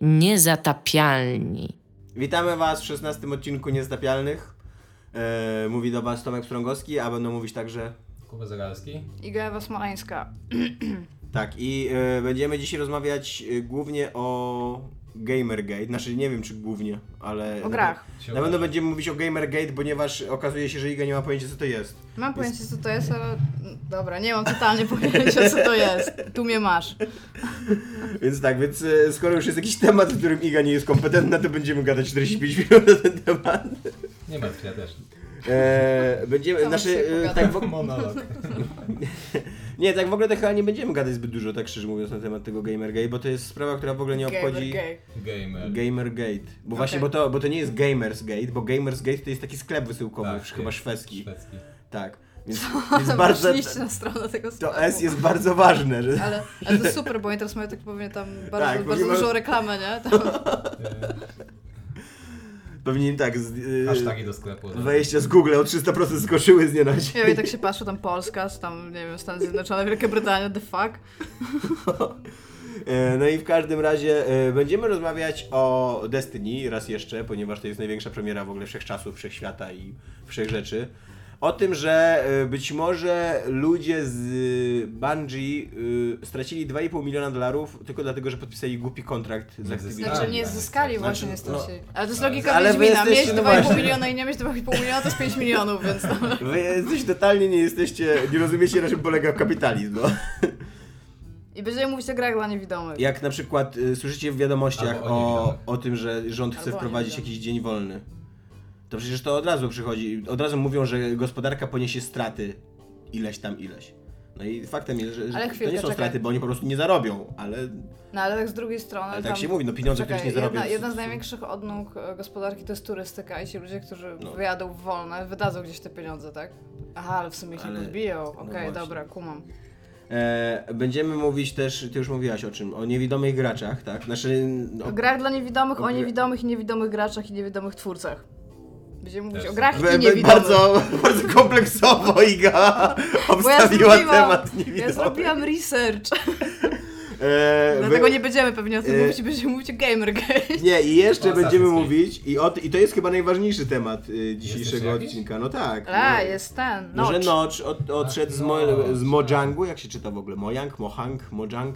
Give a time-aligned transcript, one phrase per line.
[0.00, 1.78] Niezatapialni.
[2.16, 4.54] Witamy Was w 16 odcinku Niezatapialnych.
[5.14, 7.92] E, mówi do Was Tomek Strągowski, a będą mówić także...
[8.28, 9.00] Kuba Zagalski.
[9.22, 10.32] Iga Ewa Smoleńska.
[11.32, 14.80] Tak, i e, będziemy dzisiaj rozmawiać e, głównie o
[15.16, 15.86] Gamergate.
[15.86, 17.62] Znaczy, nie wiem czy głównie, ale...
[17.62, 18.04] O grach.
[18.20, 21.48] Się Na pewno będziemy mówić o Gamergate, ponieważ okazuje się, że Iga nie ma pojęcia
[21.48, 21.94] co to jest.
[22.16, 23.36] Mam pojęcie co to jest, ale...
[23.90, 26.12] Dobra, nie mam totalnie pojęcia co to jest.
[26.34, 26.96] Tu mnie masz.
[28.22, 31.38] Więc tak, więc e, skoro już jest jakiś temat, w którym Iga nie jest kompetentna,
[31.38, 33.64] to będziemy gadać 45 minut na ten temat.
[34.28, 34.96] Nie martw, ja też.
[35.48, 38.14] E, będziemy, znaczy, e, tak w, Monolog.
[39.80, 42.20] nie, tak w ogóle to chyba nie będziemy gadać zbyt dużo, tak szczerze mówiąc, na
[42.20, 44.70] temat tego Gamergate, bo to jest sprawa, która w ogóle nie obchodzi...
[44.70, 45.42] Gamer gay.
[45.42, 45.72] Gamer.
[45.72, 46.50] Gamergate.
[46.64, 47.10] Bo właśnie, Okej.
[47.10, 50.42] bo to, bo to nie jest Gamersgate, bo Gamersgate to jest taki sklep wysyłkowy, Tak,
[50.42, 50.78] chyba jest.
[50.78, 51.22] szwedzki.
[51.22, 51.56] Szwedzki.
[51.90, 52.16] Tak.
[52.46, 52.60] Więc,
[52.98, 53.52] więc bardzo.
[53.78, 54.74] Na stronę tego sklepu.
[54.74, 56.22] To S jest bardzo ważne, że.
[56.24, 59.32] Ale, ale to super, bo oni teraz mają tak powiem tam bardzo, Tak, bardzo dużą
[59.32, 60.10] reklamę, nie?
[60.10, 60.20] Tam,
[62.92, 63.38] Powinien tak.
[63.38, 64.68] Z, yy, do sklepu.
[64.74, 64.82] no.
[64.82, 66.84] Wejścia z Google o 300% skoczyły z dzień.
[67.14, 70.60] ja i tak się patrzę, tam Polska, tam, nie wiem, Stany Zjednoczone, Wielka Brytania, the
[70.60, 70.98] fuck.
[72.86, 77.66] E, No i w każdym razie e, będziemy rozmawiać o Destiny raz jeszcze, ponieważ to
[77.66, 79.94] jest największa premiera w ogóle wszechczasów, wszechświata i
[80.26, 80.88] wszechrzeczy.
[81.40, 84.16] O tym, że e, być może ludzie z
[84.84, 85.62] e, Bungie
[86.22, 90.14] e, stracili 2,5 miliona dolarów tylko dlatego, że podpisali głupi kontrakt z Activision.
[90.14, 91.80] Znaczy nie zyskali Znaczy, właśnie no, niestety.
[91.94, 93.04] Ale to jest logika ale Wiedźmina.
[93.04, 93.76] Mieć jesteście, no 2,5 właśnie.
[93.76, 96.36] miliona i nie mieć 2,5 miliona to jest 5 milionów, więc no.
[96.50, 99.94] Wy jesteś totalnie nie jesteście, nie rozumiecie na czym polega kapitalizm.
[99.94, 100.10] No.
[101.56, 103.00] I będziemy mówić o grach dla niewidomych.
[103.00, 106.78] Jak na przykład y, słyszycie w wiadomościach o o, o tym, że rząd chce Albo
[106.78, 108.00] wprowadzić jakiś dzień wolny,
[108.90, 112.54] to przecież to od razu przychodzi, od razu mówią, że gospodarka poniesie straty
[113.12, 113.94] ileś tam ileś.
[114.36, 115.94] No i faktem jest, że, że Ale to chwilkę, nie są czekaj.
[115.94, 117.56] straty, bo oni po prostu nie zarobią, ale,
[118.12, 119.06] No ale tak z drugiej strony.
[119.12, 120.54] ale tak się mówi, no pieniądze, Czekaj, których nie zarobią.
[120.60, 124.30] jedna, jedna z największych odnóg e, gospodarki to jest turystyka i ci ludzie, którzy No.
[124.32, 126.50] wyjadą w wolne, wydadzą gdzieś te pieniądze, tak?
[126.94, 128.24] Aha, ale w sumie ich Ale- podbiją.
[128.24, 128.72] no Okej, właśnie.
[128.72, 129.42] dobra, kumam.
[130.10, 134.04] E, będziemy mówić też, ty już mówiłaś o czym, o niewidomych graczach, tak?
[134.04, 138.24] Znaczy, no, O grach dla niewidomych, o o niewidomych i niewidomych graczach i niewidomych twórcach.
[139.02, 139.50] Będziemy mówić Też.
[139.50, 140.22] o grach i niewidomych.
[140.22, 142.50] bardzo, bardzo kompleksowo Iga
[143.28, 144.94] ja obstawiła zrobiłam, temat ja niewidomych.
[144.94, 146.08] zrobiłam research,
[147.22, 150.56] E, dlatego wy- nie będziemy pewnie o tym e, mówić będziemy mówić o Gamergate.
[150.62, 154.36] Nie, i jeszcze O będziemy mówić, i, o, i to jest chyba najważniejszy temat y,
[154.36, 155.38] dzisiejszego odcinka.
[155.38, 155.88] No tak.
[155.88, 157.26] A, no, jest ten, No, że Notch.
[157.26, 160.36] Notch od, odszedł z, mo, Notch, z Mojangu, jak się czyta w ogóle?
[160.36, 161.74] Mojang, Mohang, Mojang?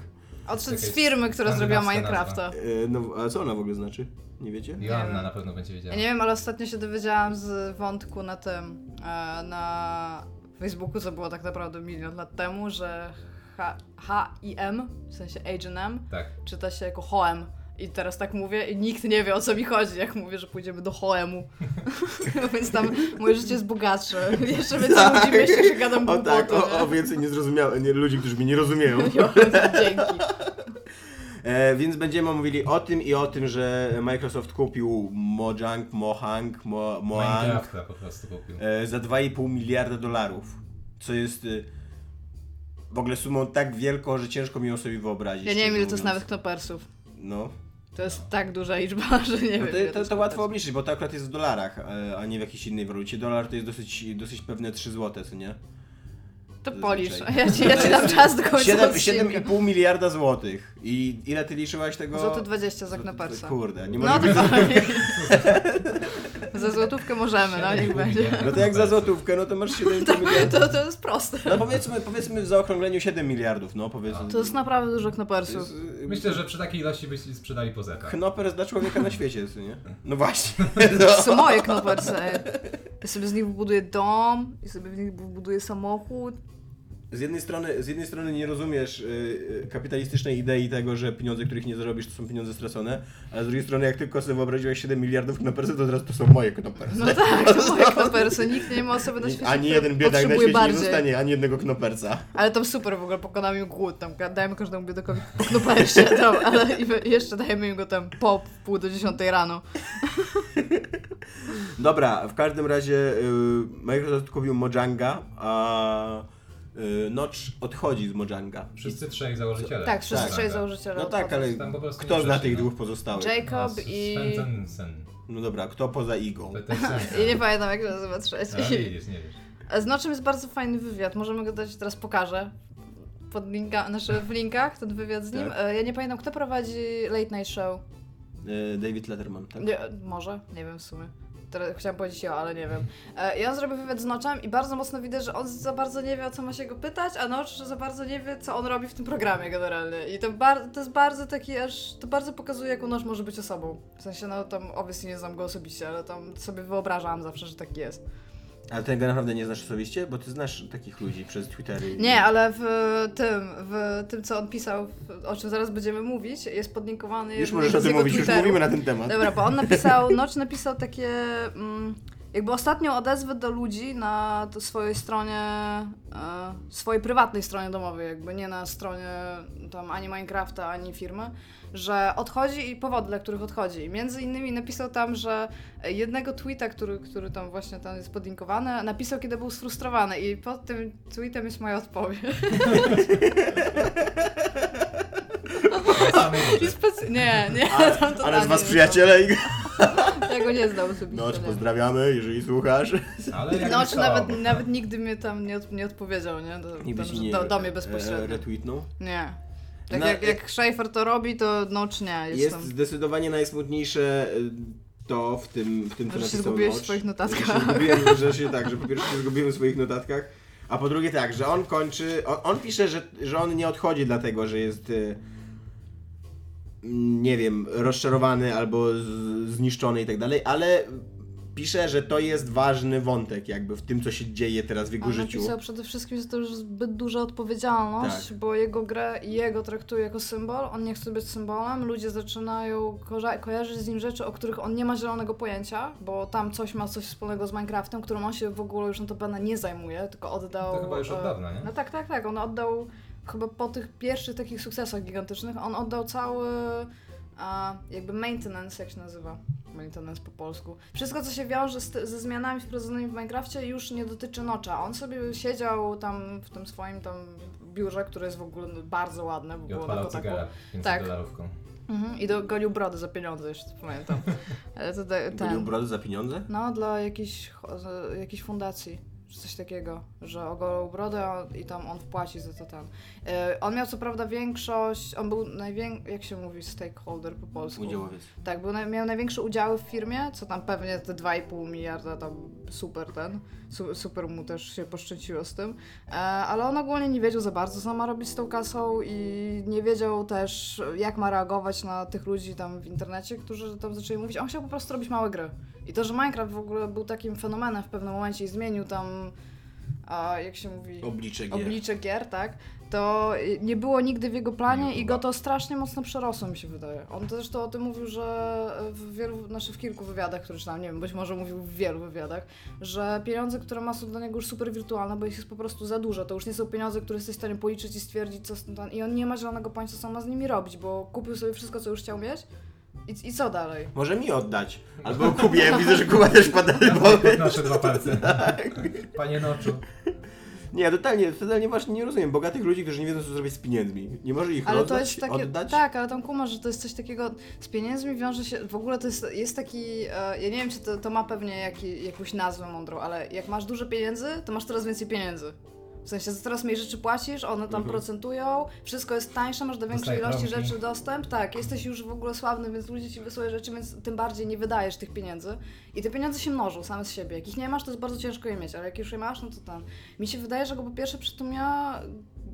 [0.49, 2.51] Odszedł z firmy, która zrobiła Minecrafta.
[2.55, 4.07] Y, no, a co ona w ogóle znaczy?
[4.41, 4.77] Nie wiecie?
[4.77, 5.95] Nie Joanna na pewno będzie wiedziała.
[5.95, 10.25] Ja nie wiem, ale ostatnio się dowiedziałam z wątku na tym, e, na
[10.61, 13.13] Facebooku, co było tak naprawdę milion lat temu, że
[13.57, 16.27] H, H-I-M, w sensie H&M, Tak.
[16.45, 17.47] czyta się jako Hoem.
[17.79, 20.47] I teraz tak mówię i nikt nie wie o co mi chodzi, jak mówię, że
[20.47, 21.49] pójdziemy do Hoemu.
[22.53, 24.31] Więc tam moje życie jest bogatsze.
[24.41, 26.17] Jeszcze więcej ludzi myśli, że gadam Tak.
[26.17, 26.45] o głupotę.
[26.47, 28.99] tak, o, o więcej niezrozumiałe, nie, ludzi, którzy mnie nie rozumieją.
[28.99, 29.11] nie?
[29.81, 30.15] Dzięki.
[31.45, 37.01] E, więc będziemy mówili o tym i o tym, że Microsoft kupił Mojang, Mohang, Mo,
[37.03, 38.57] Moang Minecrafta po prostu kupił.
[38.61, 40.45] e, za 2,5 miliarda dolarów.
[41.01, 41.65] Co jest y,
[42.91, 45.47] w ogóle sumą tak wielką, że ciężko mi ją sobie wyobrazić.
[45.47, 46.85] Ja nie wiem, ile to jest nawet knopersów.
[47.19, 47.49] No.
[47.97, 49.67] To jest tak duża liczba, że nie No wiem.
[49.67, 50.41] to, ile to, to jest łatwo knopersów.
[50.45, 53.19] obliczyć, bo to akurat jest w dolarach, e, a nie w jakiejś innej walucie.
[53.19, 55.55] Dolar to jest dosyć, dosyć pewne 3 złote, co nie?
[56.65, 56.91] To Zazwyczaj.
[56.91, 57.13] policz.
[57.37, 59.41] Ja ci, ja ci dam czas do końca Siedem- odcinka.
[59.41, 60.75] 7,5 miliarda złotych.
[60.83, 62.19] I ile ty liczyłaś tego?
[62.19, 63.49] Złoty 20 za knopersa.
[63.49, 64.37] Kurde, nie No może być...
[64.37, 64.83] to fajnie.
[66.55, 68.31] Za złotówkę możemy, no niech będzie.
[68.45, 70.61] No to jak za złotówkę, no to masz 7,5 miliardów.
[70.61, 71.39] To, to jest proste.
[71.47, 74.29] No powiedzmy, powiedzmy w zaokrągleniu 7 miliardów, no powiedzmy.
[74.33, 75.57] To jest naprawdę dużo To knopersów.
[75.57, 75.73] jest,
[76.03, 78.11] y, Myślę, że przy takiej ilości byście sprzedali po zetach.
[78.11, 79.77] Knopers dla człowieka na świecie, nie?
[80.05, 80.65] No właśnie.
[80.99, 81.07] No.
[81.07, 82.13] To są moje knopersy.
[83.03, 86.35] Ja sobie z nich wybuduję dom, i sobie w nich wybuduję samochód.
[87.15, 89.05] Z jednej strony, z jednej strony nie rozumiesz y,
[89.65, 93.01] y, kapitalistycznej idei tego, że pieniądze, których nie zarobisz, to są pieniądze stracone,
[93.33, 96.27] ale z drugiej strony, jak tylko sobie wyobraziłeś 7 miliardów knopersy, to teraz to są
[96.27, 96.99] moje knopersy.
[96.99, 98.47] No tak, to moje knopersy.
[98.47, 100.81] Nikt nie ma osoby na świecie, Ani jeden biedak na świecie bardziej.
[100.81, 102.19] nie dostanie ani jednego knopersa.
[102.35, 103.99] Ale tam super w ogóle, pokonamy im głód.
[103.99, 106.67] Tam dajemy każdemu biedakowi knopersie, tam, ale
[107.05, 109.63] jeszcze dajemy im go tam po pół do dziesiątej rano.
[111.79, 113.23] Dobra, w każdym razie y,
[113.83, 116.23] Microsoft kupił Mojanga, a
[117.11, 118.69] Notch odchodzi z Mojanga.
[118.77, 119.85] Wszyscy trzej założyciele.
[119.87, 120.33] Tak, wszyscy Tak.
[120.33, 120.95] trzej założyciele.
[120.97, 121.49] No tak, ale
[121.99, 122.59] kto nie zna tych no.
[122.59, 123.25] dwóch pozostałych?
[123.25, 124.15] Jacob i...
[124.35, 125.05] Svensen.
[125.29, 126.53] No dobra, kto poza Igą?
[127.25, 128.73] I nie pamiętam jak się nazywa A, trzeci.
[128.73, 129.05] nie wiesz.
[129.71, 132.51] A Z Noczem jest bardzo fajny wywiad, możemy go dać, teraz pokażę.
[133.33, 135.49] Pod linka, znaczy w linkach ten wywiad z nim.
[135.49, 135.59] Tak.
[135.59, 137.81] E, Ja nie pamiętam, kto prowadzi Late Night Show.
[138.75, 139.63] E, David Letterman, tak?
[139.65, 141.09] Nie, może, nie wiem w sumie.
[141.55, 142.85] Teraz chciałam powiedzieć ja, ale nie wiem.
[143.17, 146.01] E, I on zrobił wywiad z Noczem i bardzo mocno widać, że on za bardzo
[146.01, 148.57] nie wie, o co ma się go pytać, a Nocz za bardzo nie wie, co
[148.57, 150.09] on robi w tym programie generalnie.
[150.09, 153.39] I to, bar- to jest bardzo taki aż, to bardzo pokazuje, jaką Nocz może być
[153.39, 153.77] osobą.
[153.99, 157.55] W sensie, no tam obviously nie znam go osobiście, ale tam sobie wyobrażam zawsze, że
[157.55, 158.03] tak jest.
[158.71, 160.07] Ale ty go naprawdę nie znasz osobiście?
[160.07, 161.97] Bo ty znasz takich ludzi przez Twittery.
[161.97, 162.61] Nie, ale w
[163.15, 164.87] tym, w tym, co on pisał,
[165.27, 168.43] o czym zaraz będziemy mówić, jest podlinkowany Już możesz o tym mówić, już Twitterów.
[168.43, 169.09] mówimy na ten temat.
[169.09, 171.09] Dobra, bo on napisał, Notch napisał takie,
[171.57, 171.95] mm,
[172.35, 175.41] jakby ostatnią odezwę do ludzi na swojej stronie,
[176.13, 179.09] e, swojej prywatnej stronie domowej, jakby nie na stronie
[179.71, 181.31] tam ani Minecrafta, ani firmy,
[181.75, 183.89] że odchodzi i powody, dla których odchodzi.
[183.89, 185.49] Między innymi napisał tam, że
[185.85, 190.65] jednego tweeta, który, który tam właśnie tam jest podlinkowany, napisał, kiedy był sfrustrowany i pod
[190.65, 192.21] tym tweetem jest moja odpowiedź.
[197.09, 199.29] I nie, nie, Ale, tam to ale z tak was nie przyjaciele i...
[200.33, 201.17] Ja go nie znam osobiście.
[201.25, 201.43] Nocz, nie.
[201.43, 202.93] pozdrawiamy, jeżeli słuchasz.
[203.35, 206.59] Ale jak No, czy nawet, nawet nigdy mnie tam nie, od, nie odpowiedział, nie?
[206.59, 208.27] Do, tam, że nie do, do mnie e, bezpośrednio.
[208.27, 208.85] retweetnął.
[209.01, 209.35] Nie.
[209.89, 212.63] Tak Na- jak, jak Schaefer to robi, to no czy nie, Jest jestem.
[212.63, 214.51] zdecydowanie najsmutniejsze y,
[215.07, 216.85] to w tym, w tym co Że się napisał zgubiłeś w Notch.
[216.85, 217.47] swoich Że notatkach.
[217.47, 220.25] się zgubiłem, że się tak, że po pierwsze się zgubiłem w swoich notatkach,
[220.69, 224.07] a po drugie tak, że on kończy, on, on pisze, że, że on nie odchodzi
[224.07, 225.17] dlatego, że jest y, mm,
[227.23, 228.87] nie wiem, rozczarowany albo
[229.47, 230.85] zniszczony i tak dalej, ale
[231.55, 235.07] pisze, że to jest ważny wątek jakby w tym, co się dzieje teraz w jego
[235.07, 235.39] On życiu.
[235.39, 238.39] napisał przede wszystkim, że to już zbyt duża odpowiedzialność, Tak.
[238.39, 242.99] bo jego grę i jego traktuje jako symbol, on nie chce być symbolem, ludzie zaczynają
[243.09, 246.75] ko- kojarzyć z nim rzeczy, o których on nie ma zielonego pojęcia, bo tam coś
[246.75, 250.33] ma coś wspólnego z Minecraftem, którym on się w ogóle już notabene nie zajmuje, tylko
[250.33, 250.75] oddał...
[250.77, 251.61] To chyba już od e, dawna, nie?
[251.65, 252.27] No tak, tak, tak.
[252.27, 252.87] On oddał
[253.27, 256.49] chyba po tych pierwszych takich sukcesach gigantycznych, on oddał cały
[257.39, 259.37] a, jakby maintenance, jak się nazywa?
[259.75, 260.77] Maintenance po polsku.
[260.95, 264.85] Wszystko, co się wiąże z, ze zmianami wprowadzonymi w Minecrafcie już nie dotyczy Nocza.
[264.85, 267.15] On sobie siedział tam w tym swoim tam
[267.75, 271.03] biurze, które jest w ogóle bardzo ładne, bo I było odpalał cygara 500 Tak.
[271.03, 271.49] dolarówką.
[271.89, 272.19] Mhm.
[272.21, 274.19] I do, golił brody za pieniądze, jeszcze pamiętam.
[274.77, 276.43] Ale to, Gonił ten, brody za pieniądze?
[276.49, 277.53] no, dla jakiejś,
[278.19, 278.99] jakiejś fundacji,
[279.35, 282.87] czy coś takiego, że ogolą brodę i tam on wpłaci za to ten.
[283.27, 287.83] E, on miał co prawda większość, on był największy, jak się mówi, stakeholder po polsku.
[287.83, 288.23] Udziałowiec.
[288.45, 292.37] Tak, był, na- miał największe udziały w firmie, co tam pewnie te 2,5 miliarda tam
[292.71, 295.75] super ten, su, super mu też się poszczęciło z tym,
[296.09, 299.15] e, ale on ogólnie nie wiedział za bardzo, co ma robić z tą kasą i
[299.67, 304.19] nie wiedział też, jak ma reagować na tych ludzi tam w internecie, którzy tam zaczęli
[304.19, 305.51] mówić, on chciał po prostu robić małe gry.
[305.87, 309.07] I to, że Minecraft w ogóle był takim fenomenem w pewnym momencie i zmienił tam,
[310.07, 311.55] a, jak się mówi Oblicze gier.
[311.55, 312.53] oblicze gier, tak?
[312.91, 316.69] To nie było nigdy w jego planie i go to strasznie mocno przerosło, mi się
[316.69, 317.07] wydaje.
[317.11, 320.83] On też to o tym mówił, że w wielu, znaczy w kilku wywiadach, które czytałem,
[320.83, 322.47] nie wiem, być może mówił w wielu wywiadach,
[322.81, 325.87] że pieniądze, które ma są dla niego już super wirtualne, bo ich jest po prostu
[325.87, 326.25] za dużo.
[326.25, 328.77] To już nie są pieniądze, które jesteś w stanie policzyć i stwierdzić, co z tym,
[328.93, 331.81] i on nie ma zielonego pojęcia, co ma z nimi robić, bo kupił sobie wszystko,
[331.81, 332.47] co już chciał mieć
[333.09, 333.89] i, i co dalej?
[333.95, 334.81] Może mi oddać.
[335.05, 337.09] Albo Kubie, widzę, że Kuba też pada bo...
[337.45, 338.17] Nasze dwa palce.
[339.17, 339.73] Panie Noczu.
[340.75, 344.19] Nie, totalnie, totalnie właśnie nie rozumiem bogatych ludzi, którzy nie wiedzą, co zrobić z pieniędzmi.
[344.25, 345.45] Nie może ich Ale rozdać, to jest takie.
[345.45, 345.71] oddać?
[345.71, 347.31] Tak, ale tam kumasz, że to jest coś takiego.
[347.61, 348.67] Z pieniędzmi wiąże się.
[348.69, 349.85] W ogóle to jest, jest taki.
[350.03, 353.49] E, ja nie wiem, czy to, to ma pewnie jaki, jakąś nazwę mądrą, ale jak
[353.49, 355.53] masz dużo pieniędzy, to masz coraz więcej pieniędzy.
[356.05, 357.85] W sensie, że coraz mniej rzeczy płacisz, one tam Mhm.
[357.85, 361.27] procentują, wszystko jest tańsze, masz do większej ilości rzeczy dostęp.
[361.27, 364.59] Tak, jesteś już w ogóle sławny, więc ludzie ci wysyłają rzeczy, więc tym bardziej nie
[364.59, 365.57] wydajesz tych pieniędzy.
[365.95, 367.37] I te pieniądze się mnożą same z siebie.
[367.39, 369.43] Jak ich nie masz, to jest bardzo ciężko je mieć, ale jak już je masz,
[369.43, 369.85] no to tam.
[370.19, 372.01] Mi się wydaje, że go po pierwsze przytłumiała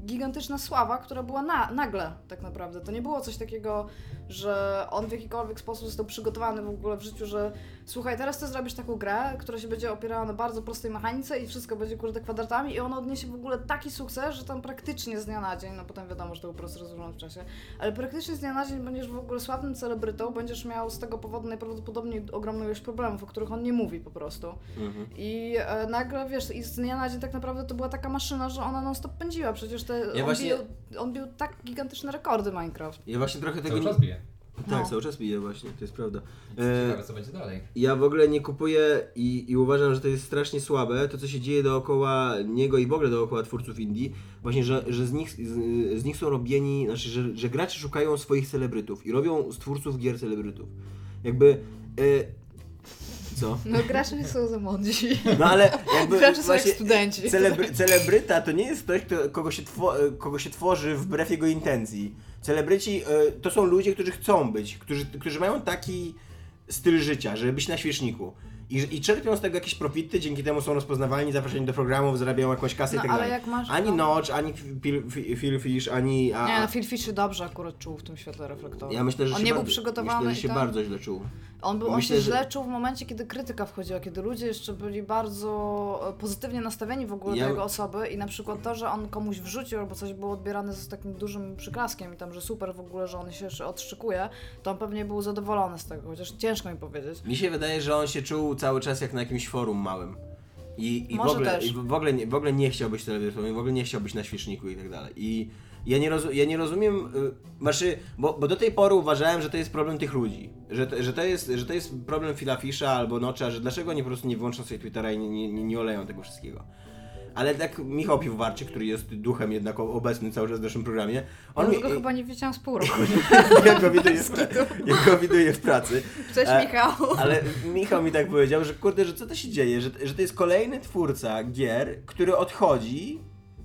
[0.06, 2.80] gigantyczna sława, która była na, nagle tak naprawdę.
[2.80, 3.86] To nie było coś takiego,
[4.28, 7.52] że on w jakikolwiek sposób został przygotowany w ogóle w życiu, że
[7.84, 11.46] słuchaj, teraz ty zrobisz taką grę, która się będzie opierała na bardzo prostej mechanice i
[11.46, 15.24] wszystko będzie kurde kwadratami i ona odniesie w ogóle taki sukces, że tam praktycznie z
[15.26, 17.44] dnia na dzień, no potem wiadomo, że to był proces rozłożony w czasie,
[17.78, 21.18] ale praktycznie z dnia na dzień będziesz w ogóle sławnym celebrytą, będziesz miał z tego
[21.18, 24.54] powodu najprawdopodobniej ogromną ilość problemów, o których on nie mówi po prostu.
[24.78, 25.06] Mhm.
[25.16, 28.48] I e, nagle, wiesz, i z dnia na dzień tak naprawdę to była taka maszyna,
[28.48, 29.52] że ona non stop pędziła.
[29.52, 30.50] Przecież te, on, właśnie-
[30.90, 33.02] bił, on bił tak gigantyczne rekordy Minecraft.
[33.06, 33.86] Ja właśnie trochę tego Cały nie...
[33.86, 34.20] czas bije.
[34.68, 34.90] Tak, No.
[34.90, 36.20] cały czas bije właśnie, to jest prawda.
[36.58, 37.60] E, Ciekawe co będzie dalej.
[37.76, 41.28] ja w ogóle nie kupuję i, i uważam, że to jest strasznie słabe, to co
[41.28, 44.10] się dzieje dookoła niego i w ogóle dookoła twórców indie,
[44.42, 48.16] właśnie, że, że z, nich, z, z nich są robieni, znaczy, że, że gracze szukają
[48.18, 50.68] swoich celebrytów i robią z twórców gier celebrytów.
[51.24, 51.58] Jakby...
[51.98, 52.40] E,
[53.40, 53.58] Co?
[53.64, 55.08] No gracze nie są za mądrzy.
[55.38, 57.30] No ale jakby Gracze są jak studenci.
[57.30, 59.62] celebry, celebryta to nie jest ktoś, kto, kogo, się
[60.18, 62.14] kogo się tworzy wbrew jego intencji.
[62.40, 66.14] Celebryci e, to są ludzie, którzy chcą być, którzy, którzy mają taki
[66.68, 68.32] styl życia, żeby być na świeczniku.
[68.70, 72.50] I, I czerpią z tego jakieś profity, dzięki temu są rozpoznawalni, zapraszani do programów, zarabiają
[72.50, 73.32] jakąś kasę No, i tak ale dalej.
[73.32, 73.96] jak masz- Ani no.
[73.96, 74.52] Notch, ani
[75.36, 76.32] Phil, Fish, ani...
[76.32, 78.94] A, Nie, no Phil Fisher dobrze akurat czuł w tym świetle reflektorów.
[78.94, 80.56] ja myślę, że On się nie był przygotowany Myślę, że się i tak.
[80.58, 81.20] bardzo źle czuł.
[81.62, 84.46] On, był, on Myślę, się że- źle czuł w momencie, kiedy krytyka wchodziła, kiedy ludzie
[84.46, 85.50] jeszcze byli bardzo
[86.08, 89.08] e, pozytywnie nastawieni w ogóle Ja- do jego osoby i na przykład to, że on
[89.08, 92.80] komuś wrzucił albo coś było odbierane z takim dużym przyklaskiem i tam, że super w
[92.80, 94.28] ogóle, że on się jeszcze odszykuje,
[94.62, 97.24] to on pewnie był zadowolony z tego, chociaż ciężko mi powiedzieć.
[97.24, 100.16] Mi się wydaje, że on się czuł cały czas jak na jakimś forum małym.
[100.78, 103.72] I, i, w, ogóle, i w, ogóle nie, w ogóle nie chciał być w ogóle
[103.72, 105.12] nie chciał być na świeczniku i tak dalej.
[105.16, 105.50] I
[105.86, 109.50] ja nie, rozu, ja nie rozumiem, y, znaczy, bo, bo do tej pory uważałem, że
[109.50, 110.50] to jest problem tych ludzi.
[110.70, 113.90] Że, to- że, to, jest, że to jest problem Phila Fisha albo Nocza, że dlaczego
[113.90, 116.64] oni po prostu nie wyłączą sobie Twittera i nie, nie, nie oleją tego wszystkiego.
[117.34, 121.22] Ale tak Michał Piwowarczyk, który jest duchem jednak obecny cały czas w naszym programie,
[121.54, 122.92] on mi, go chyba nie widziałam z pół roku.
[123.66, 124.38] ja, go widuję w,
[124.86, 126.02] ja go widuję w pracy.
[126.34, 126.92] Cześć E, Michał.
[127.18, 127.42] Ale
[127.74, 130.34] Michał mi tak powiedział, że kurde, że co to się dzieje, że, że to jest
[130.34, 133.20] kolejny twórca gier, który odchodzi,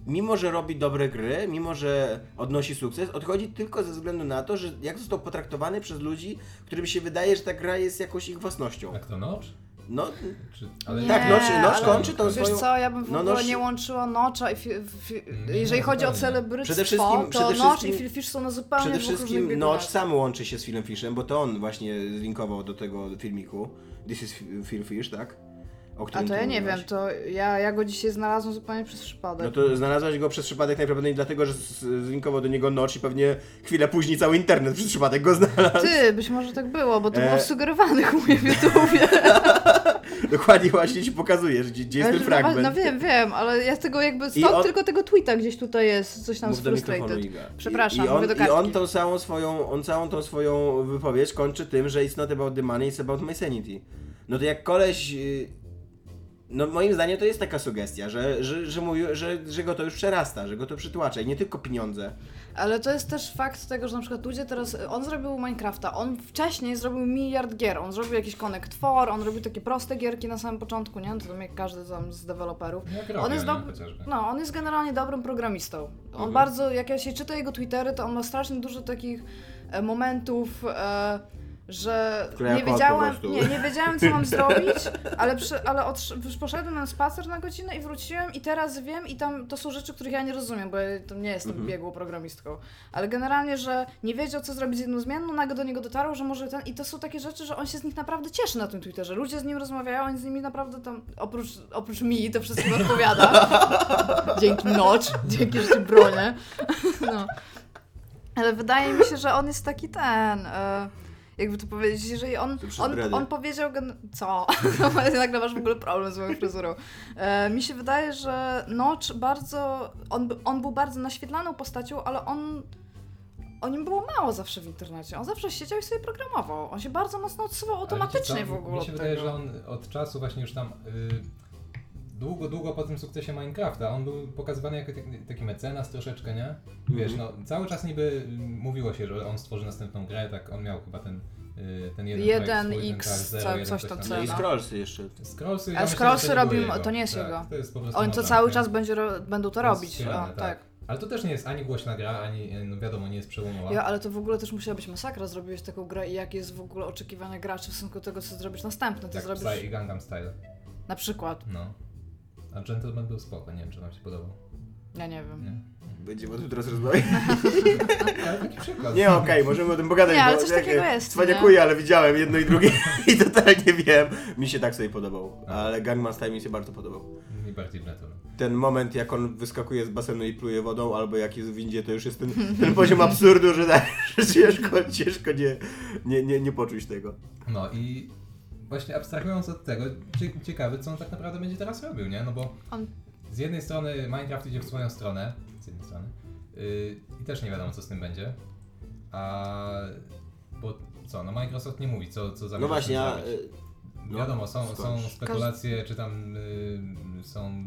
[0.08, 4.58] mimo że robi dobre gry, mimo że odnosi sukces, odchodzi tylko ze względu na to,
[4.58, 8.40] że jak został potraktowany przez ludzi, którym się wydaje, że ta gra jest jakąś ich
[8.40, 8.94] własnością.
[8.94, 9.48] Jak to Notch?
[9.90, 10.08] No,
[10.60, 12.58] Czy, ale Nie, tak, Notch ale kończy tą Wiesz swoją...
[12.58, 14.70] co, ja bym w no, ogóle Notch- nie łączyła Nocza i fi,
[15.02, 15.14] fi,
[15.48, 16.22] Nie, jeżeli chodzi o zupełnie.
[16.22, 19.60] celebryctwo, Przede wszystkim- to przede i Phil Fish są na zupełnie Przede wszystkim.
[19.60, 23.70] Notch sam łączy się z Philem Fishem, bo to on właśnie zlinkował do tego filmiku.
[24.08, 25.38] This is Phil Fish, tak?
[25.98, 28.84] O A którym to ty ja nie wiem, to ja, ja go dzisiaj znalazłem zupełnie
[28.84, 29.46] przez przypadek.
[29.46, 33.00] No to znalazłaś go przez przypadek najprawdopodobniej dlatego, że z- zlinkował do niego Notch i
[33.00, 35.86] pewnie chwilę później cały internet przez przypadek go znalazł.
[35.88, 37.28] Ty, być może tak było, bo to E.
[37.28, 39.08] było sugerowane u mnie w YouTubie.
[40.32, 42.62] Dokładnie właśnie ci pokazuję, że gdzie, gdzie jest ten fragment.
[42.64, 46.26] No wiem, wiem, ale ja tego jakby stąd on- tylko tego tweeta gdzieś tutaj jest,
[46.26, 47.20] coś tam Mów z frustrated.
[47.58, 51.66] Przepraszam, I, i, on, I on tą całą swoją, on całą tą swoją wypowiedź kończy
[51.66, 53.82] tym, że it's not about the money, it's about my sanity.
[54.30, 55.16] No to jak koleś...
[56.56, 59.84] No moim zdaniem to jest taka sugestia, że, że, że, mówi, że, że go to
[59.84, 62.12] już przerasta, że go to przytłacza i nie tylko pieniądze.
[62.56, 66.18] Ale to jest też fakt tego, że na przykład ludzie teraz, on zrobił Minecrafta, on
[66.18, 70.38] wcześniej zrobił miliard gier, on zrobił jakiś Connect 4, on robił takie proste gierki na
[70.38, 71.18] samym początku, nie?
[71.20, 72.84] To tam jak każdy tam z deweloperów.
[73.10, 74.04] Jak On jest dob- Chociażby.
[74.08, 75.78] No, on jest generalnie dobrym programistą.
[75.84, 76.34] On Mhm.
[76.34, 79.24] bardzo, jak ja się czyta jego Twittery, to on ma strasznie dużo takich
[79.72, 81.20] e, momentów, e,
[81.70, 83.30] że nie prostu.
[83.30, 84.76] nie, nie wiedziałem co mam zrobić,
[85.18, 85.84] ale, przy, ale
[86.26, 89.72] już poszedłem na spacer na godzinę i wróciłem i teraz wiem i tam to są
[89.72, 91.68] rzeczy, których ja nie rozumiem, bo ja nie jestem Mhm.
[91.68, 92.58] biegłą programistką.
[92.92, 96.24] Ale generalnie, że nie wiedział co zrobić z jedną zmienną, nagle do niego dotarło, że
[96.24, 98.68] może ten i to są takie rzeczy, że on się z nich naprawdę cieszy na
[98.68, 99.16] tym Twitterze.
[99.16, 103.48] Ludzie z nim rozmawiają, on z nimi naprawdę tam, oprócz, oprócz mi, to wszystkim odpowiada.
[104.42, 106.34] Dzięki Notch, dzięki, że cię bronię.
[107.02, 107.28] No.
[108.36, 110.46] Ale wydaje mi się, że on jest taki ten.
[110.46, 110.90] E,
[111.38, 113.72] jakby to powiedzieć, jeżeli on, on, on powiedział,
[114.14, 114.48] co?
[115.16, 116.76] Nagle masz w ogóle problem z moją fryzurą.
[117.16, 122.64] E, mi się wydaje, że Notch bardzo, on, on był bardzo naświetlaną postacią, ale on,
[123.62, 125.18] o nim było mało zawsze w internecie.
[125.18, 126.72] On zawsze siedział i sobie programował.
[126.72, 129.28] On się bardzo mocno odsuwał automatycznie w ogóle Mi się od wydaje, tego.
[129.28, 131.24] że on od czasu właśnie już tam y,
[132.20, 136.56] długo, długo po tym sukcesie Minecrafta, on był pokazywany jako taki, taki mecenas troszeczkę, nie?
[136.90, 137.30] Wiesz, Mhm.
[137.40, 141.00] no cały czas niby mówiło się, że on stworzy następną grę, tak on miał chyba
[141.00, 141.22] ten,
[141.58, 144.28] y, ten jeden Jeden swój, ten X, tak, zero, co- jeden coś tam, No i
[144.28, 145.04] scrollsy jeszcze.
[145.24, 147.46] Scrollsy, myślę, Scrollsy że to nie to jest tak, jego.
[147.50, 149.94] To jest po prostu On to cały czas będzie ro- będą to To jest robić.
[149.94, 150.60] wspierane, O, tak.
[150.88, 153.74] Ale to też nie jest ani głośna gra, ani, no wiadomo, nie jest przełomowa.
[153.74, 155.28] Ja, ale to w ogóle też musiała być masakra.
[155.28, 158.36] Zrobiłeś taką grę i jakie jest w ogóle oczekiwanie graczy w stosunku do tego, co
[158.36, 159.10] zrobisz następne.
[159.10, 160.34] Ty Jak zrobisz Psy i Gangnam Style.
[160.88, 161.44] na przykład.
[161.48, 161.74] No.
[162.56, 164.30] A Gentleman był spoko, nie wiem czy wam się podobał.
[164.98, 165.44] Ja nie wiem.
[165.46, 165.62] Nie?
[166.06, 167.04] Będziemy o tym teraz rozmawiać.
[168.28, 168.96] Ale taki przykład.
[168.96, 171.76] Nie, okej, możemy o tym pogadać, Nie, ale bo coś jak- takiego jest, Cwaniakuję, ale
[171.76, 172.72] widziałem jedno i drugie
[173.08, 174.08] i totalnie wiem.
[174.38, 177.22] Mi się tak sobie podobał, ale Gangman Style mi się bardzo podobał.
[177.46, 178.18] Mi bardziej Gentleman.
[178.38, 181.84] Ten moment, jak on wyskakuje z basenu i pluje wodą, albo jak jest w windzie,
[181.84, 183.86] to już jest ten, ten poziom absurdu, że, tak,
[184.18, 185.56] że ciężko, ciężko nie,
[186.06, 187.16] nie, nie, nie poczuć tego.
[187.48, 188.10] No i
[188.70, 189.86] właśnie abstrahując od tego,
[190.20, 192.24] cie- ciekawy co on tak naprawdę będzie teraz robił, nie?
[192.24, 192.88] No bo On
[193.32, 196.10] z jednej strony Minecraft idzie w swoją stronę, z jednej strony,
[196.56, 198.34] yy, i też nie wiadomo co z tym będzie,
[199.12, 199.82] a
[200.62, 203.20] bo co, no Microsoft nie mówi co, co zamierza No właśnie, a...
[203.20, 203.50] y,
[204.10, 206.80] no, Wiadomo, są, są spekulacje, czy tam y,
[207.24, 207.66] są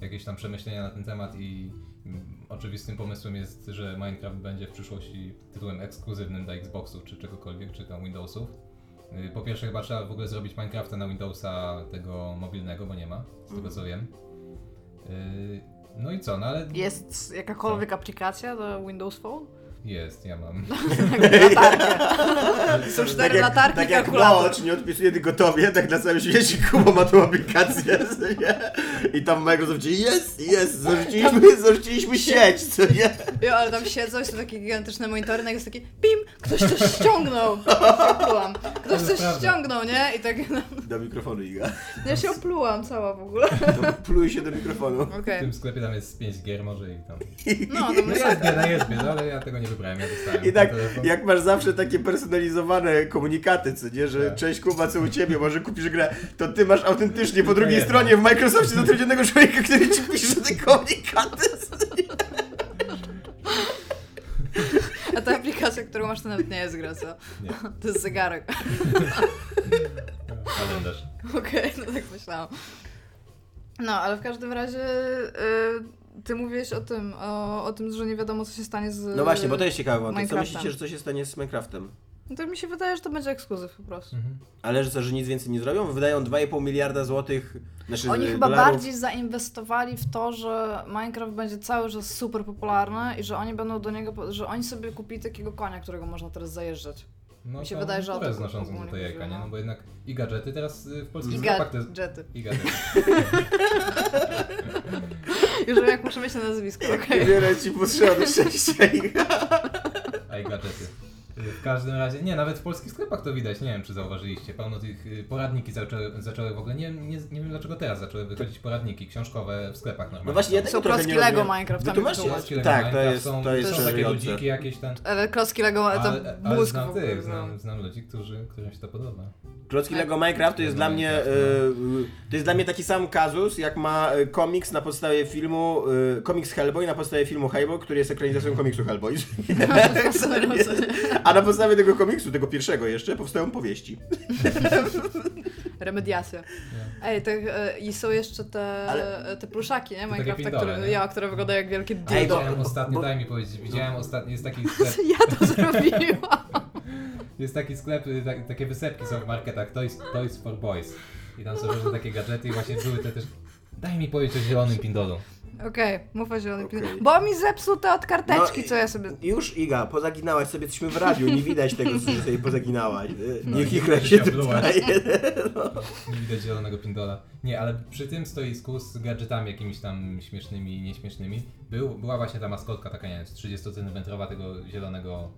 [0.00, 1.72] jakieś tam przemyślenia na ten temat i
[2.06, 7.72] mm, oczywistym pomysłem jest, że Minecraft będzie w przyszłości tytułem ekskluzywnym dla Xboxów czy czegokolwiek,
[7.72, 8.69] czy tam Windowsów.
[9.12, 13.06] Y, Po pierwsze chyba trzeba w ogóle zrobić Minecrafta na Windowsa tego mobilnego, bo nie
[13.06, 14.06] ma, z tego co wiem.
[15.10, 15.60] Y,
[15.96, 19.46] No i co, no ale Jest jakakolwiek aplikacja do Windows Phone?
[19.84, 20.66] Jest, ja mam.
[21.54, 22.90] Latarkę.
[22.96, 24.12] Są cztery jak, latarki tak i jak.
[24.12, 27.98] Watch nie odpisuje tylko tobie, tak na całym świecie Kuba ma tą aplikację,
[28.40, 28.54] nie?
[29.18, 33.10] I tam w Microsoftie jest, jest, zarzuciliśmy, zarzuciliśmy sieć, co nie?
[33.42, 36.92] Jo, ale tam siedzą i są takie gigantyczne monitory, nagle jest taki pim, ktoś coś
[36.94, 37.58] ściągnął.
[37.66, 38.54] Ja się oplułam.
[38.84, 40.10] Ktoś To coś ściągnął, nie?
[40.16, 41.70] I tak, no, Do mikrofonu, Iga.
[42.06, 43.48] ja się oplułam cała w ogóle.
[43.48, 45.06] To pluj się do mikrofonu.
[45.06, 45.40] W Okej.
[45.40, 47.18] tym sklepie tam jest 5 gier może i tam.
[47.68, 50.44] No, to No my jest bieda, jest bieda, ale ja tego nie wybrałem, ja dostałem
[50.44, 50.70] I tak,
[51.02, 54.38] jak masz zawsze takie personalizowane komunikaty, co nie, że Tak.
[54.38, 58.16] cześć Kuba, co u ciebie, może kupisz grę, to ty masz autentycznie po drugiej stronie
[58.16, 61.48] w Microsoftie zatrudnionego człowieka, który ci pisze te komunikaty.
[65.16, 67.06] A ta aplikacja, którą masz, to nawet nie jest gra, co?
[67.42, 67.50] Nie.
[67.80, 68.44] To jest zegarek.
[70.58, 71.02] Kalendarz.
[71.38, 72.48] Okej, no tak myślałam.
[73.78, 75.82] No, ale w każdym razie y,
[76.24, 79.24] ty mówiłeś o tym, o, o tym, że nie wiadomo, co się stanie z No
[79.24, 80.28] właśnie, bo to jest ciekawe wątek.
[80.28, 81.90] Co myślicie, że co się stanie z Minecraftem?
[82.30, 84.16] No to mi się wydaje, że to będzie ekskluzyw po prostu.
[84.16, 84.38] Mhm.
[84.62, 85.92] Ale że co, że nic więcej nie zrobią?
[85.92, 87.56] Wydają 2,5 miliarda złotych,
[87.88, 88.72] znaczy Oni chyba dolarów.
[88.72, 93.80] bardziej zainwestowali w to, że Minecraft będzie cały czas super popularny i że oni będą
[93.80, 97.06] do niego, że oni sobie kupili takiego konia, którego można teraz zajeżdżać.
[97.44, 99.32] No Mi się to wydaje, że o to to jest znaczącą do jajka, nie?
[99.32, 99.38] no.
[99.38, 101.88] No bo jednak i gadżety teraz y, w polskich I sklepach to jest...
[101.88, 102.24] gadżety.
[102.34, 102.68] I gadżety.
[105.70, 107.26] Już wiem, jak muszę mieć na nazwisko, okej.
[107.26, 108.72] Wiele ci potrzeba szczęścia
[111.60, 114.78] W każdym razie, nie, nawet w polskich sklepach to widać, nie wiem czy zauważyliście, pełno
[114.78, 118.58] tych y, poradniki zaczęły, zaczęły w ogóle, nie, nie, nie wiem dlaczego teraz zaczęły wychodzić
[118.58, 120.26] poradniki książkowe w sklepach normalnie.
[120.26, 120.66] No właśnie, ja są.
[120.66, 121.56] tego Są trochę klocki Lego rozumiem.
[121.56, 124.14] Minecraft, tam jest Lego Tak, to Minecraft jest, są, to jest są takie szokujące.
[124.14, 124.94] ludziki jakieś ten...
[125.04, 127.22] Ale klocki Lego, to Ale, ale mózg w znam ogóle, tych, no.
[127.22, 129.22] znam, znam ludzi, którzy, którym się to podoba.
[129.68, 130.02] Klocki Tak.
[130.04, 133.58] Lego Minecraft to jest dla mnie y, y, to jest dla mnie taki sam kazus,
[133.58, 135.82] jak ma komiks na podstawie filmu,
[136.22, 139.14] komiks Hellboy na podstawie filmu Hellboy, który jest ekranizacją komiksu Hellboy.
[141.24, 143.98] A na podstawie tego komiksu, tego pierwszego jeszcze, powstają powieści.
[145.80, 146.42] Remediacja.
[147.02, 150.06] Ej, te, e, i są jeszcze te, Ale- te pluszaki, nie?
[150.06, 150.88] Minecrafta, które, nie?
[150.88, 152.34] ja, które wyglądają jak wielkie Ej, dildo.
[152.34, 156.70] bo- Widziałem ostatnio, bo- daj mi powiedzieć, widziałem ostatnio, jest taki sklep, Ja to zrobiłam.
[157.38, 160.94] jest taki sklep, y, tak, takie wysepki są w marketach, Toys, Toys for Boys.
[161.38, 163.24] I tam są różne takie gadżety i właśnie były te też...
[163.78, 165.16] Daj mi powiedzieć o zielonym pindolu.
[165.66, 166.80] Okej, mów o zielonym Okej.
[167.02, 169.10] Bo mi zepsuł te od karteczki, No i- co ja sobie...
[169.22, 173.10] Już Iga, pozaginałaś sobie, jesteśmy w radiu, nie widać tego, co sobie pozaginałaś.
[173.44, 174.74] No, Niech nie ich widać, się oblułaś.
[174.74, 174.82] tutaj.
[176.12, 177.22] Nie widać zielonego pindola.
[177.44, 182.40] Nie, ale przy tym stoisku z gadżetami jakimiś tam śmiesznymi i nieśmiesznymi był, była właśnie
[182.40, 185.30] ta maskotka taka, nie wiem, 30 cm tego zielonego...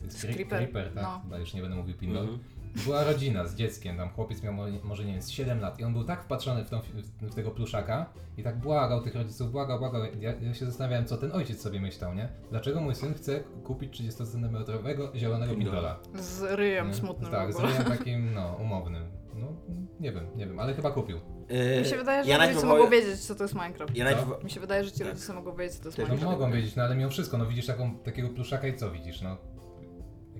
[0.00, 1.02] To creeper, tak?
[1.02, 1.20] no.
[1.24, 2.22] Chyba już nie będę mówił pindol.
[2.22, 2.38] Mhm.
[2.84, 5.84] Była rodzina z dzieckiem, tam chłopiec miał mo- może nie wiem, z 7 lat i
[5.84, 6.80] on był tak wpatrzony w, tą,
[7.22, 10.02] w tego pluszaka i tak błagał tych rodziców, błagał, błagał.
[10.20, 12.28] Ja, ja się zastanawiałem, co ten ojciec sobie myślał, nie?
[12.50, 14.56] Dlaczego mój syn chce kupić 30 cm
[15.14, 15.98] zielonego pindola?
[16.14, 16.94] Z ryjem Nie?
[16.94, 19.04] smutnym Tak, z ryjem takim, no, umownym.
[19.34, 19.46] No,
[20.00, 21.16] nie wiem, nie wiem, ale chyba kupił.
[21.16, 23.96] Y, Mi się wydaje, że ja rodzice najpierw mogą powiem- wiedzieć, co to jest Minecraft.
[23.96, 24.44] Ja najpierw...
[24.44, 26.32] Mi się wydaje, że ci rodzice mogą wiedzieć, co to jest Też No Minecraft.
[26.32, 26.62] mogą wydaje.
[26.62, 29.36] wiedzieć, no ale mimo wszystko, no widzisz taką, takiego pluszaka i co widzisz, no?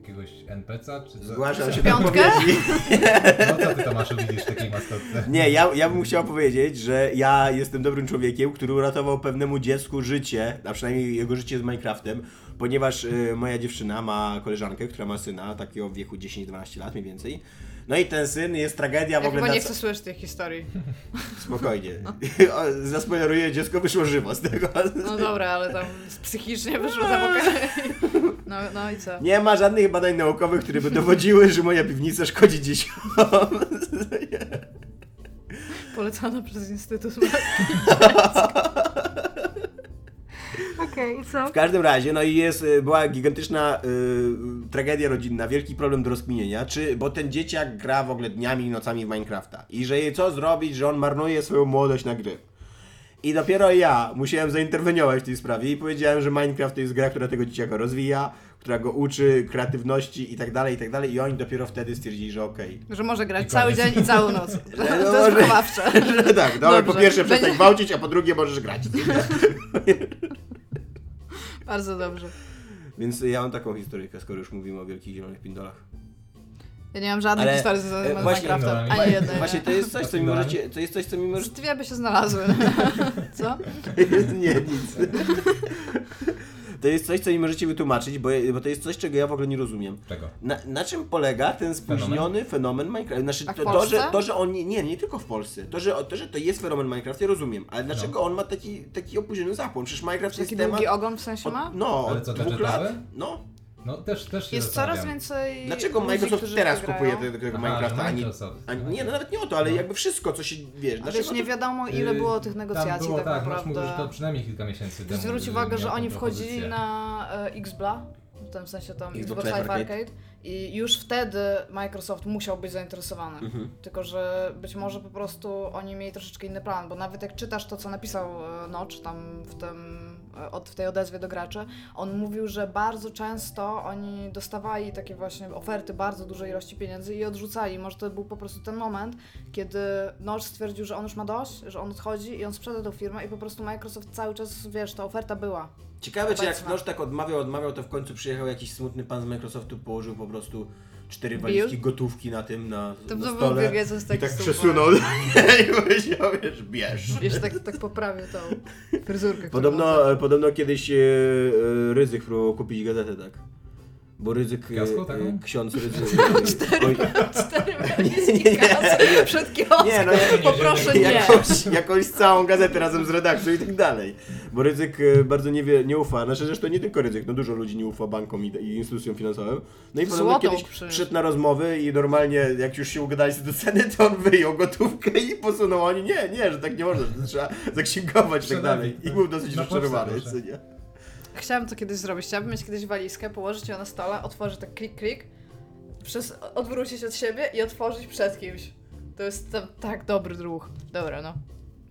[0.01, 1.25] Jakiegoś NPC-a, czy co?
[1.25, 2.27] Zgłaszam się do Piątkę?
[2.27, 2.59] odpowiedzi.
[3.49, 5.25] No co ty Tomaszu widzisz w takiej maskotce?
[5.29, 10.03] Nie, ja, ja bym chciał powiedzieć, że ja jestem dobrym człowiekiem, który uratował pewnemu dziecku
[10.03, 12.23] życie, a przynajmniej jego życie z Minecraftem,
[12.59, 17.05] ponieważ y, moja dziewczyna ma koleżankę, która ma syna, takiego w wieku 10-12 lat mniej
[17.05, 17.41] więcej.
[17.91, 20.67] No i ten syn jest tragedia w Ja ogóle chyba nie chcę słyszeć tej historii.
[21.45, 21.91] Spokojnie.
[22.55, 24.69] O, Zaspoileruję, dziecko wyszło żywo z tego.
[25.05, 25.85] No dobra, ale tam
[26.23, 27.55] psychicznie wyszło tam okej.
[28.47, 29.21] No, no i co?
[29.21, 32.95] Nie ma żadnych badań naukowych, które by dowodziły, że moja piwnica szkodzi dzieciom.
[35.97, 37.15] Polecana przez Instytut
[40.85, 41.47] Okej, i co?
[41.49, 46.11] W każdym razie, no i jest, y, była gigantyczna y, tragedia rodzinna, wielki problem do
[46.11, 49.65] rozkminienia, czy, bo ten dzieciak gra w ogóle dniami i nocami w Minecrafta.
[49.71, 52.37] I że je co zrobić, że on marnuje swoją młodość na gry.
[53.23, 57.11] I dopiero ja musiałem zainterweniować w tej sprawie i powiedziałem, że Minecraft to jest gra,
[57.11, 61.13] która tego dzieciaka rozwija, która go uczy kreatywności i tak dalej, i tak dalej.
[61.13, 62.81] I oni dopiero wtedy stwierdzili, że okej.
[62.91, 64.59] Że może grać cały dzień i całą noc.
[64.79, 66.13] No To jest może-.
[66.27, 68.83] Że tak, dobra, po pierwsze przestań Będzie- gwałcić, a po drugie możesz grać.
[71.71, 72.27] Bardzo dobrze.
[72.99, 75.85] Więc ja mam taką historyjkę, skoro już mówimy o wielkich zielonych pindolach.
[76.95, 78.89] Ja nie mam żadnej Ale, historii e, z Minecraftem.
[78.89, 79.37] no, Ani jednej.
[79.39, 79.65] Właśnie nie.
[79.65, 81.95] to jest coś, co mi możecie, to jest coś, co mi możecie dwie by się
[81.95, 82.43] znalazły.
[83.39, 83.59] Co?
[84.43, 84.97] nie, nic.
[86.81, 89.33] To jest coś, co nie możecie wytłumaczyć, bo, bo to jest coś, czego ja w
[89.33, 89.99] ogóle nie rozumiem.
[90.09, 90.29] Czego?
[90.43, 93.23] Na, na czym polega ten spóźniony fenomen, Minecraft?
[93.23, 95.65] Znaczy, to, to, że, to, że on nie, nie, nie tylko w Polsce.
[95.65, 97.65] To że, to, że to jest fenomen Minecraft, ja rozumiem.
[97.69, 99.85] Ale dlaczego on ma taki, taki opóźniony zapłon?
[99.85, 100.71] Przecież Minecraft Taki jest temat...
[100.71, 101.71] długi ogon w sensie Od, ma?
[101.75, 102.93] no, Ale od co, dwóch lat.
[103.15, 103.45] No.
[103.85, 105.67] No też, też się Jest coraz więcej.
[105.67, 107.33] Dlaczego ludzi, Microsoft którzy teraz w to kupuje grają.
[107.33, 108.07] tego, tego Aha, Minecrafta?
[108.09, 108.57] że Microsoft.
[108.67, 108.91] ani, No.
[108.91, 109.77] nie, no nawet nie o to, ale No.
[109.77, 112.59] jakby wszystko, co się, wiesz, A dlaczego wiesz, nie to- wiadomo ile było tych Tam
[112.59, 113.67] negocjacji było tak tak, naprawdę.
[113.75, 115.21] masz mówić, to przynajmniej kilka miesięcy temu.
[115.21, 116.69] Zwróć uwagę, że tą oni wchodzili propozycję.
[116.69, 118.03] na e, Xbla,
[118.35, 119.95] w tym sensie tam Xbox Xbox Live Live Arcade.
[119.95, 120.13] Arcade
[120.45, 121.39] i już wtedy
[121.71, 123.39] Microsoft musiał być zainteresowany.
[123.39, 123.71] Mhm.
[123.83, 127.67] Tylko, że być może po prostu oni mieli troszeczkę inny plan, bo nawet jak czytasz
[127.67, 128.31] to, co napisał
[128.65, 129.77] e, Notch tam w, tym,
[130.53, 135.55] od, w tej odezwie do graczy, on mówił, że bardzo często oni dostawali takie właśnie
[135.55, 137.79] oferty bardzo dużej ilości pieniędzy i odrzucali.
[137.79, 139.17] Może to był po prostu ten moment,
[139.53, 139.79] kiedy
[140.21, 143.25] Notch stwierdził, że on już ma dość, że on odchodzi i on sprzeda tą firmę
[143.25, 145.69] i po prostu Microsoft cały czas, wiesz, ta oferta była.
[146.01, 146.69] Ciekawe, czy jak.
[146.69, 150.27] Noż tak odmawiał, odmawiał, to w końcu przyjechał jakiś smutny pan z Microsoftu, położył po
[150.27, 150.67] prostu
[151.11, 154.47] cztery walizki gotówki na tym, na, To na był stole Bill Gates, i tak super.
[154.47, 154.87] przesunął
[155.63, 157.23] i powiedział, wiesz, bierz.
[157.23, 158.39] Jeszcze tak, tak poprawił tą
[159.05, 159.51] fryzurkę.
[159.51, 163.33] Podobno, podobno kiedyś e, e, Ryzyk próbował kupić gazetę, tak?
[164.23, 165.39] Bo Ryzyk, Piaską e, taką?
[165.45, 165.93] ksiądz Ryzyk...
[166.37, 166.97] Oj,
[167.35, 169.25] Cztery nie, walizki nie, kasy nie.
[169.25, 169.87] przed kioskiem.
[169.87, 171.01] Nie, no ja- Poproszę nie.
[171.01, 174.15] jakąś, jakąś całą gazetę razem z redakcją i tak dalej.
[174.53, 177.55] Bo Ryzyk e, bardzo nie, wie, nie ufa, znaczy zresztą nie tylko Ryzyk, no dużo
[177.55, 179.61] ludzi nie ufa bankom i, i instytucjom finansowym.
[179.95, 180.87] No i podobno Złotą kiedyś przyniósł.
[180.89, 184.55] przyszedł na rozmowy i normalnie jak już się ugadali co do ceny, to on wyjął
[184.57, 185.83] gotówkę i posunął.
[185.85, 188.97] Oni nie, nie, że tak nie można, że to trzeba zaksięgować i tak dalej.
[189.05, 190.59] I był dosyć rozczarowany, co nie?
[191.35, 192.27] Chciałam to kiedyś zrobić.
[192.27, 195.27] Chciałabym mieć kiedyś walizkę, położyć ją na stole, otworzyć tak klik, klik,
[196.03, 198.73] przez, odwrócić od siebie i otworzyć przed kimś.
[199.17, 200.69] To jest tam, tak dobry ruch.
[200.93, 201.35] Dobra, no.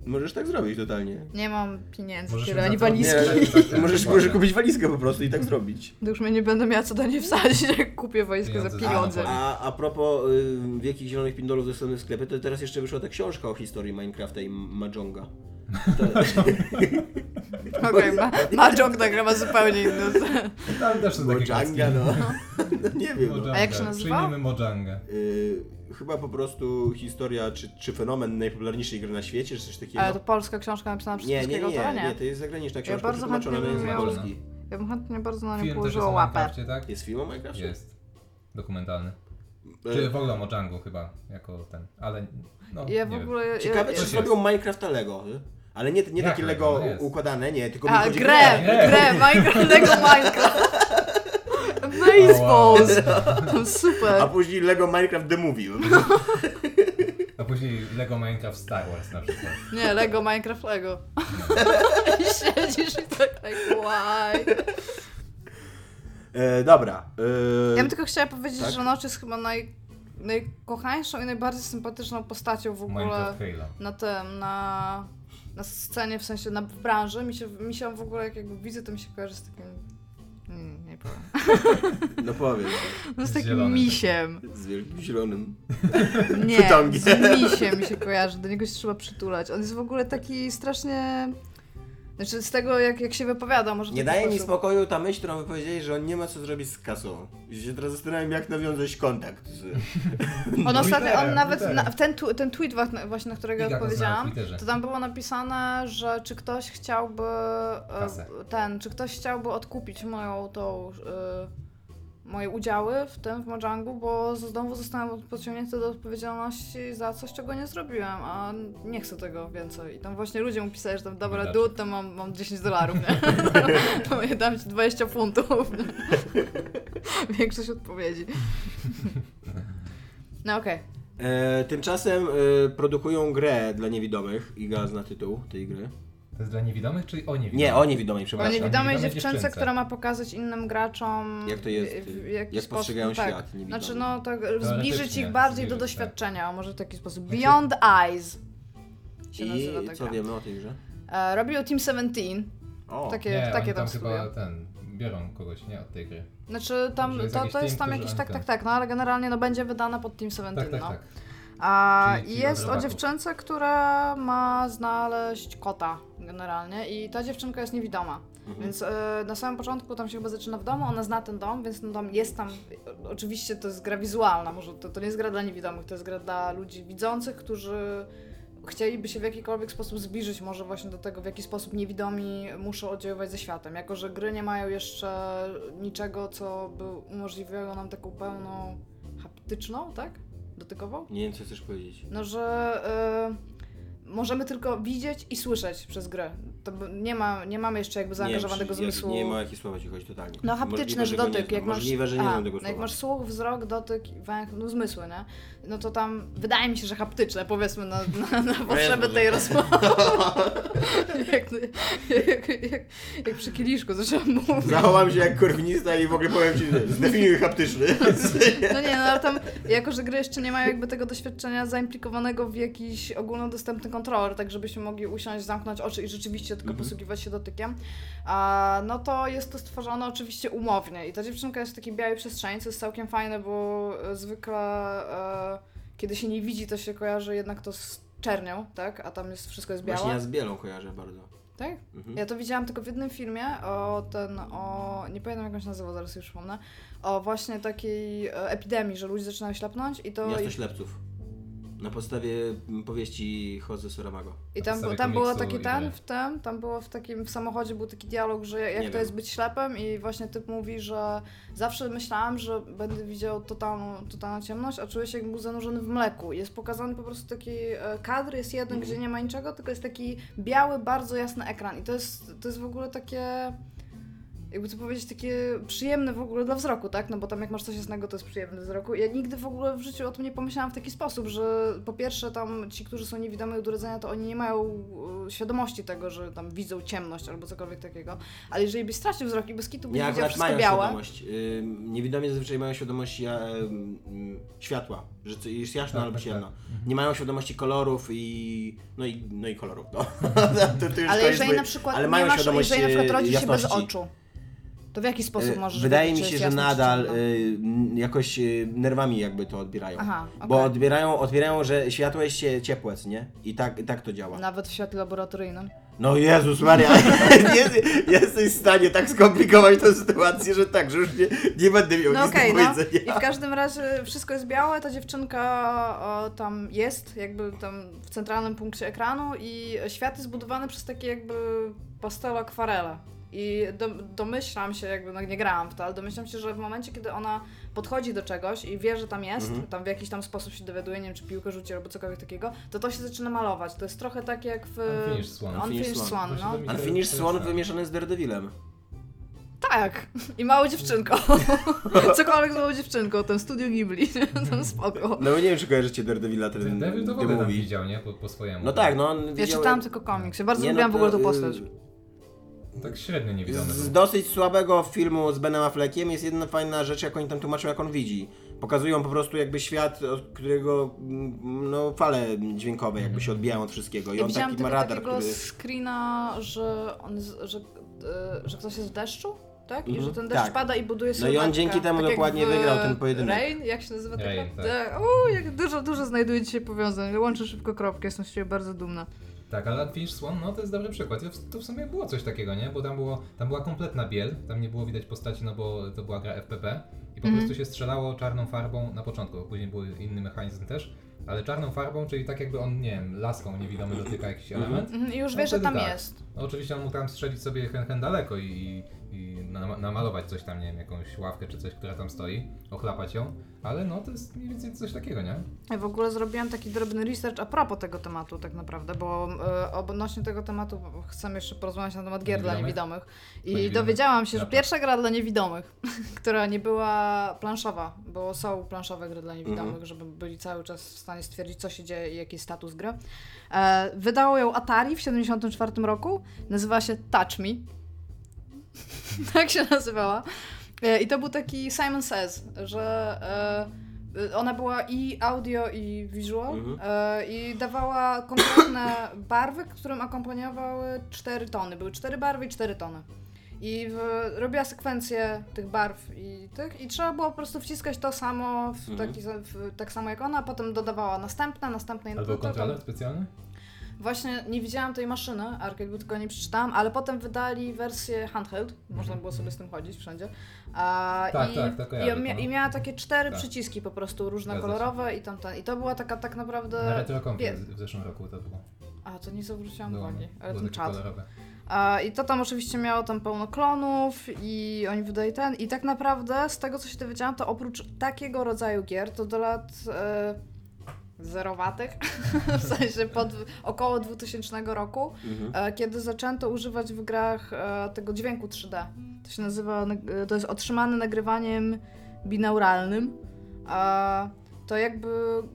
[0.06, 1.26] Możesz tak zrobić totalnie.
[1.34, 3.16] Nie mam pieniędzy, Możesz tyle, mi ani walizki.
[3.42, 5.96] Nie, Tak, możesz, możesz kupić walizkę po prostu i tak zrobić.
[6.04, 8.80] To już mnie nie będę miała co do niej wsadzić, jak kupię walizkę za Pieniądze
[8.80, 9.24] za pieniądze.
[9.28, 13.08] A, a propos y, wielkich zielonych pindolów dostępnych w sklepie, to teraz jeszcze wyszła ta
[13.08, 15.28] książka o historii Minecrafta i Majonga.
[17.90, 20.12] Okej, ma, Mahjong nagrywa zupełnie inny.
[20.80, 22.06] Tam też są Mojanga, no.
[22.06, 22.14] no.
[23.00, 23.30] Nie wiem.
[23.30, 23.38] No.
[23.38, 23.54] Mojanga.
[23.54, 24.16] A jak się nazywa?
[24.18, 25.00] Przyjmijmy Mojangę.
[25.10, 30.00] Y, chyba po prostu historia, czy, czy fenomen najpopularniejszej gry na świecie, czy coś takiego.
[30.00, 32.10] Ale to polska książka napisana przez Nie, nie, polskiego nie, autora?
[32.10, 34.38] nie, to jest zagraniczna książka, bardzo przetłumaczona na polski.
[34.72, 36.50] Ja bym chętnie bardzo na nią Film też jest położyła łapę.
[36.68, 36.90] Tak?
[36.90, 37.66] Jest film o Minecrafcie?
[37.66, 37.98] Jest.
[38.56, 39.12] Dokumentalny.
[39.86, 42.28] E, Czy w ogóle o Mojangu chyba, jako ten, ale
[42.74, 43.22] no, Ja nie w wiem.
[43.22, 43.60] ogóle...
[43.60, 45.40] Ciekawe, ja, czy Coś zrobią Minecrafta Lego, y?
[45.80, 46.74] Ale nie, nie Jak takie Lego?
[46.74, 47.02] Lego jest.
[47.02, 48.88] układane, nie, tylko mi A, chodzi grę, Nie.
[48.88, 50.70] grę, Minecraft, Lego Minecraft.
[53.82, 54.22] Super.
[54.22, 55.70] A później Lego Minecraft The Movie.
[57.38, 59.54] A później Lego Minecraft Star Wars na przykład.
[59.74, 60.98] Nie, Lego, Minecraft, Lego.
[62.20, 64.56] I siedzisz i tak, tak, why?
[66.34, 67.06] E, dobra.
[67.18, 68.72] E, Ja bym tylko chciała powiedzieć, tak?
[68.72, 69.72] że Notch jest chyba naj,
[70.18, 73.66] najkochańszą i najbardziej sympatyczną postacią w ogóle Minecraft Halo.
[73.80, 75.08] na tym, na,
[75.56, 77.24] na scenie, w sensie na, w branży.
[77.24, 79.66] Mi się, mi się w ogóle, jak jakby widzę, to mi się kojarzy z takim...
[80.50, 81.20] Mm, nie powiem.
[82.26, 82.68] No powiem.
[83.18, 84.42] No z takim zielonym misiem.
[84.54, 85.56] Z wielkim zielonym.
[86.48, 89.52] Nie, z misiem mi się kojarzy, do niego się trzeba przytulać.
[89.52, 91.30] On jest w ogóle taki strasznie...
[92.20, 94.48] Znaczy z tego, jak, jak się wypowiada, może w Nie taki daje mi sposób.
[94.48, 97.28] spokoju ta myśl, którą wypowiedzieli, że on nie ma co zrobić z kasą.
[97.50, 99.64] I się teraz zastanawiam, jak nawiązać kontakt z...
[100.68, 101.76] On ostatnio, on Twitterem, nawet, Twitterem.
[101.86, 104.58] na, ten, tu- ten tweet wa- właśnie, na którego go na odpowiedziałam, Twitterze.
[104.58, 108.26] to tam było napisane, że czy ktoś chciałby e, Kasę.
[108.50, 111.69] ten, czy ktoś chciałby odkupić moją tą, e,
[112.30, 117.34] moje udziały w tym, w Mojangu, bo z- znowu zostałam podciągnięta do odpowiedzialności za coś,
[117.34, 118.54] czego nie zrobiłem, a
[118.86, 119.96] nie chcę tego więcej.
[119.96, 121.62] I tam właśnie ludzie mu pisali, że tam dobra, Biedaczek.
[121.62, 123.22] dude, to mam, mam 10 dolarów, nie?
[124.10, 125.72] to ja dam ci 20 funtów.
[127.40, 128.26] Większość odpowiedzi.
[130.46, 130.80] No okej.
[131.18, 132.28] E, tymczasem
[132.66, 134.54] e, produkują grę dla niewidomych.
[134.58, 135.90] Iga zna tytuł tej gry.
[136.40, 137.54] To jest dla niewidomych, czy o niewidomych?
[137.54, 138.54] Nie, o niewidomej, O przepraszam.
[138.54, 139.56] niewidomej niewidomej dziewczynce, dziewczynce.
[139.58, 141.46] która ma pokazać innym graczom.
[141.50, 143.28] Jak to jest, w- w jaki jak sposób- postrzegają tak.
[143.30, 143.84] świat niewidomi.
[143.84, 146.08] Znaczy, no tak, zbliżyć Teoretycznie ich bardziej do zbliżyć, tak.
[146.08, 147.24] doświadczenia, może w taki sposób.
[147.28, 147.74] Znaczy- Beyond
[148.04, 148.40] Eyes
[149.32, 150.14] się I nazywa ta co gra.
[150.14, 150.74] wiemy o tej grze?
[151.12, 152.22] E, robił Team 17,
[152.88, 154.66] O, takie, Nie, takie oni tam tam chyba ten,
[154.98, 156.24] biorą kogoś, nie, od tej gry.
[156.50, 158.36] Znaczy, tam, Że jest to, jakiś to jest team, tam którzy jakiś, oni tak, ten-
[158.36, 160.88] tak, tak, no ale generalnie no będzie wydana pod Team 17, Tak, tak, no.
[160.90, 161.00] tak.
[161.60, 162.84] A, Czyli- I czyli jest o robaków.
[162.90, 165.98] dziewczynce, która ma znaleźć kota
[166.30, 168.20] generalnie i ta dziewczynka jest niewidoma.
[168.40, 168.60] Mhm.
[168.60, 171.64] Więc e, na samym początku tam się chyba zaczyna w domu, ona zna ten dom,
[171.64, 172.50] więc ten dom jest tam.
[173.12, 176.04] Oczywiście to jest gra wizualna, może to, to nie jest gra dla niewidomych, to jest
[176.04, 178.06] gra dla ludzi widzących, którzy
[178.68, 182.90] chcieliby się w jakikolwiek sposób zbliżyć może właśnie do tego, w jaki sposób niewidomi muszą
[182.90, 183.76] oddziaływać ze światem.
[183.76, 185.10] Jako, że gry nie mają jeszcze
[185.82, 188.78] niczego, co by umożliwiało nam taką pełną
[189.24, 190.12] haptyczną, tak?
[190.58, 191.06] Dotykową?
[191.10, 192.06] Nie wiem, co chcesz powiedzieć.
[192.12, 192.74] No, że
[193.59, 193.59] y,
[194.10, 196.32] możemy tylko widzieć i słyszeć przez grę.
[196.64, 199.10] To nie, ma, nie mamy jeszcze jakby zaangażowanego nie, zmysłu.
[199.10, 200.40] Nie, o jakie słowa ci chodzi totalnie.
[200.44, 202.82] No Możliwe, haptyczny, że dotyk, jak masz, Możliwe, że nie a, tego no jak słowa.
[202.82, 205.26] masz słuch, wzrok, dotyk, węch, no zmysły, nie?
[205.68, 209.10] No to tam wydaje mi się, że haptyczne, powiedzmy na, na, na potrzeby może.
[209.10, 209.68] tej rozmowy.
[211.34, 211.52] jak,
[212.28, 212.82] jak, jak,
[213.28, 214.70] jak przy kieliszku zaczęłam mówić.
[214.70, 217.86] Zachowam się jak korwinista i w ogóle powiem ci, że zdefiniuj haptyczny.
[218.74, 222.50] No nie, no ale tam, jako że gry jeszcze nie mają jakby tego doświadczenia zaimplikowanego
[222.50, 226.84] w jakiś ogólnodostępny kontroler, tak żebyśmy mogli usiąść, zamknąć oczy i rzeczywiście tylko Mhm.
[226.84, 227.76] posługiwać się dotykiem,
[228.26, 231.08] a, no to jest to stworzone oczywiście umownie.
[231.08, 234.58] I ta dziewczynka jest w takiej białej przestrzeni, co jest całkiem fajne, bo e, zwykle
[235.56, 235.60] e,
[235.98, 239.00] kiedy się nie widzi, to się kojarzy jednak to z czernią, tak?
[239.00, 239.98] A tam jest wszystko jest białe.
[239.98, 241.20] Właśnie ja z bielą kojarzę bardzo.
[241.58, 241.72] Tak?
[241.96, 242.18] Mhm.
[242.18, 245.68] Ja to widziałam tylko w jednym filmie o ten, o, nie pamiętam jak on się
[245.68, 246.58] nazywał, zaraz już przypomnę,
[247.04, 250.28] o właśnie takiej e, epidemii, że ludzie zaczynają ślepnąć i to...
[250.28, 250.96] Miasto Ślepców.
[251.82, 252.32] Na podstawie
[252.86, 254.34] powieści Jose Saramago.
[254.56, 257.76] i tam, tam było taki i ten, w tym, tam było w takim w samochodzie
[257.76, 259.00] był taki dialog, że jak Nie to wiem.
[259.02, 261.22] jest być ślepym i właśnie typ mówi, że
[261.56, 265.88] zawsze myślałam, że będę widział totalną, totalną ciemność, a czuję się jakby był zanurzony w
[265.88, 266.34] mleku.
[266.34, 268.82] Jest pokazany po prostu taki e, kadr, jest jeden, Mhm.
[268.92, 272.48] gdzie nie ma niczego, tylko jest taki biały, bardzo jasny ekran i to jest, to
[272.48, 273.54] jest w ogóle takie
[274.52, 277.10] jakby to powiedzieć, takie przyjemne w ogóle dla wzroku, tak?
[277.10, 278.96] No bo tam jak masz coś jasnego, to jest przyjemne dla wzroku.
[278.96, 281.94] Ja nigdy w ogóle w życiu o tym nie pomyślałam w taki sposób, że po
[281.94, 284.84] pierwsze tam ci, którzy są niewidomi od urodzenia, to oni nie mają
[285.28, 288.18] e, świadomości tego, że tam widzą ciemność albo cokolwiek takiego.
[288.50, 291.24] Ale jeżeli byś stracił wzrok i bez kitu byś Nie, widział wszystko mają białe, świadomość.
[291.60, 296.48] Ym, Niewidomi zazwyczaj mają świadomość ja, ym, światła, że jest jasno Tak, albo tak, ciemno.
[296.48, 296.88] tak.
[296.88, 298.78] Nie mają świadomości kolorów i...
[298.98, 300.06] No i, no i kolorów, no.
[300.80, 302.82] to, to już ale to jest jeżeli na przykład ale nie mają masz, świadomość jeżeli
[302.82, 304.08] na przykład e, rodzisz się bez oczu,
[305.00, 307.10] to w jaki sposób E, możesz Wydaje mi się, że nadal y,
[307.64, 309.98] m, jakoś y, nerwami jakby to odbierają.
[310.02, 310.66] Aha, Bo okej.
[310.68, 313.28] odbierają, odbierają, że światło jest cie- ciepłe, co nie?
[313.44, 314.40] I tak, i tak to działa.
[314.40, 315.70] Nawet w świetle laboratoryjnym.
[316.00, 316.90] No Jezus Maria,
[317.56, 317.76] jest,
[318.08, 321.28] jesteś w stanie tak skomplikować tę sytuację, że tak, że już nie,
[321.64, 322.70] nie będę miał No nic okej, do no.
[322.74, 323.16] powiedzenia.
[323.16, 325.42] I w każdym razie wszystko jest białe, ta dziewczynka
[326.02, 331.08] o, tam jest, jakby tam w centralnym punkcie ekranu i świat jest zbudowany przez takie
[331.08, 331.34] jakby
[332.02, 332.98] pastel akwarele.
[333.32, 336.58] I do, domyślam się, jakby, no nie grałam w to, ale domyślam się, że w
[336.58, 337.42] momencie, kiedy ona
[337.74, 339.68] podchodzi do czegoś i wie, że tam jest, Mhm.
[339.68, 342.52] tam w jakiś tam sposób się dowiaduje, nie wiem, czy piłkę rzuci albo cokolwiek takiego,
[342.72, 343.76] to to się zaczyna malować.
[343.76, 344.78] To jest trochę tak jak w...
[344.78, 345.56] Unfinished Swan.
[345.56, 346.38] Unfinished Unfinished Swan,
[346.68, 346.74] no.
[346.74, 348.50] Unfinished Swan wymieszany z Daredevilem.
[349.70, 350.06] Tak!
[350.38, 351.16] I małą dziewczynką.
[352.18, 354.08] Cokolwiek z małą dziewczynką, ten studio Ghibli,
[354.50, 355.08] tam spoko.
[355.22, 358.00] No bo nie wiem, czy kojarzycie Daredevila, ten Devil to w ogóle widział, nie?
[358.00, 358.66] Po, po swojemu.
[358.66, 359.60] No tak, no on Ja widział...
[359.60, 361.64] czytałam tylko komiks, ja bardzo Nie, no lubiłam w to, ogóle tą y, postać.
[362.84, 367.18] Tak średnio niewidomy Z dosyć słabego filmu z Benem Affleckiem jest jedna fajna rzecz, jak
[367.18, 368.28] oni tam tłumaczą, jak on widzi.
[368.62, 373.72] Pokazują po prostu jakby świat, od którego mm, no, fale dźwiękowe jakby się odbijają od
[373.72, 374.14] wszystkiego.
[374.14, 375.34] I Ja on taki ma radar, takiego który...
[375.34, 379.36] screena, że, on, że, e, że ktoś jest w deszczu,
[379.68, 379.88] tak?
[379.88, 380.54] I Mhm, że ten deszcz tak.
[380.54, 383.36] pada i buduje No i on dzięki temu tak dokładnie wygrał ten pojedynek.
[383.36, 383.66] Rain?
[383.66, 384.70] Jak się nazywa Rain, taka?
[384.70, 385.02] tak.
[385.02, 387.18] O, jak dużo, dużo znajduję dzisiaj powiązań.
[387.18, 389.06] Łączę szybko kropkę, jestem z ciebie bardzo dumna.
[389.50, 391.22] Tak, ale Unfinished Swan, no to jest dobry przykład.
[391.52, 392.70] To w- sumie było coś takiego, nie?
[392.74, 396.04] Bo tam, było, tam była kompletna biel, tam nie było widać postaci, no bo to
[396.04, 396.82] była gra FPP
[397.18, 397.38] i po Mhm.
[397.38, 400.94] prostu się strzelało czarną farbą na początku, później był inny mechanizm też,
[401.28, 404.92] ale czarną farbą, czyli tak jakby on, nie wiem, laską niewidomy dotyka jakiś element.
[405.14, 405.88] I już No wiesz, że tam tak.
[405.88, 406.24] jest.
[406.36, 408.84] No oczywiście on mógł tam strzelić sobie hen, hen daleko i, i
[409.52, 413.34] nam- namalować coś tam, nie wiem, jakąś ławkę czy coś, która tam stoi, ochlapać ją,
[413.64, 415.36] ale no to jest mniej więcej coś takiego, nie?
[415.70, 419.72] Ja w ogóle zrobiłam taki drobny research a propos tego tematu tak naprawdę, bo e,
[419.74, 423.06] odnośnie tego tematu chcę jeszcze porozmawiać na temat gier dla Niewidomych?
[423.44, 423.74] I niewidomych?
[423.74, 424.52] dowiedziałam się, że Dobra.
[424.52, 425.76] pierwsza gra dla niewidomych,
[426.22, 429.86] która nie była planszowa, bo są planszowe gry dla niewidomych, Mhm.
[429.86, 432.94] żeby byli cały czas w stanie stwierdzić, co się dzieje i jaki jest status gry.
[433.52, 437.79] E, wydało ją Atari w 74 roku, nazywała się Touch Me.
[439.34, 440.24] tak się nazywała.
[440.82, 443.18] E, I to był taki Simon Says, że
[444.16, 446.80] e, ona była i audio, i visual Mhm.
[446.84, 448.96] e, i dawała konkretne
[449.30, 451.76] barwy, którym akompaniowały cztery tony.
[451.76, 453.02] Były cztery barwy i cztery tony.
[453.62, 453.98] I w,
[454.36, 458.90] robiła sekwencję tych barw i tych i trzeba było po prostu wciskać to samo, w
[458.90, 458.98] Mhm.
[459.10, 462.12] taki, w, tak samo jak ona, a potem dodawała następne, następne.
[462.18, 463.26] Albo kontroler specjalny?
[464.00, 468.74] Właśnie nie widziałam tej maszyny arcade, bo tylko nie przeczytałam, ale potem wydali wersję handheld,
[468.90, 470.30] można było sobie z tym chodzić wszędzie.
[470.74, 472.40] A, Tak, i, tak, to i, mia-.
[472.40, 473.40] I miała takie cztery Tak.
[473.40, 474.74] przyciski po prostu, różne Zgadza się.
[474.80, 475.58] kolorowe i tamten.
[475.58, 476.84] I to była taka tak naprawdę...
[476.84, 478.58] Na Retrocompie pie- w zeszłym roku to było.
[479.04, 480.92] A, to nie zwróciłam uwagi, ale ten czat.
[480.92, 481.24] kolorowe.
[482.06, 485.56] I to tam oczywiście miało tam pełno klonów i oni wydali ten.
[485.56, 489.38] I tak naprawdę z tego co się dowiedziałam, to oprócz takiego rodzaju gier, to do
[489.38, 490.36] lat e,
[491.20, 491.92] zerowatych,
[492.60, 493.28] w sensie pod
[493.64, 495.66] około 2000 roku, Mhm.
[495.68, 498.86] e, kiedy zaczęto używać w grach e, tego dźwięku 3D.
[499.24, 499.86] To się nazywa,
[500.22, 501.80] e, to jest otrzymane nagrywaniem
[502.26, 503.18] binauralnym.
[504.68, 505.08] To jakby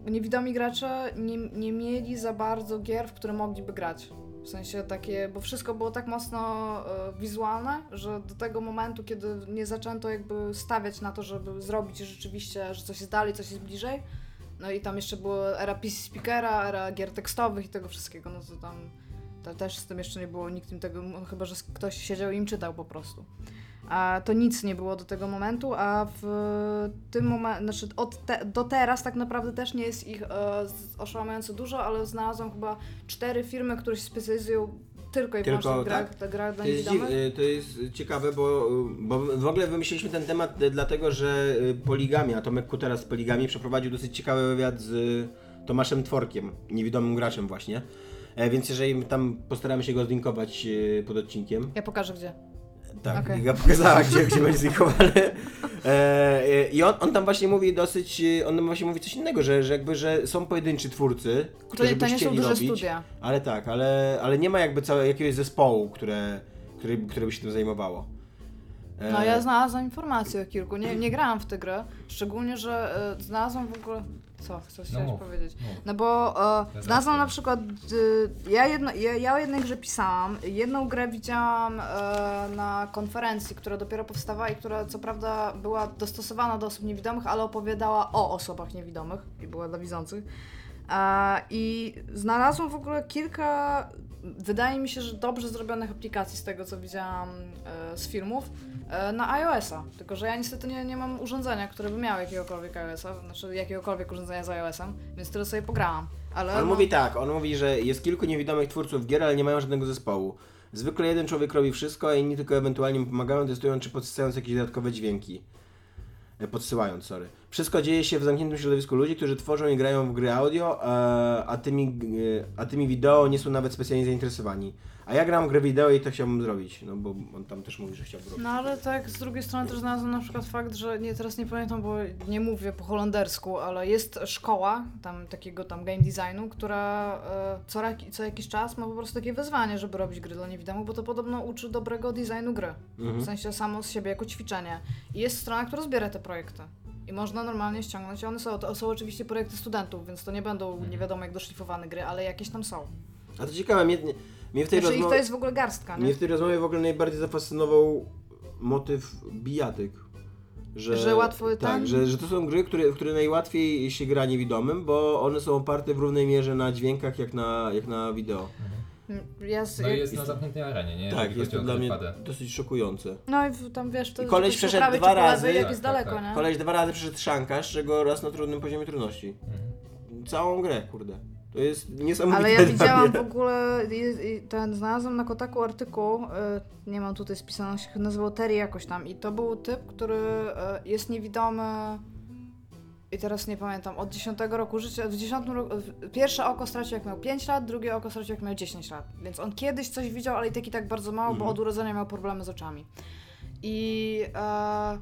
[0.07, 4.09] niewidomi gracze nie, nie mieli za bardzo gier, w które mogliby grać.
[4.45, 6.39] W sensie takie, bo wszystko było tak mocno
[6.87, 11.99] e, wizualne, że do tego momentu, kiedy nie zaczęto jakby stawiać na to, żeby zrobić
[11.99, 14.03] rzeczywiście, że coś jest dalej, coś jest bliżej,
[14.65, 18.41] no i tam jeszcze było era PC Speakera, era gier tekstowych i tego wszystkiego, no
[18.41, 18.75] to tam
[19.43, 22.31] to też z tym jeszcze nie było, nikt im tego, no chyba, że ktoś siedział
[22.31, 23.25] i im czytał po prostu.
[23.89, 28.45] A to nic nie było do tego momentu, a w tym momencie, znaczy od te,
[28.45, 30.27] do teraz tak naprawdę też nie jest ich e,
[30.99, 34.79] oszałamiająco dużo, ale znalazłam chyba cztery firmy, które się specjalizują
[35.15, 36.31] tylko i Tylko, wyłącznie w grach, tak?
[36.31, 40.63] grach dla To jest, y, to jest ciekawe, bo, bo w ogóle wymyśliliśmy ten temat
[40.63, 45.67] y, dlatego, że y, Poligamia, Tomek Kutera z Poligami przeprowadził dosyć ciekawy wywiad z y,
[45.67, 47.83] Tomaszem Tworkiem, niewidomym graczem właśnie.
[48.37, 51.71] E, Więc jeżeli tam postaramy się go zlinkować y, pod odcinkiem.
[51.75, 52.33] Ja pokażę gdzie.
[53.03, 53.45] Tak, Okej.
[53.45, 55.13] ja pokazała, gdzie, gdzie będzie zlinkowany.
[55.87, 59.43] E, e, I on, on tam właśnie mówi dosyć, on tam właśnie mówi coś innego,
[59.43, 62.59] że, że jakby, że są pojedynczy twórcy, To, którzy by to nie są chcieli robić.
[62.59, 63.03] studia.
[63.21, 66.41] Ale tak, ale, ale nie ma jakby całego jakiegoś zespołu, które,
[66.79, 68.07] które, które by się tym zajmowało.
[68.99, 72.97] E, No ja znalazłam informacje o kilku, nie, nie grałam w tę grę, szczególnie, że
[73.19, 74.05] e, znalazłam w ogóle...
[74.49, 75.57] Co, chcesz No mów, powiedzieć?
[75.61, 75.77] mów.
[75.87, 76.35] No bo
[76.77, 77.61] e, znalazłam na przykład,
[77.93, 83.57] y, ja, jedno, ja, ja o jednej grze pisałam, jedną grę widziałam e, na konferencji,
[83.57, 88.31] która dopiero powstawała i która co prawda była dostosowana do osób niewidomych, ale opowiadała o
[88.31, 90.25] osobach niewidomych i była dla widzących.
[90.91, 93.89] E, I znalazłam w ogóle kilka,
[94.25, 97.29] wydaje mi się, że dobrze zrobionych aplikacji z tego, co widziałam
[97.93, 98.51] e, z filmów
[98.91, 99.85] e, na iOS-a.
[99.99, 104.13] Tylko, że ja niestety nie, nie mam urządzenia, które by miało jakiegokolwiek iOS-a, znaczy jakiegokolwiek
[104.13, 106.07] urządzenia z iOS-em, więc tyle sobie pograłam.
[106.35, 109.45] Ale On no, mówi tak, on mówi, że jest kilku niewidomych twórców gier, ale nie
[109.45, 110.35] mają żadnego zespołu.
[110.73, 114.55] Zwykle jeden człowiek robi wszystko, a inni tylko ewentualnie mu pomagają, testują czy podsyłając jakieś
[114.55, 115.43] dodatkowe dźwięki.
[116.45, 117.29] E, Podsyłając, sorry.
[117.51, 120.87] Wszystko dzieje się w zamkniętym środowisku ludzi, którzy tworzą i grają w gry audio, e,
[121.47, 124.73] a tymi, e, a tymi wideo nie są nawet specjalnie zainteresowani.
[125.07, 127.95] A ja gram grę wideo i to chciałbym zrobić, no bo on tam też mówi,
[127.95, 128.45] że chciałby robić.
[128.45, 131.47] No ale tak z drugiej strony też znalazłam na przykład fakt, że nie, teraz nie
[131.47, 131.97] pamiętam, bo
[132.29, 137.83] nie mówię po holendersku, ale jest szkoła tam takiego tam game designu, która e, co,
[138.11, 141.03] co jakiś czas ma po prostu takie wyzwanie, żeby robić gry dla niewidomych, bo to
[141.03, 142.75] podobno uczy dobrego designu gry.
[142.99, 143.21] Mhm.
[143.21, 144.81] W sensie samo z siebie jako ćwiczenie.
[145.15, 146.63] I jest strona, która zbiera te projekty.
[147.09, 148.25] I można normalnie ściągnąć.
[148.25, 151.89] One są, to są oczywiście projekty studentów, więc to nie będą nie wiadomo jak doszlifowane
[151.89, 152.87] gry, ale jakieś tam są.
[153.39, 153.99] A to ciekawe, mnie,
[154.55, 155.17] mnie w tej Znaczy ich to rozmowie...
[155.17, 156.05] jest w ogóle garstka, nie?
[156.05, 158.07] Mnie w tej rozmowie w ogóle najbardziej zafascynował
[158.61, 159.93] motyw bijatyk.
[160.77, 164.25] Że, Że łatwo tak, że, że to są gry, które, w które najłatwiej się gra
[164.27, 168.49] niewidomym, bo one są oparte w równej mierze na dźwiękach jak na, jak na wideo.
[169.41, 171.11] Ja z, No i jak- jest na zamkniętej arenie, nie?
[171.11, 171.91] tak, jest to dla mnie
[172.25, 173.17] dosyć szokujące.
[173.29, 175.47] No i tam wiesz, to I koleś jest przeszedł dwa razy.
[175.53, 176.25] jak Tak, jest tak, daleko, tak.
[176.25, 176.35] nie?
[176.35, 179.29] Koleś dwa razy przyszedł szankarz, czego raz na trudnym poziomie trudności.
[179.43, 180.27] Mhm.
[180.27, 181.19] Całą grę, kurde.
[181.55, 183.81] To jest niesamowite Ale ja widziałam w ogóle,
[184.49, 186.29] ten, znalazłam na Kotaku artykuł, y,
[186.91, 190.15] nie mam tutaj spisane, on się nazywał Terry jakoś tam i to był typ, który
[190.15, 191.99] y, jest niewidomy
[193.13, 195.71] i teraz nie pamiętam, od 10 roku życia, w 10 roku,
[196.13, 199.41] pierwsze oko stracił jak miał 5 lat, drugie oko stracił jak miał 10 lat, więc
[199.41, 201.51] on kiedyś coś widział, ale i tak i tak bardzo mało, bo Mhm.
[201.51, 202.87] od urodzenia miał problemy z oczami.
[203.63, 204.99] I e,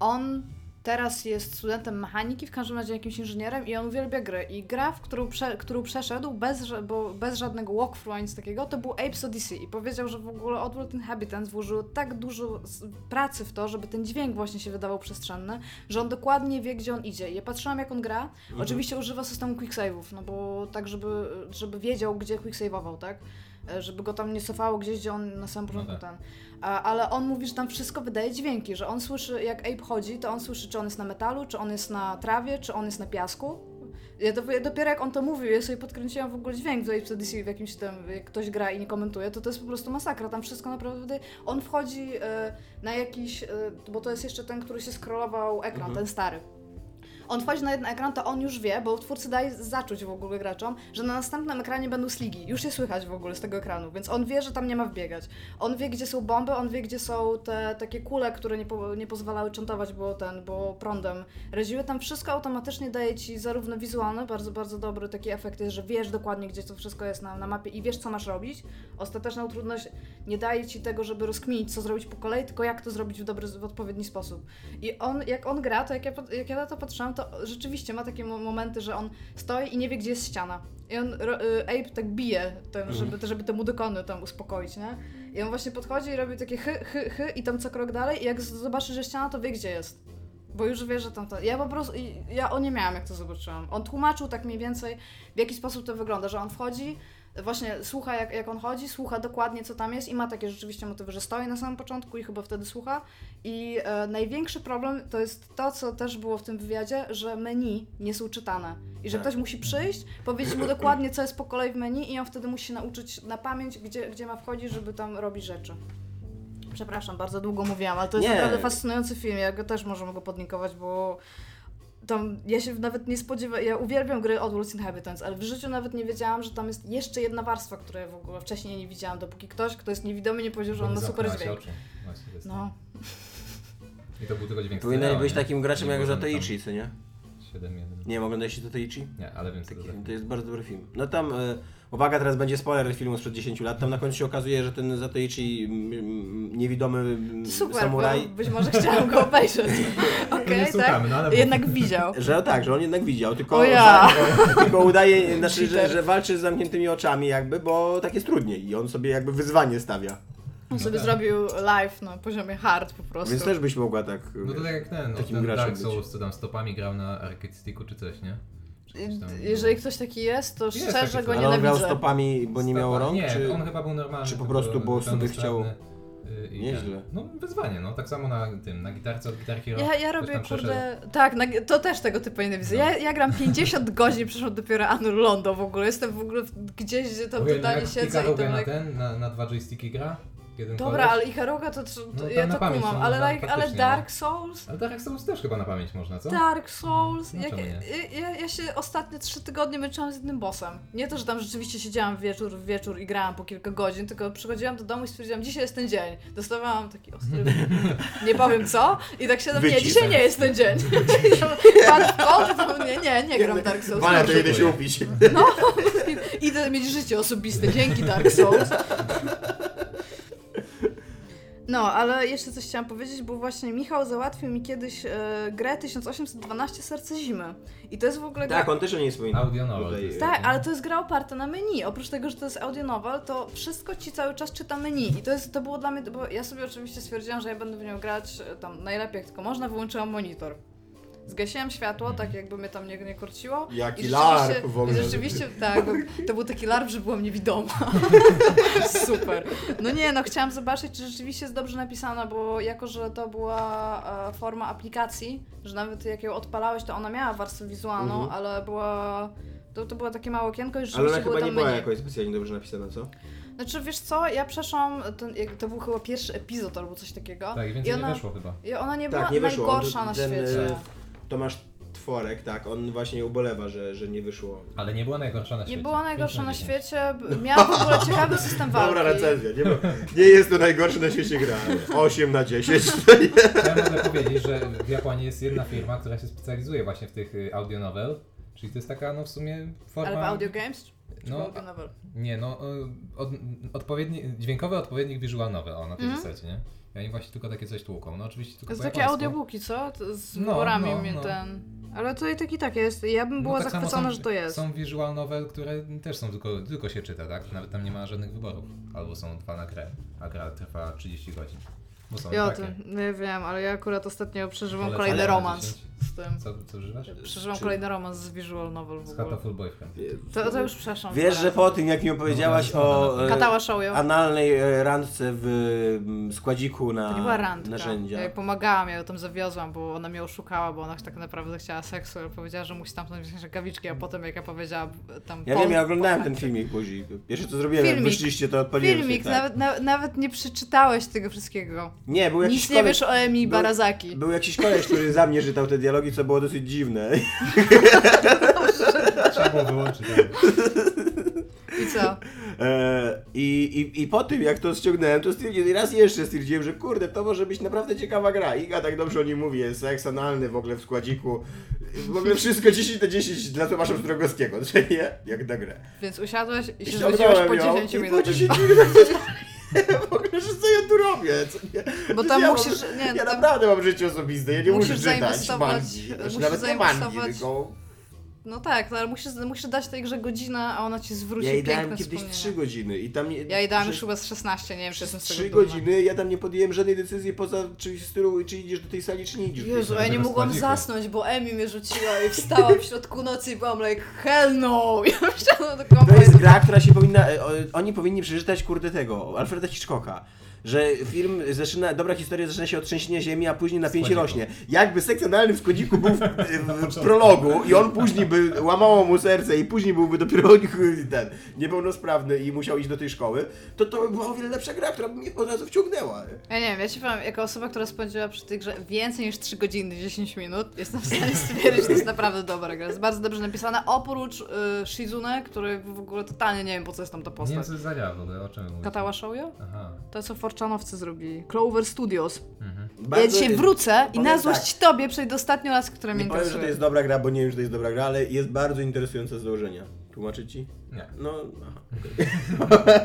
[0.00, 0.42] on
[0.84, 4.42] teraz jest studentem mechaniki, w każdym razie jakimś inżynierem i on uwielbia gry.
[4.42, 8.78] I gra, w którą, prze, którą przeszedł bez, bo bez żadnego walkthrough nic takiego, to
[8.78, 9.62] był Apes Odyssey.
[9.62, 12.60] I powiedział, że w ogóle Oddworld Inhabitants włożył tak dużo
[13.08, 16.94] pracy w to, żeby ten dźwięk właśnie się wydawał przestrzenny, że on dokładnie wie, gdzie
[16.94, 17.30] on idzie.
[17.30, 18.30] I ja patrzyłam, jak on gra.
[18.58, 23.18] Oczywiście używa systemu quicksave'ów, no bo tak, żeby, żeby wiedział, gdzie quicksave'ował, tak?
[23.70, 26.00] E, Żeby go tam nie cofało gdzieś, gdzie on na samym początku tak.
[26.00, 26.16] ten.
[26.64, 30.18] A, ale on mówi, że tam wszystko wydaje dźwięki, że on słyszy, jak Ape chodzi,
[30.18, 32.84] to on słyszy, czy on jest na metalu, czy on jest na trawie, czy on
[32.84, 33.58] jest na piasku.
[34.20, 37.14] Ja to, ja dopiero jak on to mówił, ja sobie podkręciłam w ogóle dźwięk Ape
[37.14, 39.90] Odyssey w jakimś tam, jak ktoś gra i nie komentuje, to to jest po prostu
[39.90, 41.20] masakra, tam wszystko naprawdę wydaje.
[41.46, 43.48] On wchodzi e, na jakiś, e,
[43.92, 45.94] bo to jest jeszcze ten, który się scrollował ekran, Mhm.
[45.94, 46.40] ten stary.
[47.28, 50.38] On wchodzi na jeden ekran, to on już wie, bo twórcy daje zaczuć w ogóle
[50.38, 52.46] graczom, że na następnym ekranie będą sligi.
[52.46, 54.86] Już je słychać w ogóle z tego ekranu, więc on wie, że tam nie ma
[54.86, 55.24] wbiegać.
[55.60, 58.94] On wie, gdzie są bomby, on wie, gdzie są te takie kule, które nie, po,
[58.94, 61.84] nie pozwalały czantować, bo ten, bo prądem reziły.
[61.84, 66.10] Tam wszystko automatycznie daje ci zarówno wizualny, bardzo, bardzo dobry taki efekt jest, że wiesz
[66.10, 68.62] dokładnie, gdzie to wszystko jest na, na mapie i wiesz, co masz robić.
[68.98, 69.88] Ostateczną trudność
[70.26, 73.24] nie daje ci tego, żeby rozkminić, co zrobić po kolei, tylko jak to zrobić w
[73.24, 74.46] dobry, w odpowiedni sposób.
[74.82, 77.92] I on, jak on gra, to jak ja, jak ja na to patrzyłam, to rzeczywiście
[77.92, 80.62] ma takie mo- momenty, że on stoi i nie wie, gdzie jest ściana.
[80.90, 84.96] I on, y, Abe tak bije, ten, żeby, żeby te mudokony tam uspokoić, nie?
[85.32, 88.22] I on właśnie podchodzi i robi takie hy, hy, hy i tam co krok dalej
[88.22, 90.04] i jak zobaczy, że ściana, to wie, gdzie jest.
[90.54, 91.40] Bo już wie, że tam to.
[91.40, 91.92] Ja po prostu.
[92.30, 93.68] Ja o nie miałam, jak to zobaczyłam.
[93.70, 94.96] On tłumaczył tak mniej więcej,
[95.36, 96.98] w jaki sposób to wygląda, że on wchodzi,
[97.42, 100.86] właśnie słucha, jak, jak on chodzi, słucha dokładnie, co tam jest i ma takie rzeczywiście
[100.86, 103.00] motywy, że stoi na samym początku i chyba wtedy słucha.
[103.44, 107.86] I e, największy problem to jest to, co też było w tym wywiadzie, że menu
[108.00, 108.74] nie są czytane.
[109.04, 109.26] I że Tak.
[109.26, 112.48] ktoś musi przyjść, powiedzieć mu dokładnie, co jest po kolei w menu, i on wtedy
[112.48, 115.74] musi się nauczyć na pamięć, gdzie, gdzie ma wchodzić, żeby tam robić rzeczy.
[116.74, 118.34] Przepraszam, bardzo długo mówiłam, ale to jest Nie.
[118.34, 119.38] naprawdę fascynujący film.
[119.38, 121.18] Ja go też możemy go podlinkować, bo
[122.06, 123.64] tam ja się nawet nie spodziewałam.
[123.66, 127.20] Ja uwielbiam gry Oddworld Inhabitants, ale w życiu nawet nie wiedziałam, że tam jest jeszcze
[127.20, 130.74] jedna warstwa, której w ogóle wcześniej nie widziałam, dopóki ktoś, kto jest niewidomy, nie powiedział,
[130.76, 131.58] że on ma super dźwięk.
[131.58, 131.68] oczy.
[132.04, 132.74] Właśnie, to jest No.
[134.22, 135.36] I to był tylko dźwięk Powinien być nie?
[135.42, 136.90] takim graczem Nie jak Zatoichi, co nie?
[137.54, 137.70] 7-1.
[138.06, 139.06] Nie wiem, oglądaliście Zatoichi?
[139.18, 140.86] Nie, ale wiem co to za To jest bardzo dobry film.
[140.94, 141.58] No tam, e,
[141.94, 143.78] uwaga, teraz będzie spoiler filmu sprzed 10 lat.
[143.78, 148.28] Tam na końcu się okazuje, że ten Zatoichi mm, mm, niewidomy mm, Super, samuraj, bo
[148.28, 149.70] być może chciałam go obejrzeć.
[150.30, 151.02] Okej, nie tak?
[151.10, 152.12] no ale- Jednak widział.
[152.18, 154.08] że tak, że on jednak widział, tylko, O ja.
[154.46, 158.68] za- tylko udaje, znaczy, że, że walczy z zamkniętymi oczami jakby, bo tak jest trudniej
[158.68, 160.16] i on sobie jakby wyzwanie stawia.
[160.70, 161.04] On sobie tak.
[161.04, 163.30] zrobił live na poziomie hard po prostu.
[163.30, 164.20] Więc też byś mogła tak...
[164.34, 165.82] No to tak jak ten, Takim ten graczem Dark być.
[165.82, 168.36] Souls, co tam stopami grał na arcade sticku czy coś, nie?
[168.94, 171.32] Coś tam Jeżeli ktoś taki jest, to Jest szczerze taki go.
[171.32, 171.86] Ale on grał nienawidzę.
[171.86, 173.52] stopami, bo nie Stopa- miał rąk, Nie, czy...
[173.52, 174.26] on chyba był normalny.
[174.26, 175.74] czy po tylko prostu, bo sobie pełnosprawny,
[176.44, 176.80] y, i Nieźle.
[176.96, 179.82] ten- No wyzwanie, no tak samo na tym, na gitarce od gitarki rock.
[179.82, 180.68] Ja, ja ktoś robię, tam przeszedł.
[180.68, 182.76] kurde, tak, na, to też tego typu nienawidzę.
[182.76, 185.86] Ja, ja gram 50 godzin, przeszłam dopiero Anul Londo w ogóle.
[185.86, 188.52] Jestem w ogóle w- gdzieś, gdzie tam Ojej, no totalnie jak siedzę i Ikarugę tam
[188.52, 188.72] na like...
[188.72, 190.16] ten, na, na dwa joysticki gra?
[190.58, 191.12] Jeden Dobra, koleś.
[191.12, 194.68] ale Ikaruga to, to, No, ja to pamięć kumam, to ale, like, ale Dark Souls...
[194.68, 196.30] Ale Dark Souls też chyba na pamięć można, co?
[196.30, 197.32] Dark Souls.
[197.34, 197.52] No jak,
[198.12, 200.78] ja, ja się ostatnie trzy tygodnie męczyłam z jednym bossem.
[200.94, 204.06] Nie to, że tam rzeczywiście siedziałam w wieczór w wieczór i grałam po kilka godzin,
[204.06, 206.16] tylko przychodziłam do domu i stwierdziłam, dzisiaj jest ten dzień.
[206.34, 207.44] Dostawałam taki ostry,
[208.26, 209.86] nie powiem co, i tak siadam, nie, Wycisk.
[209.86, 210.78] dzisiaj nie jest ten dzień.
[211.88, 214.00] Pan w nie, nie, nie gram w Dark Souls.
[214.00, 215.00] Pane, to jedę się upić.
[215.32, 215.46] No,
[216.48, 218.68] idę mieć życie osobiste dzięki Dark Souls.
[221.68, 225.10] No, ale jeszcze coś chciałam powiedzieć, bo właśnie Michał załatwił mi kiedyś e,
[225.52, 227.54] grę 1812 Serce Zimy.
[227.90, 228.58] I to jest w ogóle gra...
[228.58, 229.44] Tak, on też o niej wspominał.
[229.44, 230.18] Audio novel.
[230.18, 231.84] Tak, ale to jest gra oparta na menu.
[231.84, 235.18] Oprócz tego, że to jest audio novel, to wszystko ci cały czas czyta menu.
[235.18, 237.76] I to, jest, to było dla mnie, bo ja sobie oczywiście stwierdziłam, że ja będę
[237.76, 240.54] w nią grać e, tam najlepiej jak tylko można, wyłączyłam monitor.
[241.26, 243.68] Zgasiłam światło, tak jakby mnie tam nie, nie korciło.
[243.72, 244.98] Jaki I larp w ogóle.
[245.00, 245.84] I rzeczywiście, tak,
[246.26, 247.72] to był taki larp, że byłam niewidoma.
[249.06, 249.44] Super.
[249.82, 254.02] No nie, no chciałam zobaczyć, czy rzeczywiście jest dobrze napisana, bo jako, że to była
[254.28, 258.32] e, forma aplikacji, że nawet jak ją odpalałeś, to ona miała warstwę wizualną, Mhm.
[258.32, 259.28] ale była...
[259.74, 261.76] To, to było takie małe okienko i Ale rzeczywiście ona było chyba nie była menu.
[261.76, 263.06] jakoś specjalnie dobrze napisana, co?
[263.56, 267.54] Znaczy, wiesz co, ja przeszłam, ten, to był chyba pierwszy epizod albo coś takiego.
[267.54, 268.52] Tak, I więcej ona, nie weszło chyba.
[268.64, 269.64] I ona nie Tak, była nie wyszło.
[269.66, 270.74] On- najgorsza na ten, świecie.
[271.28, 271.58] Tomasz
[271.92, 274.64] Tworek, tak, on właśnie ubolewa, że, że nie wyszło.
[274.76, 275.82] Ale nie była najgorsza na Nie świecie.
[275.82, 276.70] była najgorsza Pięć na 10.
[276.84, 278.88] świecie, miała w ogóle ciekawy system walki.
[278.94, 279.76] Dobra recenzja, nie, ma-
[280.16, 281.56] nie jest to najgorszy na świecie gra.
[281.96, 282.84] 8 na 10.
[283.66, 287.34] Ja mogę powiedzieć, że w Japonii jest jedna firma, która się specjalizuje właśnie w tych
[287.34, 288.20] y, audio novel.
[288.54, 290.10] Czyli to jest taka, no w sumie forma...
[290.10, 290.84] Ale w audio games?
[291.24, 291.88] Czy No, w audio novel?
[292.14, 293.28] Nie, no y, od,
[293.72, 296.22] odpowiedni, dźwiękowy odpowiednik visual novel, o na tej Mhm.
[296.22, 296.60] zasadzie, nie?
[296.94, 298.16] I oni właśnie tylko takie coś tłuką.
[298.16, 299.24] No oczywiście tylko To jest po takie japońsku.
[299.24, 299.90] audiobooki, co?
[299.90, 301.20] To Z No, wyborami no, mnie no.
[301.20, 301.62] ten...
[301.96, 303.02] Ale to i tak i tak jest.
[303.02, 304.56] Ja bym No była tak samo zachwycona, są- że to jest.
[304.56, 305.72] Są visual novel, które
[306.02, 307.52] też są tylko, tylko się czyta, tak?
[307.52, 308.64] Nawet tam nie ma żadnych wyborów.
[308.94, 309.86] Albo są dwa na grę,
[310.20, 311.58] a gra trwa 30 godzin.
[312.10, 312.62] Bo są Ja o takie.
[312.62, 315.78] tym nie wiem, ale ja akurat ostatnio przeżywam Polecam kolejny na romans 10.
[316.02, 316.38] z tym.
[316.38, 317.06] Co, co używasz?
[317.22, 319.24] Przeżywam Czy- kolejny romans z visual novel w Z ogóle.
[319.30, 319.94] Hatoful Boyfriend.
[320.32, 321.14] To, to już przeszłam.
[321.14, 323.94] Wiesz, że po tym, jak mi opowiedziałaś o e, Katała Shoujo.
[323.94, 327.70] analnej e, randce w składziku na To nie była randka.
[327.70, 328.16] narzędzia.
[328.16, 331.58] Ja jej pomagałam, ja ją tam zawiozłam, bo ona mnie oszukała, bo ona tak naprawdę
[331.58, 334.90] chciała seksu, ale powiedziała, że musi tamtąd wziąć rękawiczki, a potem jak ja powiedziałam
[335.26, 335.42] tam...
[335.46, 337.04] Ja pol- wiem, ja oglądałem ten filmik później.
[337.28, 338.12] Pierwsze co zrobiłem, jak Filmik.
[338.12, 339.32] wyszliście, to odpaliłem Filmik, się, tak.
[339.32, 341.90] nawet, na, nawet nie przeczytałeś tego wszystkiego.
[342.06, 344.16] Nie, był jakiś Nic nie koleś, wiesz o Emi był- Barazaki.
[344.16, 347.10] Był jakiś koleś, który za mnie czytał te dialogi, co było dosyć dziwne.
[349.32, 350.06] Trzeba było wyłączyć.
[350.16, 350.28] ale-
[351.82, 352.16] I co?
[352.64, 353.64] E, i,
[353.94, 357.08] i, I po tym, jak to ściągnąłem, to stwierdziłem, i raz jeszcze stwierdziłem, że kurde,
[357.08, 358.56] to może być naprawdę ciekawa gra.
[358.56, 361.44] Iga tak dobrze o nim mówi, jest seks analny w ogóle w składziku.
[362.08, 365.10] W ogóle wszystko 10 na 10 dla Tomasza Strogowskiego, że nie?
[365.26, 365.74] Jak na grę.
[366.02, 368.34] Więc usiadłeś i I się ściągnąłem po ją 10 i po minutach.
[368.34, 368.88] 10 minutach
[370.10, 371.32] w ogóle, że co ja tu robię?
[372.14, 374.96] Bo tam ja musisz- Mam, nie, ja tam- naprawdę mam życie osobiste, ja nie musisz
[374.98, 376.06] muszę czytać mangi.
[376.06, 377.72] Znaczy, musisz nawet nie mangi, tylko...
[378.44, 381.52] No tak, no ale musisz, musisz dać tej grze godzinę, a ona ci zwróci Ja
[381.52, 382.32] jej dałem kiedyś wspomnienia.
[382.32, 383.36] 3 godziny i tam nie...
[383.42, 385.50] Ja jej dałem że- już chyba z 16, nie wiem, czy jestem z tego 3
[385.50, 385.66] dumna.
[385.66, 389.02] godziny, ja tam nie podjąłem żadnej decyzji poza czymś w stylu, czy idziesz do tej
[389.02, 390.06] sali, czy nie idziesz Jezu, sali.
[390.06, 393.78] ja nie mogłam zasnąć, bo Emi mnie rzuciła i wstałam w środku nocy i byłam
[393.88, 395.02] like, hell no!
[395.06, 395.84] Ja myślałam do
[396.14, 397.28] To jest gra, która się powinna.
[397.28, 397.38] e,
[397.72, 400.24] Oni powinni przeczytać kurde tego, Alfreda Hitchcocka.
[400.64, 404.46] Że film zaczyna, dobra historia zaczyna się od trzęsienia ziemi, a później napięcie rośnie.
[404.68, 409.18] Jakby sekcjonalny w składziku był w, w, w prologu i on później by łamało mu
[409.18, 410.48] serce i później byłby dopiero
[411.10, 413.46] ten niepełnosprawny i musiał iść do tej szkoły,
[413.76, 416.24] to to by była o wiele lepsza gra, która by mnie od razu wciągnęła.
[416.50, 419.38] Ja nie wiem, ja ci powiem, jako osoba, która spędziła przy tej grze więcej niż
[419.38, 422.86] 3 godziny, 10 minut, jestem w stanie stwierdzić, że to jest naprawdę dobra gra.
[422.86, 424.44] Jest bardzo dobrze napisana, oprócz y,
[424.86, 427.56] Shizune, który w ogóle totalnie nie wiem, po co jest tam ta Nie postać.
[427.56, 428.84] wiem, co jest za ogóle, o czym mówisz.
[428.84, 429.52] Katała Shoujo?
[429.62, 429.90] Aha.
[430.10, 431.44] To, co Forczanowcy zrobili.
[431.48, 432.42] Clover Studios.
[432.60, 432.88] Mhm.
[433.02, 436.30] ja Bardzo- dzisiaj wrócę i powiem na złość tobie przejdę ostatni raz, które mnie Nie
[436.30, 436.68] powiem, że to interesuje.
[436.68, 439.38] jest dobra gra, bo nie wiem, że to jest dobra gra, ale jest bardzo interesujące
[439.38, 439.84] z założenia.
[440.12, 440.66] Tłumaczyć ci?
[440.92, 441.06] Nie.
[441.18, 441.30] No,
[441.62, 441.80] aha,
[442.64, 442.96] okej.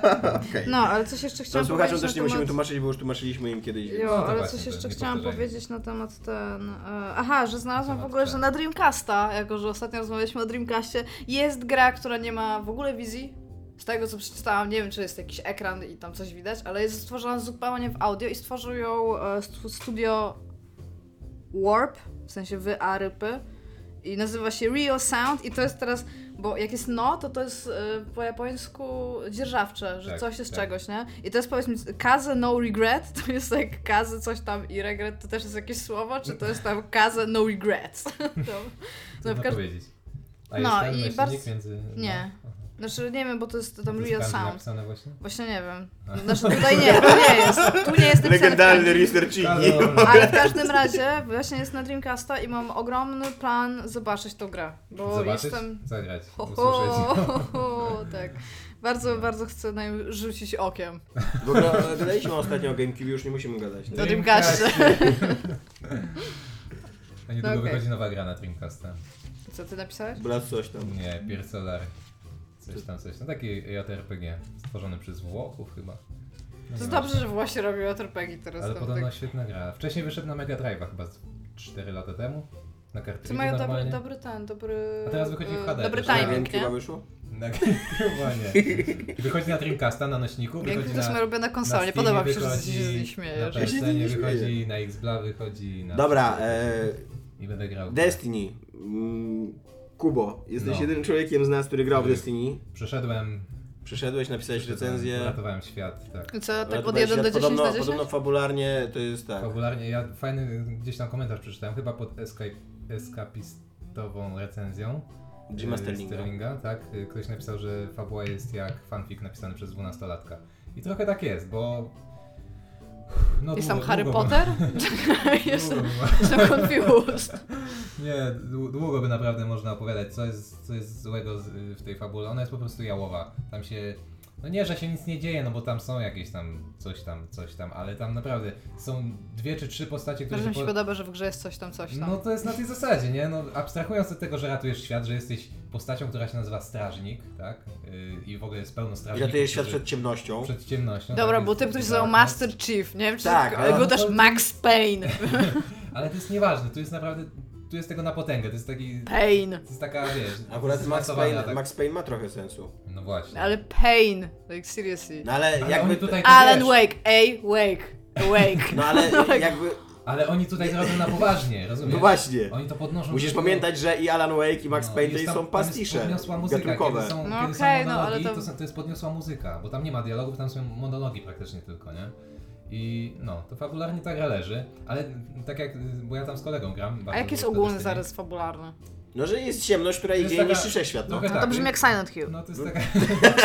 [0.50, 0.64] Okej.
[0.68, 2.48] No, ale coś jeszcze To chciałam słuchaczom powiedzieć też nie na musimy temat...
[2.48, 3.92] tłumaczyć, bo już tłumaczyliśmy im kiedyś.
[3.92, 6.70] Jo, No ale właśnie, coś to jeszcze nie chciałam powiedzieć na temat ten...
[6.70, 6.76] E,
[7.16, 8.32] aha, że znalazłam w Temat ogóle, ten.
[8.32, 12.70] że na Dreamcasta, jako że ostatnio rozmawialiśmy o Dreamcastie, jest gra, która nie ma w
[12.70, 13.34] ogóle wizji.
[13.80, 16.82] Z tego co przeczytałam, nie wiem czy jest jakiś ekran i tam coś widać, ale
[16.84, 20.40] jest stworzona zupełnie w audio i stworzył ją e, stu- studio
[21.54, 23.40] Warp, w sensie wy a rypy.
[24.04, 26.06] I nazywa się Real Sound i to jest teraz,
[26.38, 27.72] bo jak jest no, to to jest e,
[28.16, 30.60] po japońsku dzierżawcze, że Tak, coś jest tak.
[30.60, 31.06] czegoś, nie?
[31.24, 35.20] I to jest powiedzmy kaze no regret, to jest jak kaze coś tam i regret
[35.22, 38.04] to też jest jakieś słowo, czy to jest tam kaze no regrets?
[38.48, 38.62] to,
[39.26, 39.84] no, w każdym powiedzieć.
[40.52, 41.80] A No jest ten i bardzo- między...
[41.98, 42.32] Nie.
[42.80, 44.46] Znaczy nie wiem, bo to jest tam To jest Real Sound.
[44.46, 45.12] napisane właśnie?
[45.22, 45.88] Właśnie nie wiem.
[46.26, 47.60] Znaczy tutaj nie, tu nie jest.
[47.86, 49.02] Tu nie jest napisane Legendarny kanji.
[49.02, 49.48] researchiki.
[49.48, 50.08] Halo.
[50.08, 54.72] Ale w każdym razie właśnie jest na Dreamcasta i mam ogromny plan zobaczyć tą grę.
[54.92, 55.44] Bo Zobaczyć?
[55.44, 55.80] jestem.
[55.86, 57.18] Zagrać, Ho, usłyszeć.
[57.28, 58.32] ho, ho, tak.
[58.82, 61.00] Bardzo, bardzo chcę na nią rzucić okiem.
[61.46, 63.90] W ogóle e, gadaliśmy ostatnio o GameCube, już nie musimy gadać.
[63.90, 64.06] Do?
[64.06, 64.66] Dreamcastie.
[67.30, 67.72] A niedługo No okej.
[67.74, 68.94] wychodzi nowa gra na Dreamcasta.
[69.54, 70.20] Co ty napisałeś?
[70.20, 70.98] Brat coś tam.
[70.98, 71.82] Nie, Pier Solar.
[72.74, 73.20] Coś tam, coś.
[73.20, 74.38] No taki JRPG.
[74.58, 75.98] Stworzony przez Włochów chyba.
[76.72, 78.64] No To nie dobrze, że właśnie robią RPG teraz.
[78.64, 79.14] Ale tam podobno tak.
[79.14, 79.72] świetna gra.
[79.72, 81.20] Wcześniej wyszedł na Mega Drive'a chyba z
[81.56, 82.48] 4 lata temu.
[82.94, 84.76] Na To kartridżu mają dobry, dobry ten, dobry.
[85.08, 86.30] A teraz wychodzi w e, HD Dobry też, tak?
[86.30, 86.70] timing, nie?
[86.70, 87.02] wyszło?
[87.32, 87.50] Na,
[87.98, 89.16] chyba nie.
[89.16, 92.34] Wychodzi na Dreamcasta, na nośniku, wychodzi to na, moja ulubiona konsola, nie na podoba mi
[92.34, 93.56] się, że się Na śmiejesz.
[93.56, 95.96] Z PSN niej wychodzi, na Xbla wychodzi, na...
[95.96, 96.88] Dobra, e,
[97.40, 97.92] I będę grał.
[97.92, 98.52] Destiny.
[100.00, 100.82] Kubo, jesteś No.
[100.82, 102.60] jedynym człowiekiem z nas, który grał w Destiny.
[102.74, 103.40] Przeszedłem...
[103.84, 105.20] Przyszedłeś, napisałeś recenzję.
[105.20, 106.40] Ratowałem świat, tak.
[106.40, 107.34] Co, tak od Ratowałeś 1 do świat.
[107.34, 107.86] 10 podobno, na 10?
[107.86, 109.42] Podobno fabularnie to jest tak.
[109.42, 112.56] Fabularnie, ja fajny gdzieś tam komentarz przeczytałem, chyba pod escape,
[112.90, 115.02] eskapistową recenzją.
[115.56, 116.16] Jima y, Sterlinga.
[116.16, 116.82] Sterlinga, tak.
[116.94, 120.36] Y, Ktoś napisał, że fabuła jest jak fanfic napisany przez 12-latka.
[120.76, 121.90] I trochę tak jest, bo...
[123.42, 124.48] No, Jest tam długo- Harry długo by- Potter?
[125.46, 125.84] Jestem,
[126.22, 127.46] jestem confused.
[128.00, 128.14] nie,
[128.52, 131.38] dłu- długo by naprawdę można opowiadać, co jest, co jest złego
[131.78, 132.30] w tej fabule.
[132.30, 133.32] Ona jest po prostu jałowa.
[133.52, 133.96] Tam się...
[134.44, 137.28] No nie, że się nic nie dzieje, no bo tam są jakieś tam coś tam,
[137.30, 140.68] coś tam, ale tam naprawdę są dwie czy trzy postacie, które Bardzo mi się po...
[140.68, 142.10] podoba, że w grze jest coś tam, coś tam.
[142.10, 143.30] No to jest na tej zasadzie, nie?
[143.30, 147.58] No abstrahując od tego, że ratujesz świat, że jesteś postacią, która się nazywa Strażnik, tak?
[147.86, 149.28] Yy, I w ogóle jest pełno I strażników.
[149.28, 150.44] ratujesz świat przed ciemnością.
[150.44, 151.16] przed ciemnością.
[151.16, 152.12] Dobra, tak, bo to są darkness.
[152.12, 155.08] Master Chief, nie wiem czy Tak, tak, no też to- Max Payne.
[155.94, 157.24] Ale to jest nieważne, tu jest naprawdę,
[157.70, 159.52] tu jest tego na potęgę, to jest taki, Pain.
[159.52, 162.72] to jest taka, wiesz, Akurat Max zmasowana Payne, tak- Max Payne ma trochę sensu.
[162.88, 163.42] No właśnie.
[163.42, 164.28] Ale pain.
[164.50, 165.24] Like seriously.
[165.26, 165.90] No ale Ale jakby...
[165.92, 168.74] oni tutaj to Alan wiesz, Wake, ej, wake, awake.
[168.76, 169.10] No ale
[169.40, 169.70] jakby...
[170.06, 171.94] Ale oni tutaj to robią na poważnie, rozumiesz?
[171.94, 172.50] No właśnie.
[172.52, 173.12] Oni to podnoszą.
[173.12, 175.44] Musisz do- pamiętać, że i Alan Wake i Max no, Payne to jest są tam
[175.44, 177.00] jest pastisze podniosła muzyka, gatunkowe.
[177.00, 178.42] Kiedy są, No kiedy okej, są no, monologi, ale to- to...
[178.42, 181.94] są, to jest podniosła muzyka, bo tam nie ma dialogów, tam są monologi praktycznie tylko,
[181.94, 182.10] nie?
[182.72, 185.04] I no, to fabularnie ta gra leży, ale
[185.46, 187.00] tak jak, bo ja tam z kolegą gram.
[187.08, 188.74] A jaki jest ogólny zarys fabularny?
[189.16, 191.20] No, że jest ciemność, która To idzie i taka- niszczy wszechświat, no.
[191.20, 192.28] trochę No tak, to brzmi jak Silent Hill.
[192.32, 192.80] No to jest taka...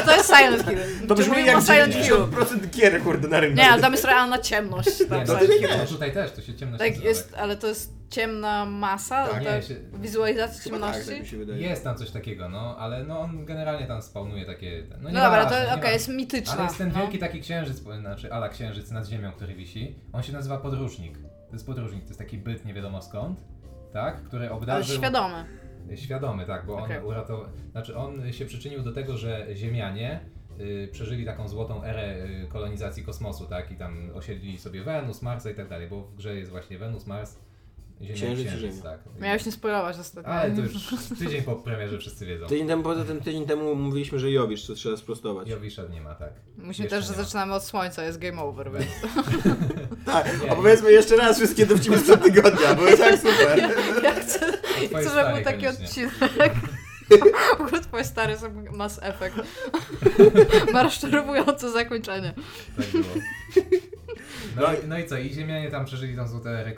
[0.06, 1.06] To jest Silent Hill.
[1.08, 2.14] To brzmi mówimy o jak Silent Hill?
[2.14, 3.56] 90% gier, kurde, na rynku.
[3.58, 4.98] Nie, ale tam jest realna ciemność.
[4.98, 5.60] Tam no, Silent to Hill.
[5.70, 9.26] nie no tutaj też, to się ciemność Tak nazywa, jest, ale to jest ciemna masa,
[9.28, 9.44] Tak.
[9.44, 11.10] tak, Nie, się- wizualizacja Chyba tak, ciemności.
[11.12, 11.60] tak mi się wydaje.
[11.62, 14.82] Jest tam coś takiego, no, ale no on generalnie tam spawnuje takie...
[15.02, 16.52] No, No dobra, to okej, jest mityczna.
[16.54, 17.00] Ale jest ten no.
[17.00, 19.94] wielki taki księżyc, znaczy ala księżyc nad ziemią, który wisi.
[20.12, 21.18] On się nazywa podróżnik.
[21.48, 23.40] To jest podróżnik, to jest taki byt nie wiadomo skąd,
[23.94, 24.22] tak?
[24.24, 24.96] Który Ale obdarzył...
[24.96, 25.44] świadomy.
[25.94, 27.02] Świadomy, tak, bo on Okej.
[27.04, 27.46] uratował.
[27.72, 30.20] Znaczy, on się przyczynił do tego, że Ziemianie
[30.60, 33.70] y, przeżyli taką złotą erę y, kolonizacji kosmosu, tak?
[33.70, 37.06] I tam osiedlili sobie Wenus, Marsa i tak dalej, bo w grze jest właśnie Wenus,
[37.06, 37.38] Mars,
[38.02, 38.82] Ziemia Księżyc i Ziemia.
[38.82, 38.98] tak.
[39.20, 40.30] Miałeś nie spoilować ostatnio.
[40.32, 40.72] Ale to już
[41.18, 42.46] tydzień po premierze wszyscy wiedzą.
[42.46, 45.48] Tydzień temu, poza tym tydzień temu mówiliśmy, że Jowisz, co trzeba sprostować.
[45.48, 46.32] Jowisza nie ma, tak.
[46.56, 47.24] Musimy Jeszcze też, że nie ma.
[47.24, 48.86] zaczynamy od słońca, jest game over, więc...
[50.06, 50.52] Tak, Nie.
[50.52, 53.58] opowiedzmy jeszcze raz wszystkie dowcipy sprzed tygodnia, bo jest tak super.
[54.02, 56.06] Ja chcę, chcę żeby stary był taki koniecznie.
[56.06, 56.52] odcinek.
[57.58, 59.36] W ogóle twoje stare są mass effect.
[60.72, 62.34] Ma rozczarowujące zakończenie.
[62.76, 63.04] Tak było.
[64.56, 66.72] No, i- no i co, i Ziemianie tam przeżyli tą złotą erę,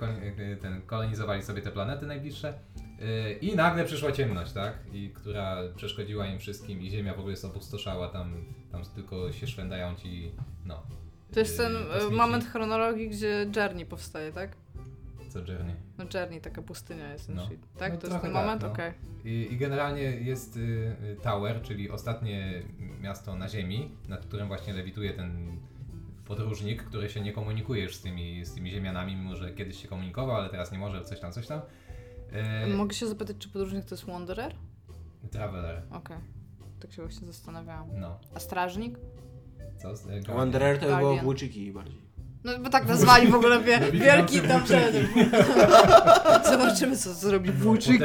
[0.60, 2.54] ten, kolonizowali sobie te planety najbliższe
[3.00, 4.72] y, i nagle przyszła ciemność, tak?
[4.92, 9.46] I która przeszkodziła im wszystkim i Ziemia w ogóle jest opustoszała, tam, tam tylko się
[9.46, 10.32] szwędają ci,
[10.64, 10.82] no.
[11.32, 12.16] To jest y, ten e, kosmici.
[12.16, 14.56] moment chronologii, gdzie Journey powstaje, tak?
[15.28, 15.74] Co Journey.
[15.98, 17.28] No Journey, taka pustynia jest.
[17.28, 17.48] No.
[17.78, 17.92] Tak?
[17.92, 18.62] No to jest ten tak, moment?
[18.62, 18.68] no.
[18.72, 18.92] Okej.
[19.24, 22.62] I, I generalnie jest y, Tower, czyli ostatnie
[23.00, 25.58] miasto na Ziemi, nad którym właśnie lewituje ten
[26.26, 29.88] podróżnik, który się nie komunikuje już z tymi, z tymi ziemianami, mimo że kiedyś się
[29.88, 31.60] komunikował, ale teraz nie może, coś tam, coś tam.
[32.64, 34.54] Y, Mogę się zapytać, czy podróżnik to jest Wanderer?
[35.30, 36.16] Traveler, Okej.
[36.80, 37.88] Tak się właśnie zastanawiałam.
[37.94, 38.18] no.
[38.34, 38.98] A strażnik?
[39.76, 39.94] Co?
[40.34, 41.16] Wanderer to było.
[41.16, 42.06] Włóczyki bardziej.
[42.44, 44.62] No bo tak nazwali w ogóle wie, Wielki tam.
[46.50, 48.04] Zobaczymy, co zrobi włóczyki.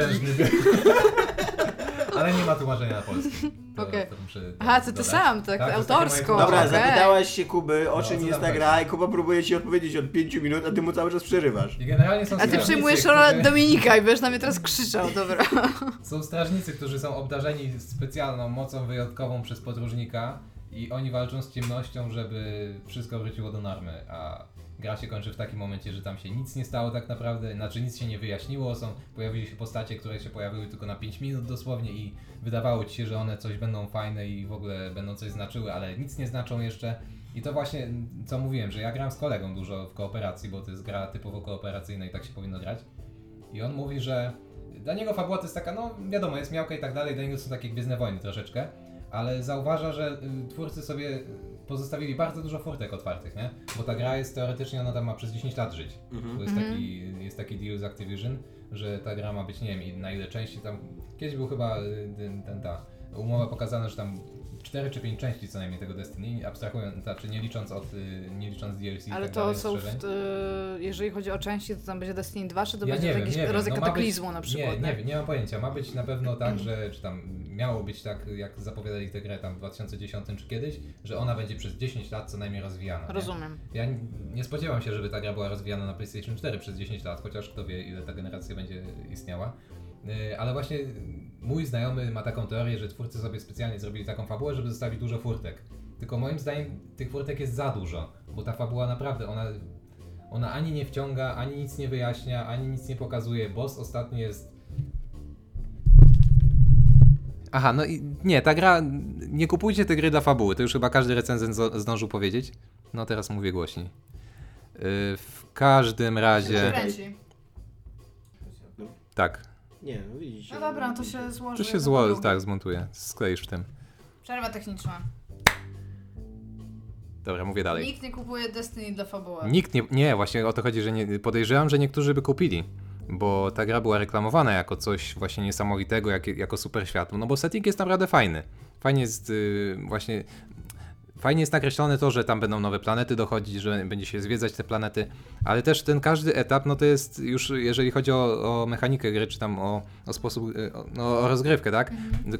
[2.22, 3.50] Ale nie ma tłumaczenia na polski.
[3.76, 4.06] To, Okej.
[4.10, 5.06] to muszę Aha, ty to dodać.
[5.06, 6.32] sam, tak, to jest takie autorsko.
[6.32, 6.70] moje Dobra, okej.
[6.70, 9.54] zapytałaś się Kuby, o No, czym co jest tam ta gra i Kuba próbuje ci
[9.54, 11.80] odpowiedzieć od 5 minut, a ty mu cały czas przerywasz.
[11.80, 14.60] I generalnie są A ty strażnicy, przyjmujesz rolę którzy- Dominika i będziesz na mnie teraz
[14.60, 15.44] krzyczał, dobra.
[16.02, 20.38] Są strażnicy, którzy są obdarzeni specjalną mocą wyjątkową przez podróżnika
[20.72, 24.44] i oni walczą z ciemnością, żeby wszystko wróciło do normy, a
[24.82, 27.82] gra się kończy w takim momencie, że tam się nic nie stało tak naprawdę, znaczy
[27.82, 31.44] nic się nie wyjaśniło, są, pojawiły się postacie, które się pojawiły tylko na 5 minut
[31.44, 35.30] dosłownie i wydawało ci się, że one coś będą fajne i w ogóle będą coś
[35.30, 37.00] znaczyły, ale nic nie znaczą jeszcze.
[37.34, 37.88] I to właśnie,
[38.26, 41.40] co mówiłem, że ja gram z kolegą dużo w kooperacji, bo to jest gra typowo
[41.40, 42.78] kooperacyjna i tak się powinno grać.
[43.52, 44.32] I on mówi, że
[44.78, 47.38] dla niego fabuła to jest taka, no wiadomo, jest miałka i tak dalej, dla niego
[47.38, 48.68] są takie Gwiezdne Wojny troszeczkę,
[49.10, 51.18] ale zauważa, że y, twórcy sobie
[51.68, 53.50] pozostawili bardzo dużo furtek otwartych, nie?
[53.76, 55.98] Bo ta gra jest teoretycznie, ona tam ma przez 10 lat żyć.
[56.12, 56.36] Mhm.
[56.36, 56.72] To jest, Mhm.
[56.72, 58.38] taki, jest taki deal z Activision,
[58.72, 60.78] że ta gra ma być, nie wiem, i na ile części tam,
[61.18, 62.86] kiedyś był chyba y, ten, ten ta
[63.16, 64.18] umowa pokazana, że tam
[64.62, 68.50] 4 czy 5 części co najmniej tego Destiny, abstrahując, znaczy nie licząc od, y, nie
[68.50, 71.86] licząc DLC i Ale tak to dalej, są, w, y, jeżeli chodzi o części, to
[71.86, 73.52] tam będzie Destiny 2, czy to Ja będzie nie wiem, jakiś nie wiem.
[73.52, 74.80] rodzaj No kataklizmu być, na przykład?
[74.80, 75.60] Nie, nie wiem, nie mam pojęcia.
[75.60, 79.38] Ma być na pewno tak, że czy tam miało być tak, jak zapowiadali tę grę
[79.38, 83.06] tam w 2010 czy kiedyś, że ona będzie przez 10 lat co najmniej rozwijana.
[83.06, 83.12] nie?
[83.12, 83.58] Rozumiem.
[83.74, 83.84] Ja
[84.34, 87.50] nie spodziewam się, żeby ta gra była rozwijana na PlayStation 4 przez 10 lat, chociaż
[87.50, 89.56] kto wie, ile ta generacja będzie istniała.
[90.04, 90.78] Yy, Ale właśnie
[91.40, 95.18] mój znajomy ma taką teorię, że twórcy sobie specjalnie zrobili taką fabułę, żeby zostawić dużo
[95.18, 95.62] furtek.
[95.98, 99.44] Tylko moim zdaniem tych furtek jest za dużo, bo ta fabuła naprawdę, ona,
[100.30, 103.50] ona ani nie wciąga, ani nic nie wyjaśnia, ani nic nie pokazuje.
[103.50, 104.51] Boss ostatni jest
[107.52, 108.80] Aha, no i nie, ta gra,
[109.28, 112.52] nie kupujcie tej gry dla fabuły, to już chyba każdy recenzent zdążył powiedzieć.
[112.92, 113.86] No teraz mówię głośniej.
[113.86, 114.80] Yy,
[115.16, 117.16] w każdym razie, Kręci.
[119.14, 119.42] tak,
[119.82, 120.54] Nie, no widzicie.
[120.54, 121.56] No dobra, to się złoży.
[121.56, 122.22] to się jedno zło, po drugim.
[122.22, 123.64] tak, zmontuje, skleisz w tym.
[124.22, 125.00] Przerwa techniczna.
[127.24, 127.86] Dobra, mówię dalej.
[127.86, 129.50] Nikt nie kupuje Destiny dla fabuły.
[129.50, 132.64] Nikt nie, nie, właśnie o to chodzi, że nie, podejrzewam, że niektórzy by kupili,
[133.12, 137.36] bo ta gra była reklamowana jako coś właśnie niesamowitego, jak, jako super światło, no bo
[137.36, 138.42] setting jest naprawdę fajny.
[138.80, 140.24] Fajnie jest yy, właśnie,
[141.18, 144.64] fajnie jest nakreślone to, że tam będą nowe planety dochodzić, że będzie się zwiedzać te
[144.64, 145.06] planety,
[145.44, 149.26] ale też ten każdy etap, no to jest już, jeżeli chodzi o, o mechanikę gry,
[149.26, 150.44] czy tam o, o sposób,
[150.74, 151.92] o, no, o rozgrywkę, tak?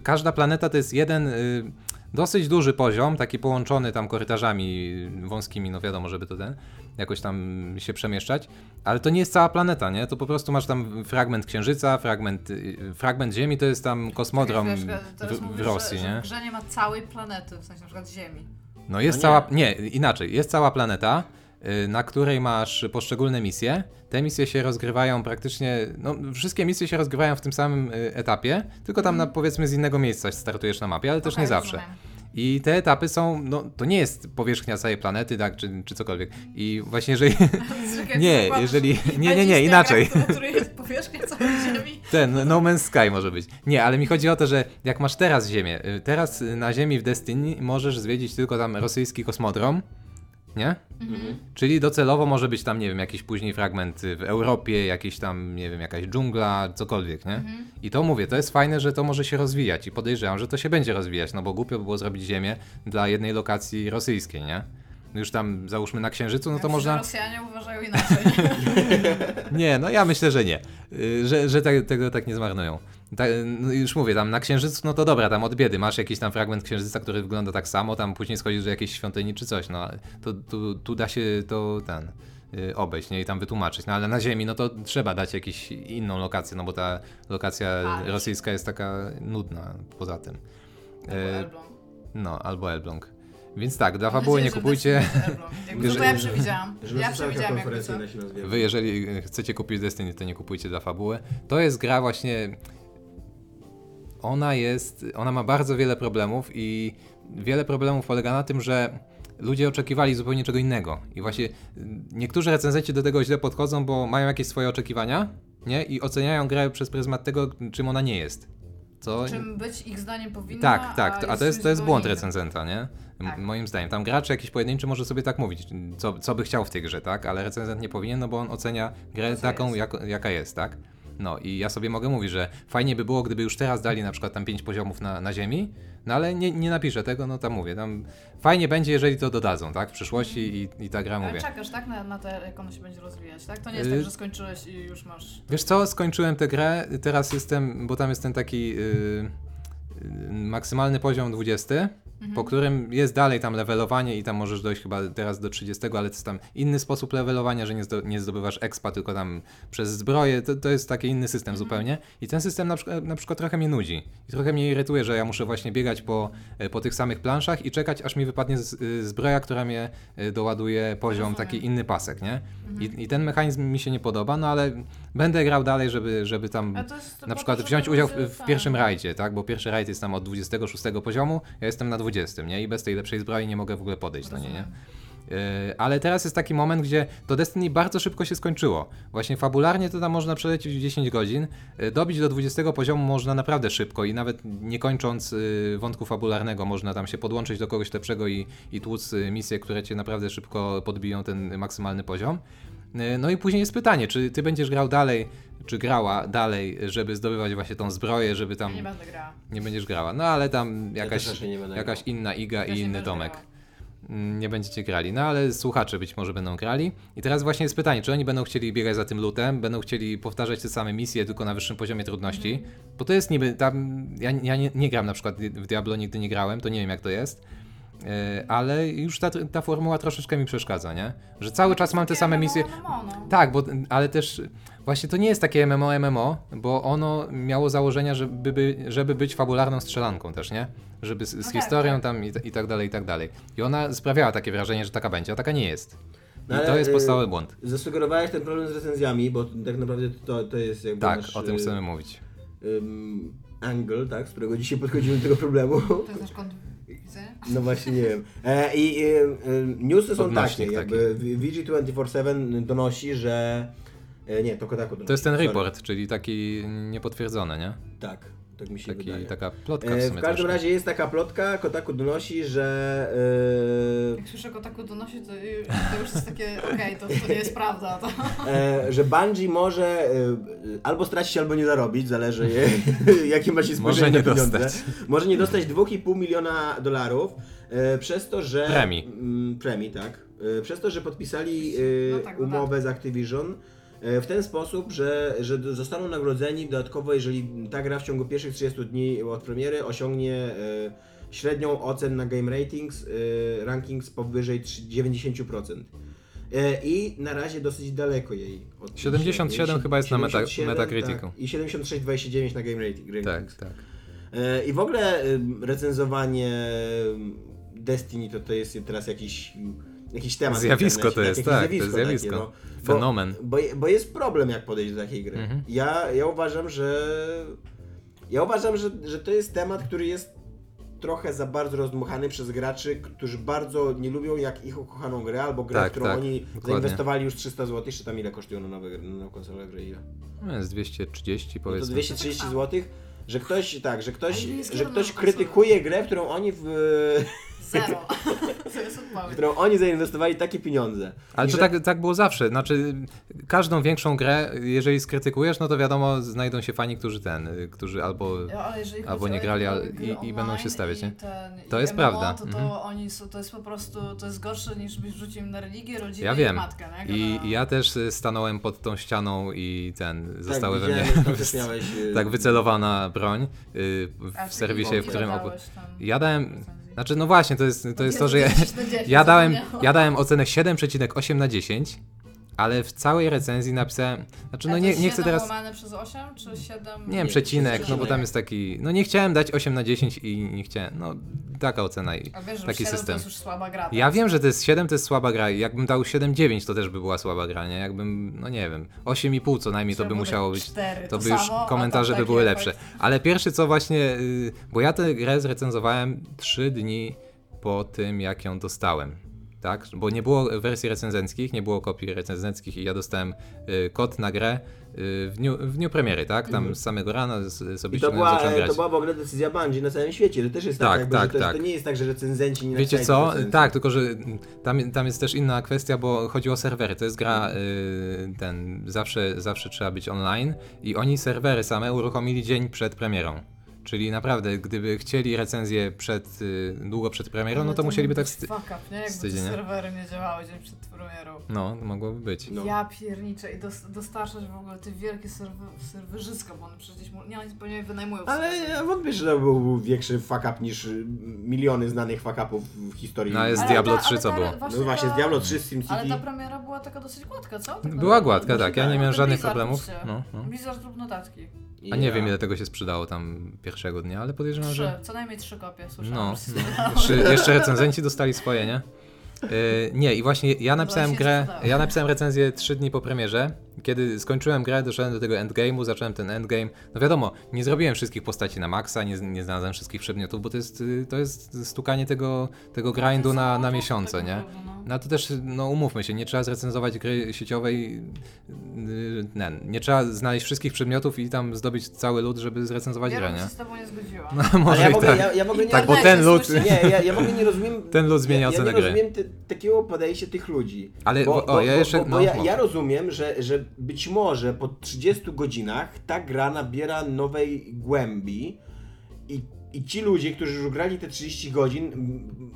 [0.03, 1.27] Każda planeta to jest jeden...
[1.27, 1.73] Yy,
[2.15, 4.95] dosyć duży poziom, taki połączony tam korytarzami
[5.25, 6.55] wąskimi, no wiadomo, żeby to ten,
[6.99, 8.49] jakoś tam się przemieszczać,
[8.85, 10.07] ale to nie jest cała planeta, nie?
[10.07, 14.69] To po prostu masz tam fragment Księżyca, fragment, y, fragment Ziemi, to jest tam kosmodrom
[14.77, 16.15] w, w Rosji, że, nie?
[16.15, 18.47] Że w grze nie ma całej planety, w sensie na przykład Ziemi.
[18.89, 21.23] No jest No cała, nie, inaczej, jest cała planeta,
[21.85, 23.85] y, na której masz poszczególne misje.
[24.11, 28.65] Te misje się rozgrywają praktycznie, no wszystkie misje się rozgrywają w tym samym y, etapie,
[28.85, 31.77] tylko tam na, powiedzmy z innego miejsca startujesz na mapie, ale też nie zawsze.
[31.77, 32.12] rozumiem.
[32.35, 36.31] I te etapy są, no to nie jest powierzchnia całej planety, tak, czy, czy cokolwiek.
[36.55, 37.35] I właśnie jeżeli,
[38.19, 40.11] Nie, jeżeli- nie, nie, nie, inaczej.
[40.29, 42.01] Który jest powierzchnia całej Ziemi.
[42.11, 43.47] ten No Man's Sky może być.
[43.67, 46.99] Nie, ale mi chodzi o to, że jak masz teraz Ziemię, y, teraz na Ziemi
[46.99, 49.83] w Destiny możesz zwiedzić tylko tam rosyjski kosmodrom,
[50.57, 50.77] nie?
[51.01, 51.39] Mhm.
[51.55, 55.71] Czyli docelowo może być tam, nie wiem, jakiś później fragment w Europie, jakiś tam, nie
[55.71, 57.35] wiem, jakaś dżungla, cokolwiek, nie?
[57.35, 57.65] Mhm.
[57.83, 60.57] I to mówię, to jest fajne, że to może się rozwijać i podejrzewam, że to
[60.57, 64.63] się będzie rozwijać, no bo głupio by było zrobić Ziemię dla jednej lokacji rosyjskiej, nie?
[65.15, 66.93] Już tam załóżmy na Księżycu, no to Myślę, można...
[66.93, 68.17] że Rosjanie uważają inaczej.
[69.53, 70.61] Nie, no ja myślę, że nie.
[70.93, 72.79] Y, Że, że te, tego tak nie zmarnują.
[73.17, 75.79] Ta, no już mówię, tam na księżycu, no to dobra, tam od biedy.
[75.79, 79.35] Masz jakiś tam fragment księżyca, który wygląda tak samo, tam później schodzisz do jakiejś świątyni
[79.35, 79.89] czy coś, no
[80.23, 82.11] to tu, tu da się to ten
[82.55, 83.21] y, obejść, nie?
[83.21, 83.87] I tam wytłumaczyć.
[83.87, 87.69] No ale na Ziemi, no to trzeba dać jakąś inną lokację, no bo ta lokacja
[87.69, 90.37] A, rosyjska jest taka nudna poza tym.
[91.03, 91.67] Albo Y, Elbląg.
[92.15, 93.09] No, albo Elbląg.
[93.57, 95.03] Więc tak, dla fabuły nie kupujcie.
[95.69, 96.77] Jakby to, to ja przewidziałam.
[96.97, 97.99] Ja przewidziałam jakby nazywa.
[98.45, 101.19] Wy, jeżeli e, chcecie kupić Destiny, to nie kupujcie dla fabuły.
[101.49, 102.57] To jest gra właśnie.
[104.23, 105.05] Ona jest.
[105.15, 106.95] Ona ma bardzo wiele problemów i
[107.31, 108.99] wiele problemów polega na tym, że
[109.39, 111.01] ludzie oczekiwali zupełnie czego innego.
[111.15, 115.29] I właśnie mm, niektórzy recenzenci do tego źle podchodzą, bo mają jakieś swoje oczekiwania,
[115.67, 115.83] nie?
[115.83, 118.49] I oceniają grę przez pryzmat tego, czym ona nie jest.
[119.01, 122.07] Co Czym być ich zdaniem powinna, tak, tak, to, a to jest, to jest błąd
[122.07, 122.89] recenzenta, nie?
[123.19, 123.39] Tak.
[123.39, 123.91] Moim zdaniem.
[123.91, 125.67] Tam gracz jakiś pojedynczy może sobie tak mówić,
[125.97, 127.27] co, co by chciał w tej grze, tak?
[127.27, 129.79] Ale recenzent nie powinien, no bo on ocenia grę co taką, jest.
[129.79, 130.77] jak, jaka jest, tak?
[131.19, 134.13] No i ja sobie mogę mówić, że fajnie by było, gdyby już teraz dali na
[134.13, 135.73] przykład tam pięć poziomów na, na ziemi,
[136.07, 138.05] no ale nie, nie napiszę tego, no tam mówię, tam
[138.41, 139.89] fajnie będzie, jeżeli to dodadzą, tak?
[139.89, 141.41] W przyszłości i, i ta gra, Ale mówię.
[141.41, 141.87] czekasz, tak?
[141.87, 143.59] Na, na to, jak ono się będzie rozwijać, tak?
[143.59, 145.43] To nie jest Y- tak, że skończyłeś i już masz...
[145.51, 149.31] Wiesz co, skończyłem tę grę, teraz jestem, bo tam jest ten taki yy,
[150.05, 151.89] yy, maksymalny poziom 20,
[152.35, 156.09] po którym jest dalej tam levelowanie i tam możesz dojść chyba teraz do 30, ale
[156.09, 159.91] to jest tam inny sposób levelowania, że nie, zdo, nie zdobywasz expa, tylko tam przez
[159.91, 161.99] zbroję, to, to jest taki inny system zupełnie.
[162.21, 164.03] I ten system na, przykład- na przykład trochę mnie nudzi.
[164.29, 167.67] I trochę mnie irytuje, że ja muszę właśnie biegać po, e, po tych samych planszach
[167.67, 171.85] i czekać, aż mi wypadnie z, y, zbroja, która mnie y, doładuje poziom, taki inny
[171.85, 172.41] pasek, nie?
[172.81, 174.71] I, I ten mechanizm mi się nie podoba, no ale
[175.15, 176.75] będę grał dalej, żeby, żeby tam
[177.27, 179.35] na przykład wziąć udział w, w pierwszym rajdzie, tak?
[179.35, 182.12] Bo pierwszy rajd jest tam od 26 poziomu, ja jestem na 20,
[182.47, 182.63] nie?
[182.63, 184.65] I bez tej lepszej zbroi nie mogę w ogóle podejść do niej, nie?
[185.31, 185.37] Yy,
[185.79, 188.89] ale teraz jest taki moment, gdzie to Destiny bardzo szybko się skończyło.
[189.13, 191.47] Właśnie fabularnie to tam można przelecieć w 10 godzin,
[191.79, 196.67] yy, dobić do 20 poziomu można naprawdę szybko i nawet nie kończąc yy, wątku fabularnego
[196.67, 200.83] można tam się podłączyć do kogoś lepszego i, i tłuc misje, które cię naprawdę szybko
[200.85, 202.39] podbiją ten maksymalny poziom.
[202.95, 205.29] Yy, No i później jest pytanie, czy ty będziesz grał dalej,
[205.67, 209.33] czy grała dalej, żeby zdobywać właśnie tą zbroję, żeby tam Ja nie będę grała.
[209.53, 210.13] nie będziesz grała.
[210.13, 213.33] No ale tam jakaś, będę jakaś inna iga Też i inny domek.
[213.33, 213.47] grała.
[214.09, 215.13] Mm, Nie będziecie grali.
[215.13, 216.93] No ale słuchacze być może będą grali.
[217.17, 220.19] I teraz właśnie jest pytanie, czy oni będą chcieli biegać za tym lutem, będą chcieli
[220.19, 222.53] powtarzać te same misje, tylko na wyższym poziomie trudności.
[222.55, 222.73] Mhm.
[222.99, 224.07] Bo to jest niby tam.
[224.21, 226.91] Ja, ja nie, nie gram na przykład w Diablo, nigdy nie grałem, to nie wiem
[226.91, 227.45] jak to jest.
[228.07, 231.13] E, Ale już ta, ta formuła troszeczkę mi przeszkadza, nie?
[231.41, 232.65] Że cały czas mam te same misje.
[232.65, 233.27] MMO, no.
[233.31, 234.43] Tak, bo, ale też
[234.85, 239.35] właśnie to nie jest takie MMO MMO, bo ono miało założenia, żeby, by, żeby być
[239.35, 240.67] fabularną strzelanką też, nie?
[241.03, 242.03] Żeby z, z No tak, historią tak.
[242.03, 243.29] tam i, i tak dalej, i tak dalej.
[243.57, 245.95] I ona sprawiała takie wrażenie, że taka będzie, a taka nie jest.
[245.95, 247.57] I No to jest y, podstawowy błąd.
[247.63, 251.43] Zasugerowałeś ten problem z recenzjami, bo tak naprawdę to, to jest jakby Tak, nasz, o
[251.43, 252.21] tym y, chcemy mówić.
[252.65, 255.81] ym, angle, tak, z którego dzisiaj podchodzimy do tego problemu.
[255.81, 256.55] To jest nasz kąt.
[257.51, 258.25] No właśnie nie wiem.
[258.45, 259.09] E, I y,
[259.47, 263.67] y, newsy są Odnośnik takie, jakby VG247 donosi, że...
[264.27, 265.07] E, nie, to Kotaku donosi.
[265.07, 265.47] To jest ten sorry.
[265.47, 267.73] report, czyli taki niepotwierdzony, nie?
[268.01, 268.27] Tak,
[268.63, 269.27] tak mi się Taki, wydaje.
[269.27, 270.53] taka plotka w E, sumie w każdym troszkę.
[270.53, 272.63] razie jest taka plotka, Kotaku donosi, że...
[274.15, 277.29] e, Jak słyszę go taku donosi, to, ju- to już jest takie, okej, to, to
[277.29, 277.99] nie jest prawda.
[277.99, 278.09] To...
[278.51, 280.09] E, że Bungie może
[280.83, 282.69] albo stracić, albo nie zarobić, zależy je,
[283.37, 284.59] jakie macie spojrzenie Może nie na pieniądze.
[284.59, 284.83] dostać.
[285.09, 287.33] Może nie dostać 2,5 miliona dolarów
[288.01, 288.67] przez to, że...
[288.67, 289.05] Premii.
[289.05, 290.19] Mm, premii, tak.
[290.63, 291.75] Przez to, że podpisali
[292.13, 293.55] No tak, no umowę z Activision
[294.03, 298.85] w ten sposób, że, że zostaną nagrodzeni dodatkowo, jeżeli ta gra w ciągu pierwszych 30
[298.85, 300.93] dni od premiery osiągnie e,
[301.31, 303.07] średnią ocen na Game Ratings,
[303.61, 305.85] e, rankings powyżej trzy- 90%.
[306.55, 309.83] E, I na razie dosyć daleko jej od 77 średniej.
[309.83, 311.13] chyba jest na meta- 77, Metacriticu.
[311.21, 313.57] Tak, I 76,29 na Game Rating, Tak, Rankings.
[313.57, 313.73] tak.
[314.33, 315.23] E, I w ogóle
[315.63, 316.69] recenzowanie
[317.77, 319.53] Destiny to, to jest teraz jakiś,
[320.13, 320.61] jakiś temat.
[320.61, 322.31] Zjawisko to jest, jakieś tak, to jest zjawisko.
[322.31, 322.53] Takie, no.
[322.87, 323.35] Bo- Fenomen.
[323.43, 325.37] Bo, bo jest problem, jak podejść do takiej gry.
[325.39, 325.63] Mhm.
[325.69, 327.09] Ja, ja uważam, że.
[328.31, 330.35] Ja uważam, że, że to jest temat, który jest
[331.01, 335.65] trochę za bardzo rozdmuchany przez graczy, którzy bardzo nie lubią jak ich ukochaną grę, albo
[335.65, 336.73] grę, Tak, w którą tak, oni dokładnie.
[336.73, 339.85] zainwestowali już 300 zł, czy tam ile kosztują na nowe gry, na nową konsolę gry,
[339.85, 339.99] ile?
[340.43, 341.93] No jest 230 No to powiedzmy.
[341.93, 342.81] 230 zł,
[343.29, 346.63] że ktoś, tak, że ktoś, że ktoś krytykuje grę, w którą oni w,
[347.71, 348.07] Zero.
[348.73, 348.99] To jest
[349.29, 351.13] w którą oni zainwestowali takie pieniądze.
[351.35, 352.49] Ale I to że- tak, tak było zawsze.
[352.49, 352.95] Znaczy,
[353.49, 358.37] każdą większą grę, jeżeli skrytykujesz, no to wiadomo, znajdą się fani, którzy ten, którzy albo.
[359.07, 361.11] Albo nie grali, gry i- i będą się stawiać, i nie?
[361.11, 362.35] Ten, To i jest MMO, prawda.
[362.35, 362.71] To, to Mhm.
[362.71, 365.99] oni są, to jest po prostu, to jest gorsze niż byś rzucił im na religię,
[365.99, 366.57] rodzinę Ja i wiem.
[366.57, 367.17] matkę, nie?
[367.17, 371.05] I i ja też y, stanąłem pod tą ścianą i ten, zostały we mnie.
[371.15, 373.47] Tak, miałeś, y, tak, wycelowana broń
[374.39, 375.29] A w serwisie, w którym.
[375.31, 375.41] Tam
[376.01, 376.65] ja dałem.
[376.95, 379.57] Znaczy, no właśnie, to jest, to jest to, że ja, 10 na 10 ja, dałem,
[379.83, 381.99] ja dałem ocenę 7,8 na 10,
[382.57, 384.25] ale w całej recenzji napisałem.
[384.49, 385.49] Znaczy, no nie, nie chcę 7 teraz.
[385.73, 386.87] przez 8 czy 7?
[387.11, 388.79] Nie wiem, przecinek, no bo tam jest taki.
[388.81, 390.99] No nie chciałem dać 8 na 10 i nie chciałem.
[390.99, 391.15] No
[391.61, 393.07] taka ocena i A wiesz, że taki 7 system.
[393.07, 393.89] to jest już słaba gra.
[393.93, 396.75] Ja wiem, że to jest 7, to jest słaba gra i jakbym dał 7,9 to
[396.75, 397.79] też by była słaba gra, nie?
[397.79, 400.65] Jakbym, no nie wiem, 8,5 co najmniej to by musiało być.
[400.65, 402.73] 4, To by już komentarze by były lepsze.
[402.99, 407.17] Ale pierwszy co właśnie, y, bo ja tę grę zrecenzowałem 3 dni
[407.61, 409.17] po tym, jak ją dostałem.
[409.63, 409.87] Tak?
[409.97, 413.35] Bo nie było wersji recenzenckich, nie było kopii recenzenckich i ja dostałem
[413.69, 414.61] y, kod na grę y,
[415.31, 416.49] w dniu, w dniu premiery, tak?
[416.49, 418.69] Tam z samego rana z- sobie I to była, grać.
[418.69, 420.43] to była w ogóle decyzja Bungie na całym świecie.
[420.45, 421.57] To też jest tak, Tak, jakby, tak, że to, tak.
[421.57, 423.27] to nie jest tak, że recenzenci nie Wiecie co?
[423.27, 423.53] recenzji.
[423.53, 424.01] Tak, tylko że
[424.63, 426.97] tam, tam jest też inna kwestia, bo chodzi o serwery.
[426.97, 427.55] To jest gra, y,
[428.39, 433.41] ten, zawsze, zawsze trzeba być online i oni serwery same uruchomili dzień przed premierą.
[433.85, 438.29] Czyli naprawdę, gdyby chcieli recenzję przed, y, długo przed premierą, no to musieliby tak...
[438.29, 438.97] Sty- Fuck up, nie?
[439.01, 439.43] Jakby nie?
[439.51, 441.41] serwery nie działały dzień przed premierą.
[441.49, 442.51] no, mogłoby być.
[442.51, 442.65] No.
[442.65, 447.25] Ja pierniczę i dos, dostarczać w ogóle te wielkie serwer, serwerzyska, bo one przecież mu-
[447.29, 448.25] nie, oni zupełnie wynajmują.
[448.25, 451.05] Ale ja wątpię, że to był większy fuck up niż y,
[451.45, 453.35] miliony znanych fuck upów w historii.
[453.35, 454.53] No, jest Diablo ta- 3 ale co było.
[454.61, 455.95] No właśnie, z Diablo 3 z SimCity.
[455.95, 457.75] Ale ta premiera była taka dosyć gładka, co?
[457.75, 458.77] Tak Była gładka, tak.
[458.77, 459.87] Ja nie miałem żadnych problemów.
[460.07, 460.43] No, no.
[460.45, 461.49] Blizzard zrób notatki.
[461.91, 464.99] A nie Ja- wiem, ile tego się sprzedało tam pierwszego dnia, ale podejrzewam, Trzy, że...
[465.03, 466.37] co najmniej trzy kopie, słyszałam.
[466.49, 466.55] No,
[467.25, 467.31] no.
[467.33, 468.81] Jeszcze, recenzenci dostali swoje, nie?
[469.43, 469.51] Yy,
[469.95, 473.51] nie, i właśnie ja napisałem się grę, ja napisałem recenzję 3 dni po premierze.
[473.83, 476.69] Kiedy skończyłem grę, doszedłem do tego endgame'u, zacząłem ten endgame.
[476.95, 480.57] No wiadomo, nie zrobiłem wszystkich postaci na maksa, nie, nie znalazłem wszystkich przedmiotów, bo to
[480.57, 484.43] jest, y, to jest stukanie tego, tego grindu na, na miesiące, nie?
[484.87, 488.03] No to też, no umówmy się, nie trzeba zrecenzować gry sieciowej,
[488.77, 493.19] yy, nie, nie trzeba znaleźć wszystkich przedmiotów i tam zdobyć cały lód, żeby zrecenzować Ja
[493.19, 493.39] grę, nie?
[493.39, 494.29] się z tobą nie zgodziła.
[494.37, 495.19] No Ale może ja i ogóle, tak.
[495.19, 496.49] ja, ja ogóle nie Tak, bo ten lód...
[496.51, 497.83] Nie, ja, ja w ogóle nie rozumiem.
[497.91, 498.91] Ten lud zmienia ja, ocenę ja nie gry.
[498.91, 500.93] rozumiem takiego podejścia tych ludzi.
[501.05, 504.09] Ale- bo, o, bo, ja jeszcze- Bo, bo no, ja, ja rozumiem, że, że być
[504.09, 508.59] może po 30 godzinach ta gra nabiera nowej głębi
[509.29, 509.41] i,
[509.73, 511.93] i ci ludzie, którzy już grali te 30 godzin,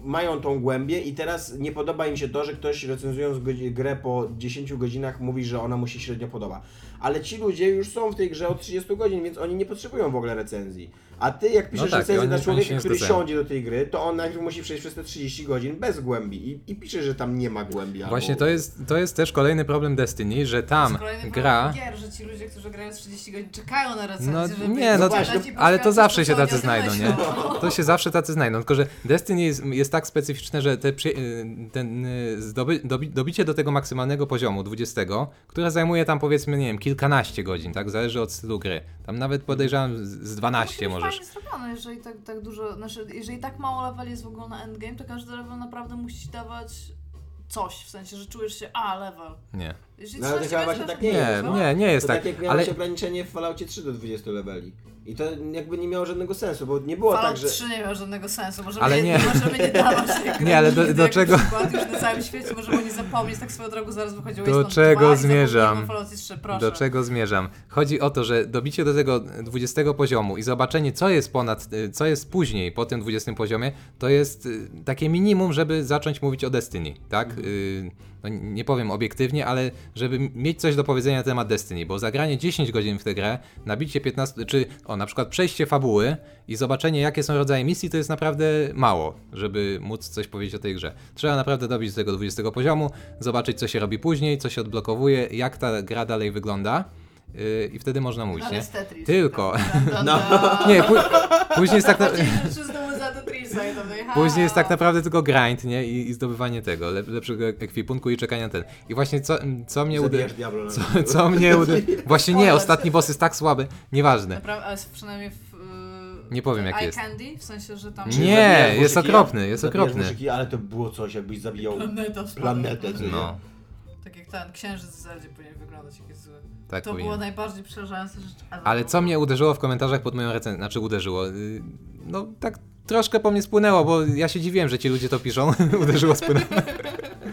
[0.04, 3.38] mają tą głębię i teraz nie podoba im się to, że ktoś recenzując
[3.70, 6.62] grę po 10 godzinach mówi, że ona mu się średnio podoba.
[7.00, 10.10] Ale ci ludzie już są w tej grze od 30 godzin, więc oni nie potrzebują
[10.10, 10.90] w ogóle recenzji.
[11.18, 13.20] A ty jak piszesz tak, recenzję dla człowieka, który zgadzają.
[13.20, 16.48] siądzie do tej gry, to on najpierw musi przejść przez te 30 godzin bez głębi
[16.50, 18.04] i, i pisze, że tam nie ma głębi.
[18.04, 18.38] Właśnie albo...
[18.38, 21.72] to jest, to jest też kolejny problem Destiny, że tam Kolejny gra...
[21.74, 25.08] Gier, że ci ludzie, którzy grają 30 godzin czekają na recenzję, No żeby nie, no
[25.08, 27.08] to- i ale to zawsze to, się tacy znajdą, nie?
[27.08, 27.16] myślą.
[27.60, 31.12] To się zawsze tacy znajdą, tylko że Destiny jest, jest tak specyficzne, że te przy,
[31.72, 35.00] ten, y, zdoby, dobi, dobicie do tego maksymalnego poziomu 20,
[35.46, 37.90] które zajmuje tam powiedzmy, nie wiem, kilkanaście godzin, tak?
[37.90, 38.80] Zależy od stylu gry.
[39.06, 41.20] Tam nawet podejrzewam z- z 12 Musi być możesz.
[41.20, 44.62] fajnie zrobione, jeżeli tak, tak dużo, znaczy, jeżeli tak mało leveli jest w ogóle na
[44.64, 46.72] endgame, to każdy level naprawdę musi ci dawać
[47.48, 49.32] coś, w sensie, że czujesz się, a, level.
[49.54, 49.74] Nie.
[49.98, 51.56] Jeżeli No, ale to 13 chyba właśnie level, tak nie Nie, jest, no.
[51.58, 52.22] nie, nie jest to tak.
[52.22, 54.72] tak jak miałeś Ale ograniczenie w Falloutie 3 do 20 leveli.
[55.06, 57.48] I to jakby nie miało żadnego sensu, bo nie było Fallout tak, że...
[57.48, 60.08] 3 nie miał żadnego sensu, możemy Ale nie, możemy nie dawać
[60.46, 63.68] Nie, ale do- do czego- przykład już na całym świecie, możemy nie zapomnieć, tak swoją
[63.70, 65.60] drogą zaraz wychodziło Do czego 2 i zmierzam?
[65.62, 66.60] zapomnijmy o Falloutie 3, proszę.
[66.60, 67.48] Do czego zmierzam?
[67.68, 71.90] Chodzi o to, że dobicie do tego 20 poziomu i zobaczenie, co jest ponad, y,
[71.90, 76.44] co jest później po tym 20 poziomie, to jest y, takie minimum, żeby zacząć mówić
[76.44, 77.38] o Destiny, tak?
[77.38, 77.90] Y,
[78.26, 82.38] No, nie powiem obiektywnie, ale żeby mieć coś do powiedzenia na temat Destiny, bo zagranie
[82.38, 86.16] 10 godzin w tę grę, nabicie 15, czy o na przykład przejście fabuły
[86.48, 90.58] i zobaczenie, jakie są rodzaje misji, to jest naprawdę mało, żeby móc coś powiedzieć o
[90.58, 90.92] tej grze.
[91.14, 95.28] Trzeba naprawdę dobić do tego 20 poziomu, zobaczyć, co się robi później, co się odblokowuje,
[95.30, 96.84] jak ta gra dalej wygląda.
[97.34, 98.58] Yy, I wtedy można mówić, Ale nie?
[98.58, 99.06] jest Tetris.
[99.06, 99.56] Tylko.
[99.92, 100.04] No.
[100.04, 100.58] da, da.
[100.68, 101.02] Nie, pó-
[101.54, 102.00] później jest tak.
[102.00, 102.08] Na...
[104.06, 104.14] No.
[104.14, 105.86] Później jest tak naprawdę tylko grind, nie?
[105.86, 108.64] I, i zdobywanie tego, lep, lepszego ekwipunku i czekania na ten.
[108.88, 110.70] I właśnie co, co mnie uderzyło...
[110.70, 112.02] Co, co mnie uderzyło...
[112.06, 113.66] Właśnie nie, ostatni boss jest tak słaby.
[113.92, 114.34] Nieważne.
[114.34, 115.54] Naprawdę, ale przynajmniej w...
[115.54, 116.98] y, Nie powiem, jak jest.
[116.98, 118.10] Candy, w sensie, że tam...
[118.10, 120.02] Nie, jest muszyki, okropny, jest okropny.
[120.02, 121.78] Muszyki, ale to było coś, jakbyś zabijał
[122.36, 122.92] planetę.
[122.92, 123.08] nie?
[123.08, 123.38] No,
[124.04, 126.25] Tak jak ten księżyc w Zeldzie powinien wyglądać, jak jest.
[126.68, 127.08] Tak to powinien.
[127.08, 128.60] było najbardziej przerażające rzecz ever.
[128.64, 131.62] Ale co mnie uderzyło w komentarzach pod moją recenzją, znaczy uderzyło, yy,
[132.06, 135.52] no tak troszkę po mnie spłynęło, bo ja się dziwiłem, że ci ludzie to piszą,
[135.82, 136.46] uderzyło, spłynęło.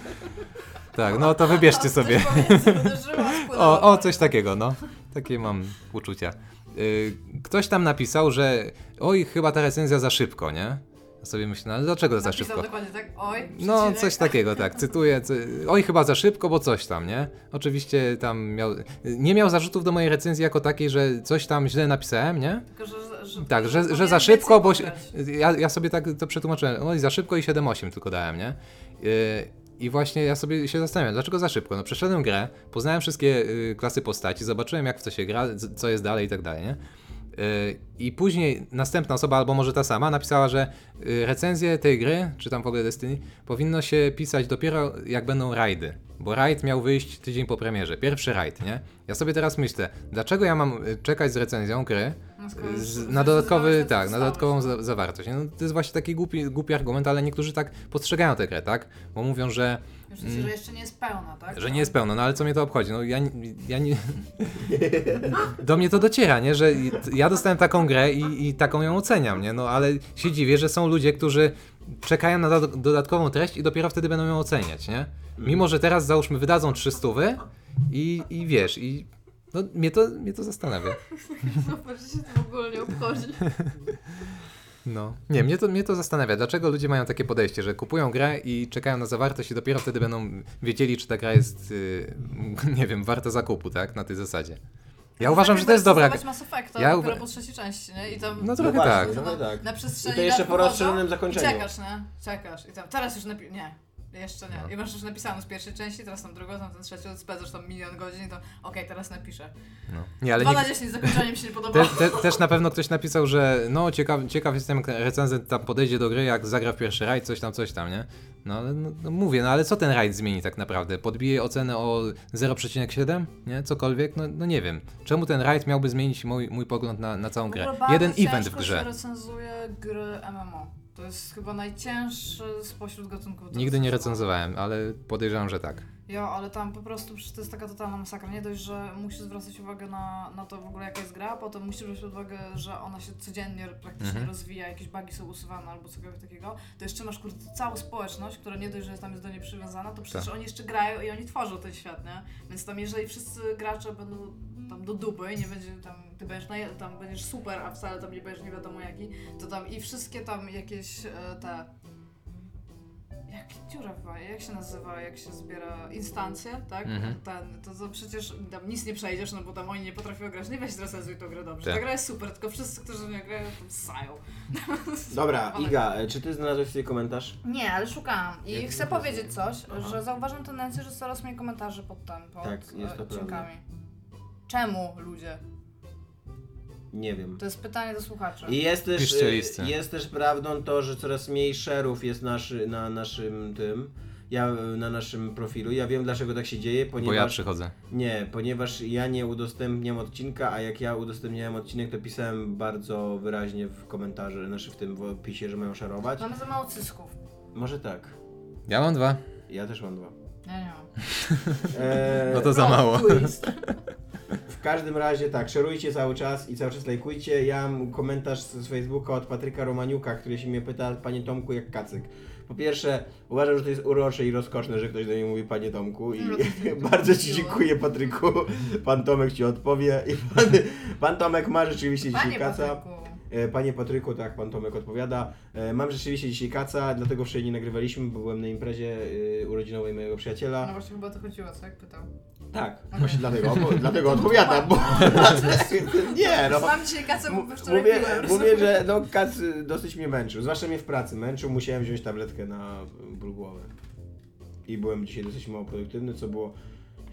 [0.95, 2.21] tak, no to wybierzcie sobie.
[2.49, 2.97] Uderzyło,
[3.43, 3.81] spłynęło.
[3.81, 4.73] O, o, coś takiego, no.
[5.13, 5.63] Takie mam
[5.93, 6.33] uczucia.
[6.75, 10.77] Yy, ktoś tam napisał, że oj, chyba ta recenzja za szybko, nie?
[11.23, 12.61] Sobie myślę, no ale dlaczego za Napisał szybko?
[12.63, 13.99] dokładnie tak, oj, No, przecinek.
[13.99, 15.21] coś takiego, tak, cytuję.
[15.21, 15.47] Cy...
[15.67, 17.27] Oj, chyba za szybko, bo coś tam, nie?
[17.51, 18.75] Oczywiście tam miał.
[19.05, 22.61] Nie miał zarzutów do mojej recenzji jako takiej, że coś tam źle napisałem, nie?
[22.67, 24.73] Tylko, że, że, Tak, że, że powinien za szybko, bo.
[24.73, 25.27] więcej się- pograć.
[25.39, 26.87] Ja, ja sobie tak to przetłumaczyłem.
[26.87, 28.53] Oj, za szybko i 7-8 tylko dałem, nie?
[29.01, 29.09] Yy,
[29.79, 31.75] I właśnie ja sobie się zastanawiam, dlaczego za szybko?
[31.77, 35.89] No, przeszedłem grę, poznałem wszystkie y, klasy postaci, zobaczyłem, jak w co się gra, co
[35.89, 36.75] jest dalej i tak dalej, nie?
[37.37, 40.71] Yy, I później następna osoba, albo może ta sama, napisała, że
[41.07, 45.55] y, recenzję tej gry, czy tam w ogóle Destiny, powinno się pisać dopiero jak będą
[45.55, 45.93] rajdy.
[46.19, 47.97] Bo rajd miał wyjść tydzień po premierze.
[47.97, 48.79] Pierwszy rajd, nie?
[49.07, 53.23] Ja sobie teraz myślę, dlaczego ja mam y, czekać z recenzją gry No, z, na
[53.23, 55.29] dodatkowy, tak, na dodatkową za, zawartość.
[55.29, 58.87] No, to jest właśnie taki głupi, głupi argument, ale niektórzy tak postrzegają tę grę, tak?
[59.15, 59.77] Bo mówią, że,
[60.13, 61.49] Już sensie, że jeszcze nie jest pełna, tak?
[61.49, 61.61] Mm.
[61.61, 62.91] że nie jest pełno, no ale co mnie to obchodzi?
[62.91, 63.19] No ja,
[63.67, 63.95] ja nie...
[65.63, 66.55] Do mnie to dociera, nie?
[66.55, 66.71] Że
[67.13, 69.53] ja dostałem taką grę i, i taką ją oceniam, nie?
[69.53, 71.51] No ale się dziwię, że są ludzie, którzy
[72.01, 75.05] czekają na do, dodatkową treść i dopiero wtedy będą ją oceniać, nie?
[75.37, 77.07] Mimo, że teraz załóżmy wydadzą 300
[77.91, 79.05] i, i wiesz, i
[79.53, 80.95] no, mnie, to, mnie to zastanawia.
[81.69, 83.27] Zobacz, że się to w ogóle nie obchodzi.
[84.85, 85.13] No.
[85.29, 88.67] Nie, mnie to, mnie to zastanawia, dlaczego ludzie mają takie podejście, że kupują grę i
[88.67, 90.29] czekają na zawartość i dopiero wtedy będą
[90.63, 92.15] wiedzieli, czy ta gra jest, yy,
[92.77, 93.95] nie wiem, warta zakupu, tak?
[93.95, 94.57] Na tej zasadzie.
[95.19, 96.23] Ja uważam, że to jest dobra gra.
[96.25, 98.11] Mass Effecta, Ja dopiero po trzeciej części, nie?
[98.11, 98.39] I tam...
[98.41, 99.15] No trochę tak.
[99.15, 99.63] no Na, tak.
[99.63, 101.49] na przestrzeni I to jeszcze po rozszerzonym i zakończeniu.
[101.49, 102.03] Czekasz, nie?
[102.23, 102.65] Czekasz.
[102.69, 103.51] I tam, teraz już napi...
[103.51, 103.75] Nie.
[104.13, 104.59] Jeszcze nie.
[104.63, 104.69] No.
[104.69, 107.67] I masz już napisane z pierwszej części, teraz tam drugą, tam ten trzecią, spędzasz tam
[107.67, 109.49] milion godzin i to okej, teraz napiszę.
[109.93, 110.03] No.
[110.21, 111.85] Nie, ale 2 nie, na 10 zakończenie mi się nie podobało.
[111.85, 115.59] te, te, też na pewno ktoś napisał, że no ciekaw, ciekaw jestem, jak recenzent tam
[115.59, 118.05] podejdzie do gry, jak zagra w pierwszy rajd, coś tam, coś tam, nie?
[118.45, 120.97] No ale no, no mówię, no ale co ten rajd zmieni tak naprawdę?
[120.97, 122.01] Podbije ocenę o
[122.33, 123.25] 0,7?
[123.47, 123.63] Nie?
[123.63, 124.17] Cokolwiek?
[124.17, 124.81] No, no nie wiem.
[125.05, 127.65] Czemu ten rajd miałby zmienić mój, mój pogląd na, na całą grę?
[127.65, 128.79] bardzo Jeden event w grze.
[128.79, 130.82] się recenzuje gry MMO.
[130.95, 133.55] To jest chyba najcięższy spośród gatunków.
[133.55, 135.92] Nigdy nie recenzowałem, ale podejrzewam, że tak.
[136.07, 138.29] Jo, ale tam po prostu przecież to jest taka totalna masakra.
[138.29, 141.37] Nie dość, że musisz zwracać uwagę na, na to w ogóle jaka jest gra, a
[141.37, 144.27] potem musisz brać pod uwagę, że ona się codziennie praktycznie Mhm.
[144.27, 146.55] rozwija, jakieś bugi są usuwane albo cokolwiek takiego.
[146.77, 149.91] To jeszcze masz kurde całą społeczność, która nie dość, że tam jest do niej przywiązana,
[149.91, 150.33] to przecież Tak.
[150.33, 152.21] oni jeszcze grają i oni tworzą ten świat, nie?
[152.49, 154.33] Więc tam jeżeli wszyscy gracze będą
[154.69, 158.01] tam do dupy i nie będzie tam, ty będziesz, na, tam będziesz super, a wcale
[158.01, 161.65] tam nie będziesz nie wiadomo jaki, to tam i wszystkie tam jakieś e, te
[163.33, 163.93] jak dziura
[164.29, 166.87] jak się nazywa, jak się zbiera instancje, tak?
[166.87, 167.15] Mhm.
[167.23, 170.49] Ten, to, to przecież tam nic nie przejdziesz, no bo tam oni nie potrafią grać.
[170.49, 171.65] Nie weź zrecenzuj tą grę dobrze.
[171.65, 171.73] Tak.
[171.73, 174.11] Ta gra jest super, tylko wszyscy, którzy w nią grają, to ssają.
[175.15, 177.37] Dobra, Iga, e, czy ty znalazłeś sobie komentarz?
[177.45, 179.89] Nie, ale szukałam i Jaki chcę powiedzieć coś, Aha.
[179.89, 183.57] że zauważam tendencję, że coraz mniej komentarzy pod tym, pod Tak, jest e, to odcinkami.
[184.47, 185.37] Czemu ludzie?
[186.93, 187.37] Nie wiem.
[187.37, 188.45] To jest pytanie do słuchaczy.
[188.49, 189.63] I jest też, Piszcie listy.
[189.65, 193.89] jest też prawdą to, że coraz mniej szerów jest naszy, na naszym tym,
[194.31, 195.71] ja, na naszym profilu.
[195.71, 197.31] Ja wiem dlaczego tak się dzieje, Bo ja ponieważ...
[197.33, 197.71] przychodzę.
[197.91, 203.67] Nie, ponieważ ja nie udostępniam odcinka, a jak ja udostępniałem odcinek, to pisałem bardzo wyraźnie
[203.67, 206.19] w komentarzu, znaczy w tym w opisie, że mają szarować.
[206.21, 207.15] Mamy za mało cysków.
[207.53, 208.07] Może tak.
[208.69, 209.15] Ja mam dwa.
[209.49, 210.07] Ja też mam dwa.
[210.47, 211.05] Ja nie mam.
[211.81, 212.99] Eee, No to za mało.
[214.47, 217.45] W każdym razie tak, szerujcie cały czas i cały czas lajkujcie.
[217.45, 221.71] Ja mam komentarz z Facebooka od Patryka Romaniuka, który się mnie pyta, panie Tomku, jak
[221.71, 222.03] kacyk.
[222.47, 225.71] Po pierwsze, uważam, że to jest urocze i rozkoszne, że ktoś do mnie mówi panie
[225.71, 226.21] Tomku i
[226.91, 228.27] bardzo ci dziękuję Patryku.
[228.85, 230.45] Pan Tomek ci odpowie i pan,
[230.99, 232.75] pan Tomek ma rzeczywiście dzisiaj kaca.
[232.75, 233.02] Patryku.
[233.33, 235.33] E, Panie Patryku, tak, pan Tomek odpowiada.
[235.53, 238.97] E, Mam rzeczywiście dzisiaj kaca, dlatego wczoraj nie nagrywaliśmy, bo byłem na imprezie
[239.41, 240.65] e, urodzinowej mojego przyjaciela.
[240.67, 242.01] No właśnie chyba o to chodziło, co jak pytał.
[242.51, 244.75] Tak, właśnie dlatego, dlatego odpowiadam, bo...
[246.17, 246.59] nie, no.
[246.59, 250.41] Mam dzisiaj kacę, M- bo wczoraj Mówię, mówię, że no kac y, dosyć mnie męczył,
[250.41, 252.81] zwłaszcza mnie w pracy męczył, musiałem wziąć tabletkę na
[253.13, 253.61] y, ból głowy.
[254.67, 256.53] I byłem dzisiaj dosyć mało produktywny, co było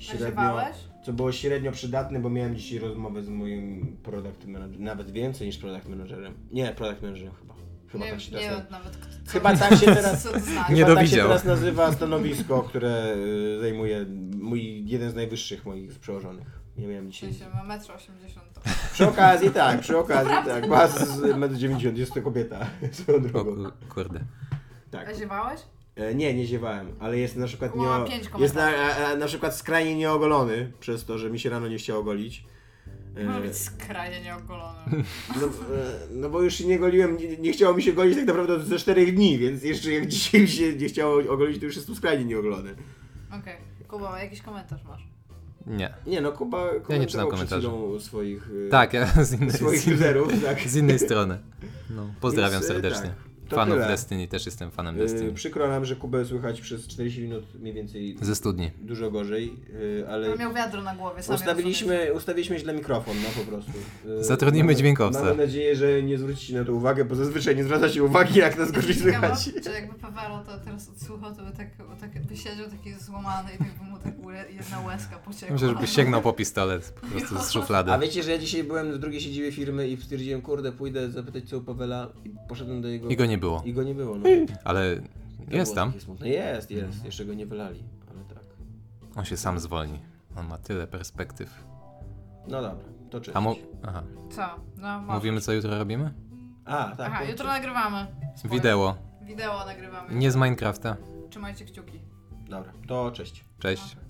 [0.00, 0.60] średnio,
[1.04, 5.58] co było średnio przydatne, bo miałem dzisiaj rozmowę z moim product managerem, nawet więcej niż
[5.58, 6.34] product managerem.
[6.50, 7.54] Nie, product managerem chyba.
[7.88, 8.58] Chyba nie, tak się nie teraz...
[8.58, 10.22] wiem nawet kto, co, Chyba tak się teraz...
[10.22, 10.72] co to znaczy.
[10.72, 11.28] Nie Chyba tak się dowidział.
[11.28, 13.14] teraz nazywa stanowisko, które
[13.56, 14.06] y, zajmuje
[14.40, 16.60] mój, jeden z najwyższych moich przełożonych.
[16.76, 17.34] Nie miałem dzisiaj...
[17.34, 17.90] sensie ma 1,80
[18.36, 18.72] m.
[18.92, 20.68] Przy okazji tak, przy okazji tak.
[20.68, 22.66] Ma z 1,90 m, jest to kobieta.
[22.92, 23.64] Swoją O drogą.
[23.70, 24.20] ku- kurde.
[24.90, 25.08] Tak.
[25.08, 25.60] A ziewałeś?
[25.96, 29.04] E, Nie, nie ziewałem, ale jest na przykład nie, pięć jest na, komentarzy.
[29.04, 32.44] a, a, na przykład skrajnie nieogolony, przez to, że mi się rano nie chciało golić.
[33.16, 34.78] E, Może być skrajnie nieogolony.
[35.40, 35.50] No, e,
[36.10, 38.64] no bo już się nie goliłem, nie, nie chciało mi się golić tak naprawdę od
[38.64, 41.94] ze czterech dni, więc jeszcze jak dzisiaj mi się nie chciało ogolić, to już jestem
[41.94, 42.74] skrajnie nieogolony.
[43.40, 43.56] Okej.
[43.88, 45.02] Kuba, jakiś komentarz masz?
[45.66, 45.94] Nie.
[46.06, 47.68] Nie no, Kuba Ja nie czytam komentował przed komentarzy.
[47.68, 50.60] chwilą swoich, e, Tak, ja z innej, swoich z innej, userów, tak.
[50.60, 51.38] z innej strony.
[51.90, 53.00] No, pozdrawiam Więc, e, serdecznie.
[53.08, 53.88] tak, to Fanów tyle.
[53.88, 55.32] Destiny, też jestem fanem E, Destiny.
[55.32, 58.70] Przykro nam, że Kubę słychać przez 40 minut mniej więcej Ze studni.
[58.82, 59.52] dużo gorzej,
[60.02, 61.44] e, ale On miał wiadro na głowie, sami rozumiecie.
[61.50, 63.72] ustawiliśmy, ustawiliśmy źle mikrofon, no po prostu.
[64.20, 65.22] E, Zatrudnimy mamy- dźwiękowca.
[65.24, 68.58] Mamy nadzieję, że nie zwrócicie na to uwagi, bo zazwyczaj nie zwraca się uwagi, jak
[68.58, 69.50] nas gorzej słychać.
[69.64, 71.68] czy jakby Pawelo to teraz odsłuchał, to by tak,
[72.00, 74.14] tak by siedział taki złamany i tak by mu tak
[74.50, 75.52] jedna łezka pociekła.
[75.54, 77.92] Myślę, żeby sięgnął po pistolet po prostu z szuflady.
[77.92, 81.44] A wiecie, że ja dzisiaj byłem w drugiej siedzibie firmy i stwierdziłem, kurde, pójdę zapytać
[81.48, 83.08] co u Pawela i poszedłem do jego...
[83.08, 83.62] I go nie było.
[83.64, 84.24] I go nie było, no.
[84.64, 85.92] Ale To jest było tam.
[85.92, 86.28] takie smutne.
[86.28, 87.04] Jest, jest.
[87.04, 88.44] Jeszcze go nie wylali, ale tak.
[89.16, 89.98] On się sam zwolni.
[90.36, 91.64] On ma tyle perspektyw.
[92.48, 93.36] No dobra, to cześć.
[93.36, 93.54] A mu...
[93.82, 94.02] Aha.
[94.30, 94.42] Co?
[94.76, 95.12] No, może.
[95.14, 96.14] Mówimy co jutro robimy?
[96.64, 97.12] A, tak.
[97.12, 98.06] Aha, jutro nagrywamy.
[98.36, 98.56] Spoiler.
[98.60, 98.96] Wideo.
[99.22, 100.14] Wideo nagrywamy.
[100.14, 100.96] Nie z Minecrafta.
[101.30, 102.00] Trzymajcie kciuki.
[102.48, 103.44] Dobra, to cześć.
[103.58, 103.96] Cześć.